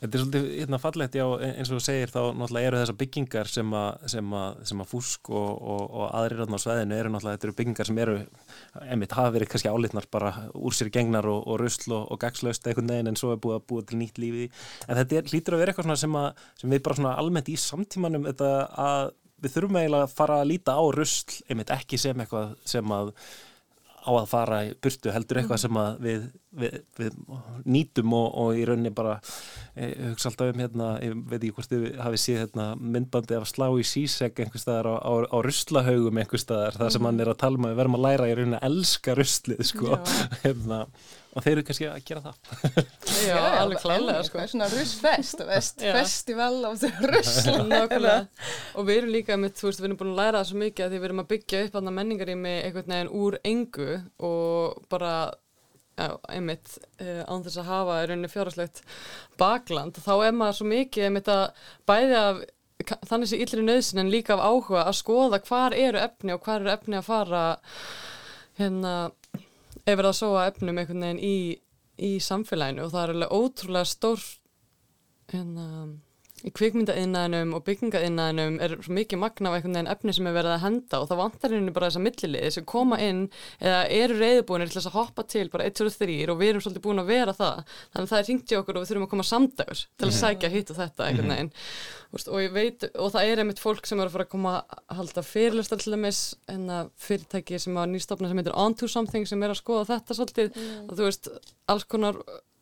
Þetta 0.00 0.08
er 0.08 0.20
svolítið 0.20 0.46
hérna, 0.58 0.78
fallegt, 0.80 1.16
já, 1.16 1.24
eins 1.46 1.70
og 1.70 1.78
þú 1.78 1.84
segir 1.86 2.10
þá 2.12 2.20
náttúrulega 2.36 2.68
eru 2.68 2.80
þessar 2.82 2.98
byggingar 3.00 3.50
sem 3.50 3.72
að, 3.78 4.04
sem 4.12 4.34
að, 4.36 4.58
sem 4.68 4.82
að 4.84 4.90
fúsk 4.90 5.30
og, 5.32 5.62
og, 5.72 5.82
og 5.88 6.04
aðrir 6.18 6.42
á 6.44 6.58
sveðinu 6.60 6.98
eru 6.98 7.12
náttúrulega, 7.14 7.38
þetta 7.38 7.48
eru 7.48 7.56
byggingar 7.60 7.88
sem 7.88 8.02
eru 8.04 8.18
einmitt 8.82 9.16
hafa 9.16 9.32
verið 9.36 9.52
kannski 9.54 9.72
álitnar 9.72 10.08
bara 10.12 10.34
úr 10.52 10.76
sér 10.76 10.92
gengnar 10.92 11.28
og, 11.32 11.40
og 11.48 11.60
rusl 11.62 11.96
og 11.96 12.20
gagslaust 12.20 12.68
einhvern 12.68 12.92
veginn 12.92 13.12
en 13.12 13.20
svo 13.20 13.32
er 13.32 13.40
búið 13.40 13.58
að 13.58 13.66
búið 13.72 13.88
til 13.88 14.02
nýtt 14.02 14.20
lífi 14.20 14.46
en 14.86 15.00
þetta 15.00 15.18
er, 15.18 15.32
hlýtur 15.32 15.56
að 15.56 15.64
vera 15.64 15.74
eitthvað 15.74 16.00
sem, 16.04 16.20
að, 16.20 16.46
sem 16.60 16.76
við 16.76 16.84
bara 16.84 17.00
svona 17.00 17.16
almennt 17.22 17.52
í 17.52 17.58
samtímanum 17.60 18.28
þetta 18.28 18.52
að 18.84 19.12
við 19.42 19.54
þurfum 19.56 19.78
eiginlega 19.80 20.06
að 20.08 20.14
fara 20.18 20.40
að 20.42 20.50
líta 20.52 20.76
á 20.78 20.82
rusl, 20.94 21.40
einmitt 21.50 21.72
ekki 21.74 21.98
sem 21.98 22.20
eitthvað 22.22 22.54
sem 22.64 22.94
að 22.94 23.12
á 24.02 24.10
að 24.18 24.26
fara 24.32 24.56
í 24.66 24.72
burtu 24.82 25.12
heldur 25.14 25.38
eitthvað 25.38 25.58
Mhm. 25.58 25.62
sem 25.62 25.76
að 25.78 25.98
við, 26.02 26.22
við, 26.58 26.78
við 26.98 27.12
nýtum 27.66 28.14
og, 28.18 28.28
og 28.34 28.56
í 28.58 28.64
rauninni 28.66 28.90
bara 28.94 29.20
e, 29.76 29.88
hugsa 30.10 30.28
alltaf 30.30 30.52
um 30.52 30.60
hérna, 30.62 30.88
ég 31.04 31.14
veit 31.30 31.38
ekki 31.42 31.54
hvort 31.56 31.70
þið 31.72 31.86
hafið 32.04 32.22
séð 32.24 32.40
hérna, 32.42 32.66
myndbandi 32.76 33.38
af 33.38 33.48
slá 33.48 33.66
í 33.80 33.86
síseg 33.88 34.42
einhver 34.44 34.60
staðar 34.62 34.90
á, 34.92 34.94
á, 35.00 35.12
á 35.32 35.36
ruslahaugum 35.46 36.20
einhver 36.22 36.42
staðar, 36.42 36.76
það 36.76 36.90
sem 36.96 37.02
Mhm. 37.02 37.06
hann 37.10 37.20
er 37.26 37.32
að 37.32 37.40
tala 37.42 37.56
um 37.58 37.64
að 37.66 37.72
við 37.72 37.80
verðum 37.82 37.98
að 38.00 38.06
læra 38.08 38.28
í 38.28 38.36
rauninni 38.36 38.60
að 38.60 38.68
elska 38.70 39.14
ruslið 39.16 39.62
sko. 39.70 39.98
hérna, 40.44 40.80
og 41.32 41.42
þeir 41.46 41.52
eru 41.56 41.62
kannski 41.64 41.86
að 41.88 42.04
gera 42.04 42.20
það 42.20 42.34
Já, 43.28 43.36
alveg 43.62 43.78
klálega 43.80 44.24
sko. 44.28 44.42
Svona 44.52 44.68
russfest, 44.68 45.40
veist, 45.48 45.80
Já. 45.80 45.92
festival 45.96 46.58
rusl. 46.68 47.56
Nákvæmlega. 47.72 48.26
og 48.76 48.86
við 48.88 48.98
erum 49.00 49.14
líka 49.16 49.38
með, 49.40 49.54
þú 49.56 49.70
veist, 49.70 49.80
við 49.80 49.88
erum 49.88 50.00
búin 50.02 50.12
að 50.12 50.20
læra 50.20 50.42
það 50.42 50.50
svo 50.50 50.60
mikið 50.62 50.84
að 50.84 50.92
því 50.92 51.00
við 51.00 51.08
erum 51.08 51.22
að 51.24 51.30
byggja 51.32 51.62
upp 51.68 51.78
aðna 51.80 51.94
menningarými 52.00 52.54
einhvern 52.66 52.92
veginn 52.92 53.14
úr 53.22 53.38
engu 53.48 53.88
og 54.28 54.82
bara 54.92 55.14
já, 55.98 56.08
einmitt, 56.32 56.78
uh, 57.00 57.22
án 57.28 57.44
þess 57.44 57.60
að 57.62 57.70
hafa 57.70 58.00
í 58.00 58.08
rauninni 58.08 58.32
fjárhagslegt 58.32 58.82
bakland 59.40 60.00
þá 60.02 60.12
er 60.16 60.36
maður 60.36 60.58
svo 60.60 60.68
mikið 60.72 61.08
einmitt 61.08 61.30
að 61.32 61.46
bæði 61.88 62.18
af 62.18 62.42
þannig 63.06 63.30
sé 63.30 63.38
illri 63.42 63.64
nöðsin 63.64 64.02
en 64.02 64.12
líka 64.12 64.34
af 64.36 64.42
áhuga 64.42 64.86
að 64.86 64.98
skoða 64.98 65.42
hvar 65.46 65.76
eru 65.76 66.00
efni 66.02 66.34
og 66.34 66.42
hvar 66.46 66.62
eru 66.62 66.72
efni 66.72 66.98
að 66.98 67.08
fara 67.08 67.42
hérna 68.58 68.94
ef 69.82 69.96
verða 69.96 70.12
að 70.12 70.18
sóa 70.18 70.46
efnum 70.50 70.78
einhvern 70.78 71.04
veginn 71.06 71.22
í, 71.22 71.36
í 71.98 72.12
samfélaginu 72.22 72.86
og 72.86 72.94
það 72.94 73.04
er 73.04 73.14
alveg 73.14 73.36
ótrúlega 73.38 73.90
stór 73.92 74.24
hérna 75.32 75.66
í 76.42 76.50
kvikmyndainnaðinum 76.50 77.52
og 77.54 77.64
byggingainnaðinum 77.66 78.56
er 78.64 78.74
svo 78.82 78.94
mikið 78.96 79.18
magna 79.22 79.50
af 79.50 79.56
einhvern 79.58 79.76
veginn 79.76 79.90
efni 79.92 80.14
sem 80.16 80.26
er 80.26 80.34
verið 80.36 80.54
að 80.56 80.62
henda 80.64 81.00
og 81.02 81.08
það 81.10 81.20
vantar 81.22 81.54
henni 81.54 81.74
bara 81.76 81.88
þessa 81.90 82.02
milliliði 82.02 82.50
sem 82.56 82.64
koma 82.72 82.98
inn 83.00 83.22
eða 83.60 83.80
eru 83.98 84.18
reyðbúinir 84.18 84.68
til 84.72 84.80
þess 84.80 84.90
að 84.90 84.98
hoppa 84.98 85.22
til 85.30 85.48
bara 85.52 85.64
1, 85.70 85.78
2, 85.78 85.88
3 86.02 86.18
og 86.32 86.38
við 86.42 86.48
erum 86.52 86.64
svolítið 86.66 86.84
búin 86.88 87.02
að 87.02 87.10
vera 87.12 87.32
það 87.38 87.62
þannig 87.64 88.02
að 88.02 88.12
það 88.12 88.18
er 88.22 88.28
ringt 88.32 88.52
í 88.52 88.58
okkur 88.60 88.76
og 88.76 88.82
við 88.84 88.90
þurfum 88.92 89.06
að 89.06 89.12
koma 89.14 89.28
samdagur 89.30 89.82
til 89.82 90.06
að 90.06 90.12
Mhm. 90.12 90.20
sækja 90.22 90.52
hitt 90.56 90.70
og 90.70 90.76
þetta 90.76 91.06
einhvern 91.08 91.28
Mhm. 91.28 91.36
veginn 91.36 91.52
og 92.12 92.40
ég 92.42 92.52
veit, 92.52 92.84
og 93.00 93.12
það 93.12 93.24
er 93.24 93.38
einmitt 93.40 93.58
fólk 93.62 93.86
sem 93.86 93.98
er 94.00 94.06
að 94.06 94.12
fara 94.12 94.24
að 94.24 94.28
koma 94.28 94.64
að 94.68 94.96
halda 94.96 95.22
fyrirlustar 95.24 95.78
til 95.80 95.92
dæmis 95.94 96.34
en 96.48 96.66
að 96.68 96.90
fyrirtæki 97.00 97.58
sem 97.58 97.74
var 97.74 97.86
nýstofna 97.86 98.28
sem 98.28 98.36
heitir 98.36 98.52
Onto 98.54 98.86
Something 98.86 99.24
sem 99.26 99.42
er 99.42 99.48
að 99.48 99.62
skoða 99.62 99.86
þetta 99.96 100.12
svolítið 100.18 100.52
Mm. 100.52 100.90
og 100.90 100.96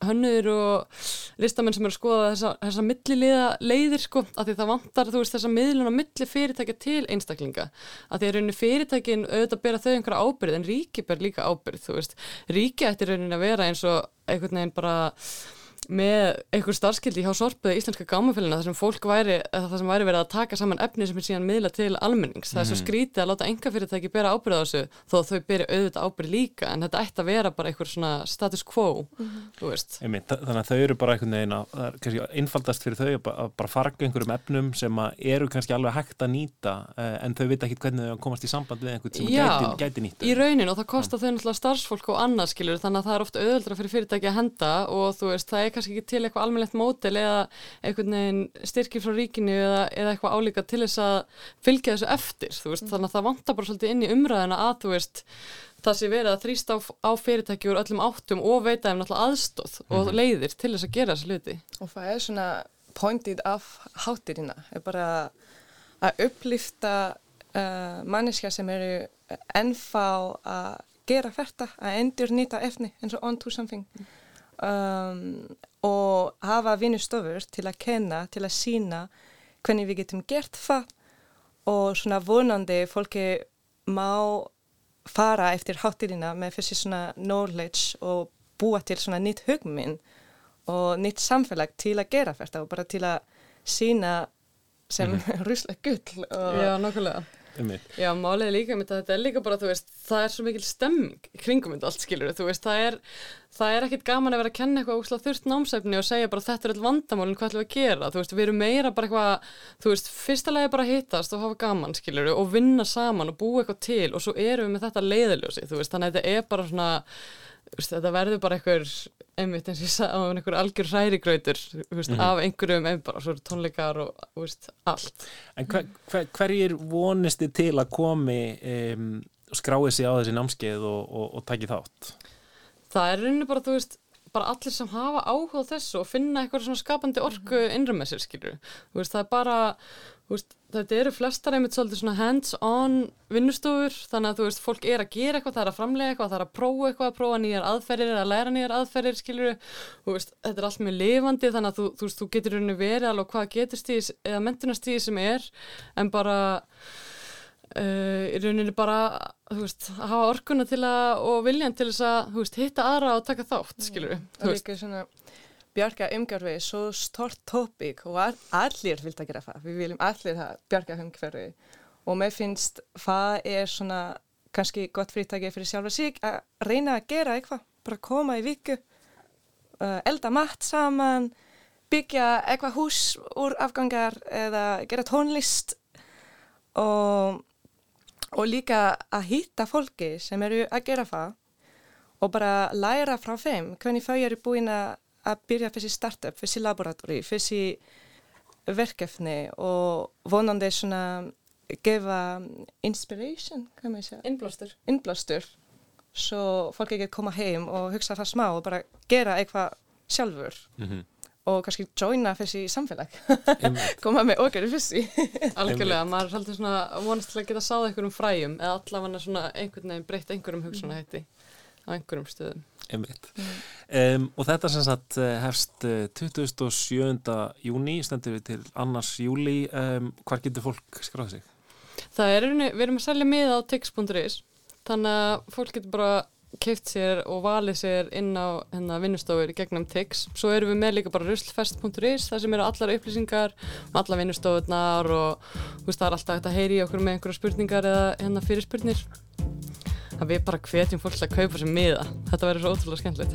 hönnur 0.05 0.49
og 0.53 1.03
listamenn 1.43 1.77
sem 1.77 1.85
eru 1.85 1.93
að 1.93 1.97
skoða 1.99 2.31
þessa, 2.31 2.53
þessa 2.65 2.85
milliliða 2.87 3.47
leiðir 3.61 4.05
sko, 4.05 4.25
að 4.35 4.51
því 4.51 4.57
það 4.61 4.71
vantar, 4.73 5.13
þú 5.13 5.23
veist, 5.23 5.37
þessa 5.37 5.53
miðlun 5.53 5.93
á 5.93 5.99
milli 5.99 6.29
fyrirtækja 6.31 6.77
til 6.87 7.03
einstaklinga. 7.13 7.69
Að 8.09 8.23
því 8.23 8.31
að 8.31 8.35
rauninni 8.37 8.57
fyrirtækin 8.57 9.27
auðvitað 9.29 9.65
bera 9.67 9.83
þau 9.85 9.93
einhverja 9.95 10.25
ábyrð 10.25 10.59
en 10.59 10.69
ríki 10.71 11.07
ber 11.07 11.25
líka 11.25 11.49
ábyrð, 11.49 11.87
þú 11.87 11.97
veist. 11.99 12.19
Ríki 12.51 12.89
ætti 12.89 13.11
rauninni 13.11 13.37
að 13.37 13.47
vera 13.47 13.71
eins 13.71 13.85
og 13.89 14.09
einhvern 14.31 14.61
veginn 14.61 14.77
bara 14.77 14.97
með 15.89 16.37
einhver 16.55 16.77
starfskildi 16.77 17.23
hjá 17.25 17.33
sorpuðu 17.35 17.73
íslenska 17.79 18.05
gámafélina 18.05 18.59
þar 18.61 18.67
sem 18.69 18.77
fólk 18.77 19.07
væri, 19.09 19.39
það 19.51 19.77
sem 19.81 19.89
væri 19.91 20.05
verið 20.07 20.21
að 20.21 20.29
taka 20.35 20.57
saman 20.61 20.79
efni 20.85 21.07
sem 21.09 21.17
er 21.19 21.25
síðan 21.27 21.47
miðla 21.49 21.71
til 21.73 21.97
almennings. 22.05 22.53
Það 22.53 22.61
er 22.61 22.69
svo 22.69 22.77
Mhm. 22.77 22.85
skrítið 22.85 23.23
að 23.25 23.29
láta 23.31 23.47
enga 23.49 23.71
fyrirtæki 23.75 24.13
bera 24.13 24.35
ábyrð 24.37 24.55
á 24.55 24.63
þessu 24.63 24.83
þó 25.11 25.15
að 25.21 25.29
þau 25.31 25.41
beri 25.49 25.65
auðvitað 25.71 26.05
ábyrð 26.05 26.31
líka 26.31 26.67
en 26.73 26.81
þetta 26.85 27.01
ætti 27.01 27.21
að 27.23 27.25
vera 27.31 27.51
bara 27.51 27.69
einhver 27.73 27.89
svona 27.89 28.27
status 28.29 28.63
quo 28.63 29.07
þú 29.59 29.71
veist. 29.71 29.99
Einmitt, 30.03 30.27
þa- 30.29 30.41
þannig 30.45 30.63
að 30.63 30.69
þau 30.71 30.79
eru 30.85 30.95
bara 30.95 31.13
einhvern 31.17 31.31
veginn 31.35 31.57
að 31.57 31.67
það 31.71 31.87
er 31.87 31.99
kannski 31.99 32.21
einfaldast 32.39 32.83
fyrir 32.85 32.97
þau 33.01 33.15
að 33.17 33.23
ba- 33.23 33.37
að 33.41 33.51
bara 33.57 33.69
farga 33.69 34.07
einhverjum 34.07 34.35
efnum 34.39 34.75
sem 34.77 34.93
að 34.97 35.15
eru 35.19 35.49
kannski 35.49 35.75
alveg 35.75 35.93
hægt 35.95 36.19
að 36.19 36.31
nýta 36.31 36.75
eh, 36.99 37.19
en 37.25 37.35
þau 37.35 37.49
veit 37.49 37.61
ekki 37.67 37.79
hvernig 37.81 38.05
þau 38.15 38.19
komast 38.21 38.45
í 38.45 38.49
samband 38.53 38.81
við 38.81 38.95
einhvern 39.01 39.15
sem 39.17 39.27
Já, 39.27 39.49
gæti, 39.49 39.79
gæti 39.81 40.01
nýta 40.05 40.27
er 45.71 45.75
kannski 45.79 45.95
ekki 45.97 46.07
til 46.13 46.21
eitthvað 46.27 46.45
almennlegt 46.49 46.77
mótel 46.79 47.17
eða 47.21 47.39
einhvern 47.87 48.17
veginn 48.19 48.43
styrkir 48.71 49.05
frá 49.05 49.15
ríkinu 49.17 49.55
eða, 49.57 49.81
eða 49.95 50.13
eitthvað 50.17 50.37
álíka 50.37 50.67
til 50.67 50.83
þess 50.85 50.99
að 51.07 51.17
fylgja 51.67 51.95
þessu 51.97 52.11
eftir, 52.19 52.55
þú 52.61 52.75
veist, 52.75 52.89
þannig 52.91 53.09
að 53.11 53.15
það 53.17 53.27
vantar 53.31 53.59
bara 53.61 53.71
svolítið 53.71 53.95
inn 53.95 54.05
í 54.07 54.13
umræðina 54.15 54.59
að 54.69 54.75
þú 54.85 54.93
veist 54.97 55.25
það 55.81 55.97
sé 55.97 56.09
verið 56.13 56.31
að 56.35 56.43
þrýsta 56.45 56.77
á, 56.77 56.79
á 57.09 57.11
fyrirtæki 57.17 57.71
úr 57.73 57.79
öllum 57.81 58.03
áttum 58.05 58.43
og 58.45 58.67
veita 58.67 58.91
þeim 58.91 58.99
náttúrulega 59.01 59.31
aðstóð 59.31 59.79
og 59.89 60.11
Mhm. 60.11 60.19
leiðir 60.19 60.57
til 60.61 60.73
þess 60.75 60.85
að 60.85 60.93
gera 60.99 61.15
þessu 61.17 61.31
hluti. 61.31 61.55
Og 61.81 61.89
það 61.95 62.11
er 62.13 62.19
svona 62.27 62.49
pointið 63.01 63.41
af 63.49 63.71
hátirina, 64.05 64.55
er 64.77 64.81
bara 64.85 65.07
að 66.03 66.21
upplifta 66.27 66.93
uh, 67.55 68.03
manneskja 68.05 68.51
sem 68.53 68.69
eru 68.69 69.07
ennfá 69.57 70.05
að 70.45 70.79
gera 71.11 71.31
þetta, 71.35 71.67
að 71.81 71.97
endur 72.01 72.31
nýta 72.35 72.61
efni 72.63 72.93
eins 73.03 73.15
og 73.17 73.25
on 73.27 73.37
to 73.41 73.51
something 73.51 73.87
um, 74.63 75.21
og 75.87 76.35
hafa 76.45 76.77
vinnustofur 76.81 77.41
til 77.53 77.67
að 77.71 77.79
kenna, 77.79 78.27
til 78.31 78.45
að 78.45 78.53
sína 78.57 79.03
hvernig 79.65 79.87
við 79.89 80.03
getum 80.03 80.25
gert 80.29 80.57
það 80.57 80.89
og 81.71 81.97
svona 81.97 82.19
vonandi 82.25 82.83
fólki 82.89 83.27
má 83.91 84.45
fara 85.09 85.53
eftir 85.57 85.81
hátirina 85.83 86.35
með 86.37 86.59
þessi 86.59 86.77
svona 86.83 87.03
knowledge 87.17 87.97
og 88.01 88.29
búa 88.61 88.81
til 88.85 88.97
svona 89.01 89.21
nýtt 89.21 89.45
hugminn 89.49 89.99
og 90.71 90.99
nýtt 91.01 91.21
samfélag 91.25 91.73
til 91.81 91.97
að 91.99 92.11
gera 92.13 92.35
þetta 92.37 92.63
og 92.63 92.69
bara 92.69 92.85
til 92.85 93.03
að 93.05 93.21
sína 93.65 94.27
sem 94.91 95.11
mm 95.11 95.21
Mhm. 95.21 95.45
rusla 95.49 95.75
gull 95.83 96.25
og 96.31 96.55
Já, 96.61 96.79
nokkulega. 96.79 97.23
Já, 97.99 98.11
er 98.47 98.55
líka 98.55 98.79
með 98.79 98.95
þetta 98.95 99.15
er 99.15 99.23
líka 99.25 99.43
bara, 99.45 99.59
þú 99.61 99.71
veist, 99.71 99.93
það 100.07 100.25
er 100.25 100.33
svo 100.35 100.47
mikil 100.47 100.65
stemming 100.65 101.29
kringum 101.43 101.75
þetta 101.75 101.91
allt 101.91 102.05
skilur, 102.07 102.33
þú 102.39 102.49
veist, 102.49 102.65
það 102.67 102.85
er 102.87 102.99
það 103.57 103.75
er 103.75 103.87
ekkit 103.87 104.05
gaman 104.07 104.35
að 104.35 104.41
vera 104.41 104.53
að 104.53 104.57
kenna 104.61 104.81
eitthvað 104.81 105.01
ósláð 105.03 105.25
þurft 105.27 105.49
námsæfni 105.51 105.99
og 105.99 106.07
segja 106.07 106.31
bara 106.31 106.45
þetta 106.47 106.69
er 106.69 106.75
all 106.75 106.85
vandamálin 106.85 107.37
hvað 107.39 107.51
ætlum 107.51 107.63
við 107.65 107.67
að 107.67 107.75
gera, 107.75 108.11
þú 108.15 108.21
veist, 108.21 108.35
við 108.37 108.45
erum 108.45 108.61
meira 108.63 108.93
bara 108.95 109.09
eitthvað, 109.09 109.53
þú 109.83 109.93
veist, 109.95 110.11
fyrsta 110.15 110.55
lagi 110.55 110.73
bara 110.73 110.87
að 110.87 110.93
hittast 110.95 111.35
og 111.35 111.45
hafa 111.45 111.59
gaman, 111.65 111.97
skilur, 111.99 112.31
og 112.37 112.51
vinna 112.55 112.87
saman 112.87 113.33
og 113.33 113.39
búa 113.41 113.65
eitthvað 113.65 113.81
til 113.89 114.09
og 114.15 114.25
svo 114.25 114.37
erum 114.39 114.71
við 114.71 114.77
með 114.77 114.87
þetta 114.87 115.07
leiðiljósi, 115.09 115.67
þú 115.67 115.81
veist, 115.81 115.95
þannig 115.97 116.13
að 116.13 116.21
þetta 116.21 116.37
er 116.37 116.51
bara 116.55 116.69
svona 116.71 116.91
þetta 117.79 118.11
verður 118.13 118.41
bara 118.43 118.57
einhver 118.59 118.87
einmitt 119.41 119.69
eins 119.71 119.81
og 119.81 119.87
ég 119.87 119.93
sagði 119.95 120.25
einhver 120.35 120.57
algjör 120.59 120.89
hrærigrautur 120.91 121.61
veist, 121.95 122.11
Mhm. 122.11 122.21
af 122.21 122.39
einhverjum 122.43 122.87
einmitt 122.91 123.05
bara 123.05 123.21
svo 123.21 123.35
tónleikar 123.35 123.97
og 124.03 124.15
veist, 124.37 124.71
allt 124.87 125.27
En 125.57 125.67
hver, 125.67 125.87
hver, 126.11 126.27
hverjir 126.37 126.75
vonist 126.77 127.41
þið 127.41 127.53
til 127.53 127.73
að 127.79 127.91
komi 127.91 128.41
um, 128.63 129.23
skráið 129.55 129.93
sig 129.97 130.07
á 130.07 130.13
þessi 130.19 130.35
námskeið 130.37 130.83
og, 130.85 131.01
og, 131.11 131.35
og 131.39 131.47
taki 131.47 131.67
þátt? 131.71 132.13
það 132.91 133.13
er 133.13 133.23
rauninni 133.23 133.47
bara, 133.47 133.61
þú 133.61 133.77
veist, 133.79 133.99
bara 134.35 134.53
allir 134.53 134.75
sem 134.75 134.89
hafa 134.93 135.25
áhuga 135.27 135.65
á 135.67 135.71
þessu 135.75 136.01
og 136.03 136.09
finna 136.09 136.45
eitthvað 136.45 136.69
svona 136.69 136.81
skapandi 136.81 137.23
orku 137.25 137.67
innra 137.71 137.97
með 137.97 138.13
sér, 138.13 138.25
skilur 138.25 138.57
þú 138.63 139.01
veist, 139.01 139.15
það 139.15 139.23
er 139.23 139.29
bara, 139.31 139.57
þú 140.27 140.37
veist, 140.37 140.57
þetta 140.71 140.99
eru 141.01 141.13
flestar 141.15 141.57
einmitt 141.57 141.75
svolítið 141.77 142.01
svona 142.03 142.15
hands-on 142.19 142.97
vinnustofur, 143.35 143.99
þannig 144.13 144.31
að 144.31 144.41
þú 144.41 144.49
veist, 144.49 144.63
fólk 144.65 144.87
er 144.87 145.05
að 145.05 145.13
gera 145.17 145.41
eitthvað, 145.41 145.57
það 145.57 145.63
er 145.65 145.73
að 145.73 145.79
framlega 145.81 146.15
eitthvað, 146.15 146.31
það 146.31 146.39
er 146.39 146.47
að 146.47 146.55
prófa 146.61 146.91
eitthvað, 146.91 147.13
að 147.13 147.19
prófa 147.21 147.43
nýjar 147.45 147.69
aðferðir, 147.73 148.15
að 148.21 148.31
læra 148.31 148.55
nýjar 148.55 148.77
aðferðir, 148.79 149.21
skilur 149.21 149.55
þú 150.07 150.17
veist, 150.17 150.35
þetta 150.47 150.63
er 150.63 150.69
allt 150.71 150.83
mjög 150.87 150.99
lifandi, 151.03 151.53
þannig 151.57 151.73
að 151.73 151.81
þú, 151.81 151.89
þú 151.99 152.09
veist, 152.09 152.23
þú 152.23 152.31
getur 152.37 152.57
rauninni 152.57 152.79
verið 152.79 153.11
alveg 153.11 153.27
á 153.27 153.33
hvaða 153.35 153.53
getur 153.57 153.83
stíðis 153.83 154.13
eða 154.23 154.43
mentunastíði 154.47 155.07
sem 155.07 155.23
er, 155.23 155.49
en 155.99 156.13
bara 156.15 156.37
uh, 157.79 158.25
í 158.31 158.41
rauninni 158.43 158.75
bara 158.77 158.99
veist, 159.55 159.91
að 159.97 160.15
hafa 160.15 160.31
orkuna 160.33 160.67
til 160.69 160.83
að 160.87 161.25
og 161.31 161.45
viljan 161.47 161.77
til 161.77 161.91
þess 161.91 162.07
að 162.09 162.33
veist, 162.39 162.59
hitta 162.61 162.89
aðra 162.95 163.17
og 163.19 163.27
taka 163.29 163.47
þátt, 163.47 163.77
skilur 163.87 164.17
og 164.19 164.53
líka 164.55 164.77
svona 164.79 165.05
bjarga 165.77 166.09
umhverfi 166.17 166.55
er 166.57 166.65
svo 166.65 166.81
stort 166.97 167.39
tópik 167.49 168.03
og 168.11 168.19
all, 168.21 168.39
allir 168.57 169.03
vilt 169.05 169.21
að 169.23 169.31
gera 169.31 169.45
það. 169.45 169.61
Við 169.67 169.79
viljum 169.85 170.03
allir 170.03 170.41
að 170.47 170.57
bjarga 170.73 170.97
umhverfi. 171.05 171.47
Og 172.09 172.19
mér 172.19 172.33
finnst 172.35 172.81
það 172.99 173.37
er 173.47 173.71
svona 173.71 174.01
kannski 174.57 174.89
gott 174.95 175.13
fyrirtæki 175.15 175.53
fyrir 175.55 175.69
sjálfa 175.71 175.93
sig 175.95 176.19
að 176.27 176.41
reyna 176.67 176.97
að 176.99 177.07
gera 177.13 177.37
eitthvað, 177.39 177.63
bara 177.87 178.01
koma 178.03 178.39
í 178.41 178.45
viku, 178.45 178.77
uh, 179.79 180.01
elda 180.09 180.33
mat 180.35 180.67
saman, 180.67 181.31
byggja 181.91 182.41
eitthvað 182.51 182.77
hús 182.79 183.03
úr 183.39 183.55
afgangar 183.63 184.19
eða 184.27 184.65
gera 184.91 185.07
tónlist. 185.07 185.77
Og, 186.79 187.41
og 188.37 188.47
líka 188.47 188.97
að 189.11 189.27
hýtta 189.33 189.67
fólki 189.67 190.15
sem 190.23 190.43
eru 190.47 190.65
að 190.71 190.85
gera 190.87 191.05
það 191.09 191.33
og 192.21 192.33
bara 192.35 192.71
læra 192.77 193.17
frá 193.19 193.35
þeim 193.41 193.75
hvernig 193.81 194.05
þau 194.05 194.19
eru 194.19 194.39
búin 194.45 194.71
að 194.71 195.43
byrja 195.49 195.71
þessi 195.75 195.91
startup, 195.93 196.37
þessi 196.39 196.63
laboratóri, 196.63 197.21
þessi 197.27 197.63
verkefni 198.71 199.51
og 199.59 200.11
vonandi 200.31 200.71
svona 200.73 201.03
gefa 201.85 202.41
inspiration, 202.87 203.67
hvað 203.79 203.93
maður 203.93 204.07
segja? 204.09 204.23
Innblástur. 204.27 204.73
Innblástur, 204.91 205.47
svo 206.13 206.43
fólki 206.77 206.99
ekki 206.99 207.11
koma 207.15 207.33
heim 207.37 207.69
og 207.71 207.93
hugsa 207.95 208.17
það 208.19 208.33
smá 208.33 208.47
og 208.51 208.65
bara 208.67 208.83
gera 209.11 209.39
eitthvað 209.39 209.77
sjálfur 210.11 210.57
mm 210.79 210.87
-hmm. 210.87 211.05
Og 211.49 211.61
kannski 211.65 211.87
joina 211.97 212.35
þessi 212.37 212.67
samfélag, 212.71 213.15
koma 214.05 214.25
með 214.29 214.43
okkar 214.45 214.67
í 214.67 214.73
þessi. 214.75 215.05
Algjörlega, 215.55 216.03
maður 216.09 216.29
er 216.29 216.35
svolítið 216.35 216.59
svona 216.59 217.05
vonast 217.07 217.33
til 217.33 217.41
að 217.41 217.47
geta 217.49 217.63
sáða 217.65 217.89
einhverjum 217.89 218.15
fræjum 218.15 218.57
eða 218.59 218.75
allavega 218.77 219.23
svona 219.25 219.45
einhvern 219.55 219.95
veginn 219.95 220.09
breytt 220.11 220.35
einhverjum 220.35 220.67
hugsunahætti 220.69 221.23
á 221.25 221.89
einhverjum 221.97 222.29
stöðum. 222.29 222.67
Mm. 222.91 223.07
Um, 223.07 224.25
og 224.35 224.47
þetta 224.49 224.69
sem 224.73 224.83
sagt 224.83 225.17
hefst 225.45 225.87
27. 226.19 227.37
júni, 227.63 227.97
stendur 228.03 228.35
við 228.35 228.47
til 228.49 228.61
annars 228.83 229.13
júli, 229.23 229.63
um, 229.71 230.11
hvar 230.27 230.43
getur 230.43 230.67
fólk 230.67 231.01
skráðið 231.07 231.39
sig? 231.39 231.49
Það 232.17 232.35
er, 232.35 232.49
við 232.75 232.85
erum 232.85 232.99
að 232.99 233.07
selja 233.07 233.29
miða 233.29 233.61
á 233.63 233.69
tix.is 233.71 234.41
þannig 234.89 235.19
að 235.23 235.55
fólk 235.55 235.75
getur 235.77 235.95
bara 235.95 236.13
keift 236.59 236.91
sér 236.91 237.23
og 237.31 237.45
valið 237.45 237.77
sér 237.79 238.09
inn 238.17 238.33
á 238.35 238.59
hérna, 238.73 238.99
vinnustofur 239.03 239.53
gegnum 239.57 239.87
tix. 239.89 240.27
Svo 240.35 240.51
erum 240.55 240.73
við 240.73 240.81
með 240.83 240.97
líka 240.99 241.13
bara 241.15 241.29
ruslfest.is 241.29 242.29
þar 242.31 242.43
sem 242.43 242.57
eru 242.57 242.67
allar 242.67 242.95
upplýsingar 242.97 243.55
um 243.91 243.99
alla 244.01 244.19
vinnustofurnar 244.21 245.11
og 245.15 245.51
veist, 245.87 246.01
það 246.01 246.07
er 246.09 246.17
alltaf 246.19 246.37
hægt 246.37 246.51
að 246.51 246.59
heyri 246.59 246.81
okkur 246.85 247.05
með 247.05 247.17
einhverja 247.17 247.39
spurningar 247.39 247.91
eða 247.91 248.09
hérna, 248.19 248.45
fyrirspurnir. 248.45 249.05
Það 250.21 250.33
við 250.35 250.43
bara 250.51 250.63
hvetjum 250.67 251.01
fólk 251.01 251.17
að 251.17 251.37
kaupa 251.37 251.61
sér 251.61 251.71
miða. 251.71 252.03
Þetta 252.33 252.49
verður 252.51 252.63
svo 252.67 252.73
ótrúlega 252.75 253.01
skemmtilegt. 253.01 253.35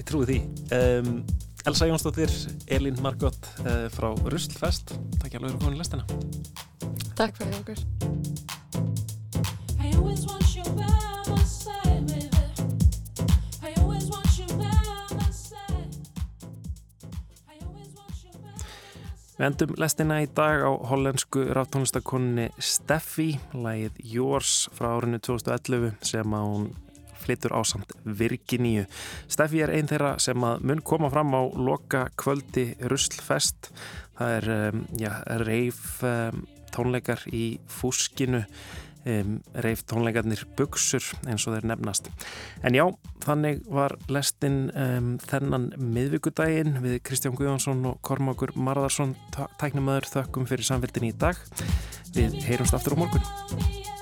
Ég 0.00 0.08
trúi 0.08 0.24
því. 0.26 0.38
Um, 0.74 1.20
Elsa 1.68 1.86
Jónsdóttir, 1.86 2.32
Elin 2.74 2.98
Margot 3.04 3.50
uh, 3.62 3.86
frá 3.92 4.08
Ruslfest. 4.32 4.96
Takk 5.20 5.38
alveg 5.38 5.52
fyrir 5.52 5.62
komin 5.62 5.76
í 5.76 5.82
lestina. 5.84 6.04
Takk 7.18 7.38
fyrir 7.38 7.54
okkur. 7.60 7.78
Við 19.38 19.46
endum 19.46 19.76
lestina 19.78 20.16
í 20.18 20.24
dag 20.34 20.64
á 20.66 20.70
hollensku 20.90 21.44
ráftónlistakonunni 21.54 22.48
Steffi, 22.58 23.36
lægið 23.54 24.00
Yours 24.10 24.64
frá 24.74 24.88
árinu 24.96 25.20
2011 25.22 25.92
sem 26.08 26.34
að 26.34 26.46
hún 26.48 26.64
flyttur 27.22 27.54
á 27.54 27.62
samt 27.62 27.94
Virginíu. 28.02 28.88
Steffi 29.30 29.62
er 29.62 29.70
einn 29.76 29.86
þeirra 29.86 30.16
sem 30.18 30.42
að 30.42 30.66
mun 30.66 30.82
koma 30.82 31.12
fram 31.14 31.38
á 31.38 31.42
loka 31.54 32.08
kvöldi 32.18 32.72
Ruslfest. 32.90 33.70
Það 34.18 34.34
er 34.40 34.50
um, 34.56 34.82
já, 34.98 35.12
reif 35.46 36.02
um, 36.02 36.42
tónleikar 36.74 37.22
í 37.30 37.60
fúskinu 37.70 38.42
Um, 39.08 39.38
reif 39.64 39.84
tónleikarnir 39.88 40.42
buksur 40.58 41.04
eins 41.24 41.46
og 41.48 41.54
þeir 41.54 41.68
nefnast. 41.70 42.10
En 42.66 42.76
já, 42.76 42.84
þannig 43.24 43.62
var 43.72 43.94
lestin 44.12 44.66
um, 44.76 45.14
þennan 45.22 45.70
miðvíkudaginn 45.80 46.76
við 46.84 46.98
Kristján 47.08 47.38
Guðjónsson 47.38 47.86
og 47.88 48.02
Kormákur 48.04 48.52
Marðarsson 48.58 49.16
tæknumöður 49.62 50.10
þökkum 50.12 50.48
fyrir 50.50 50.68
samfélgin 50.68 51.08
í 51.08 51.14
dag. 51.16 51.40
Við 52.12 52.36
heyrumst 52.50 52.76
aftur 52.76 52.98
á 52.98 53.00
morgun. 53.00 53.96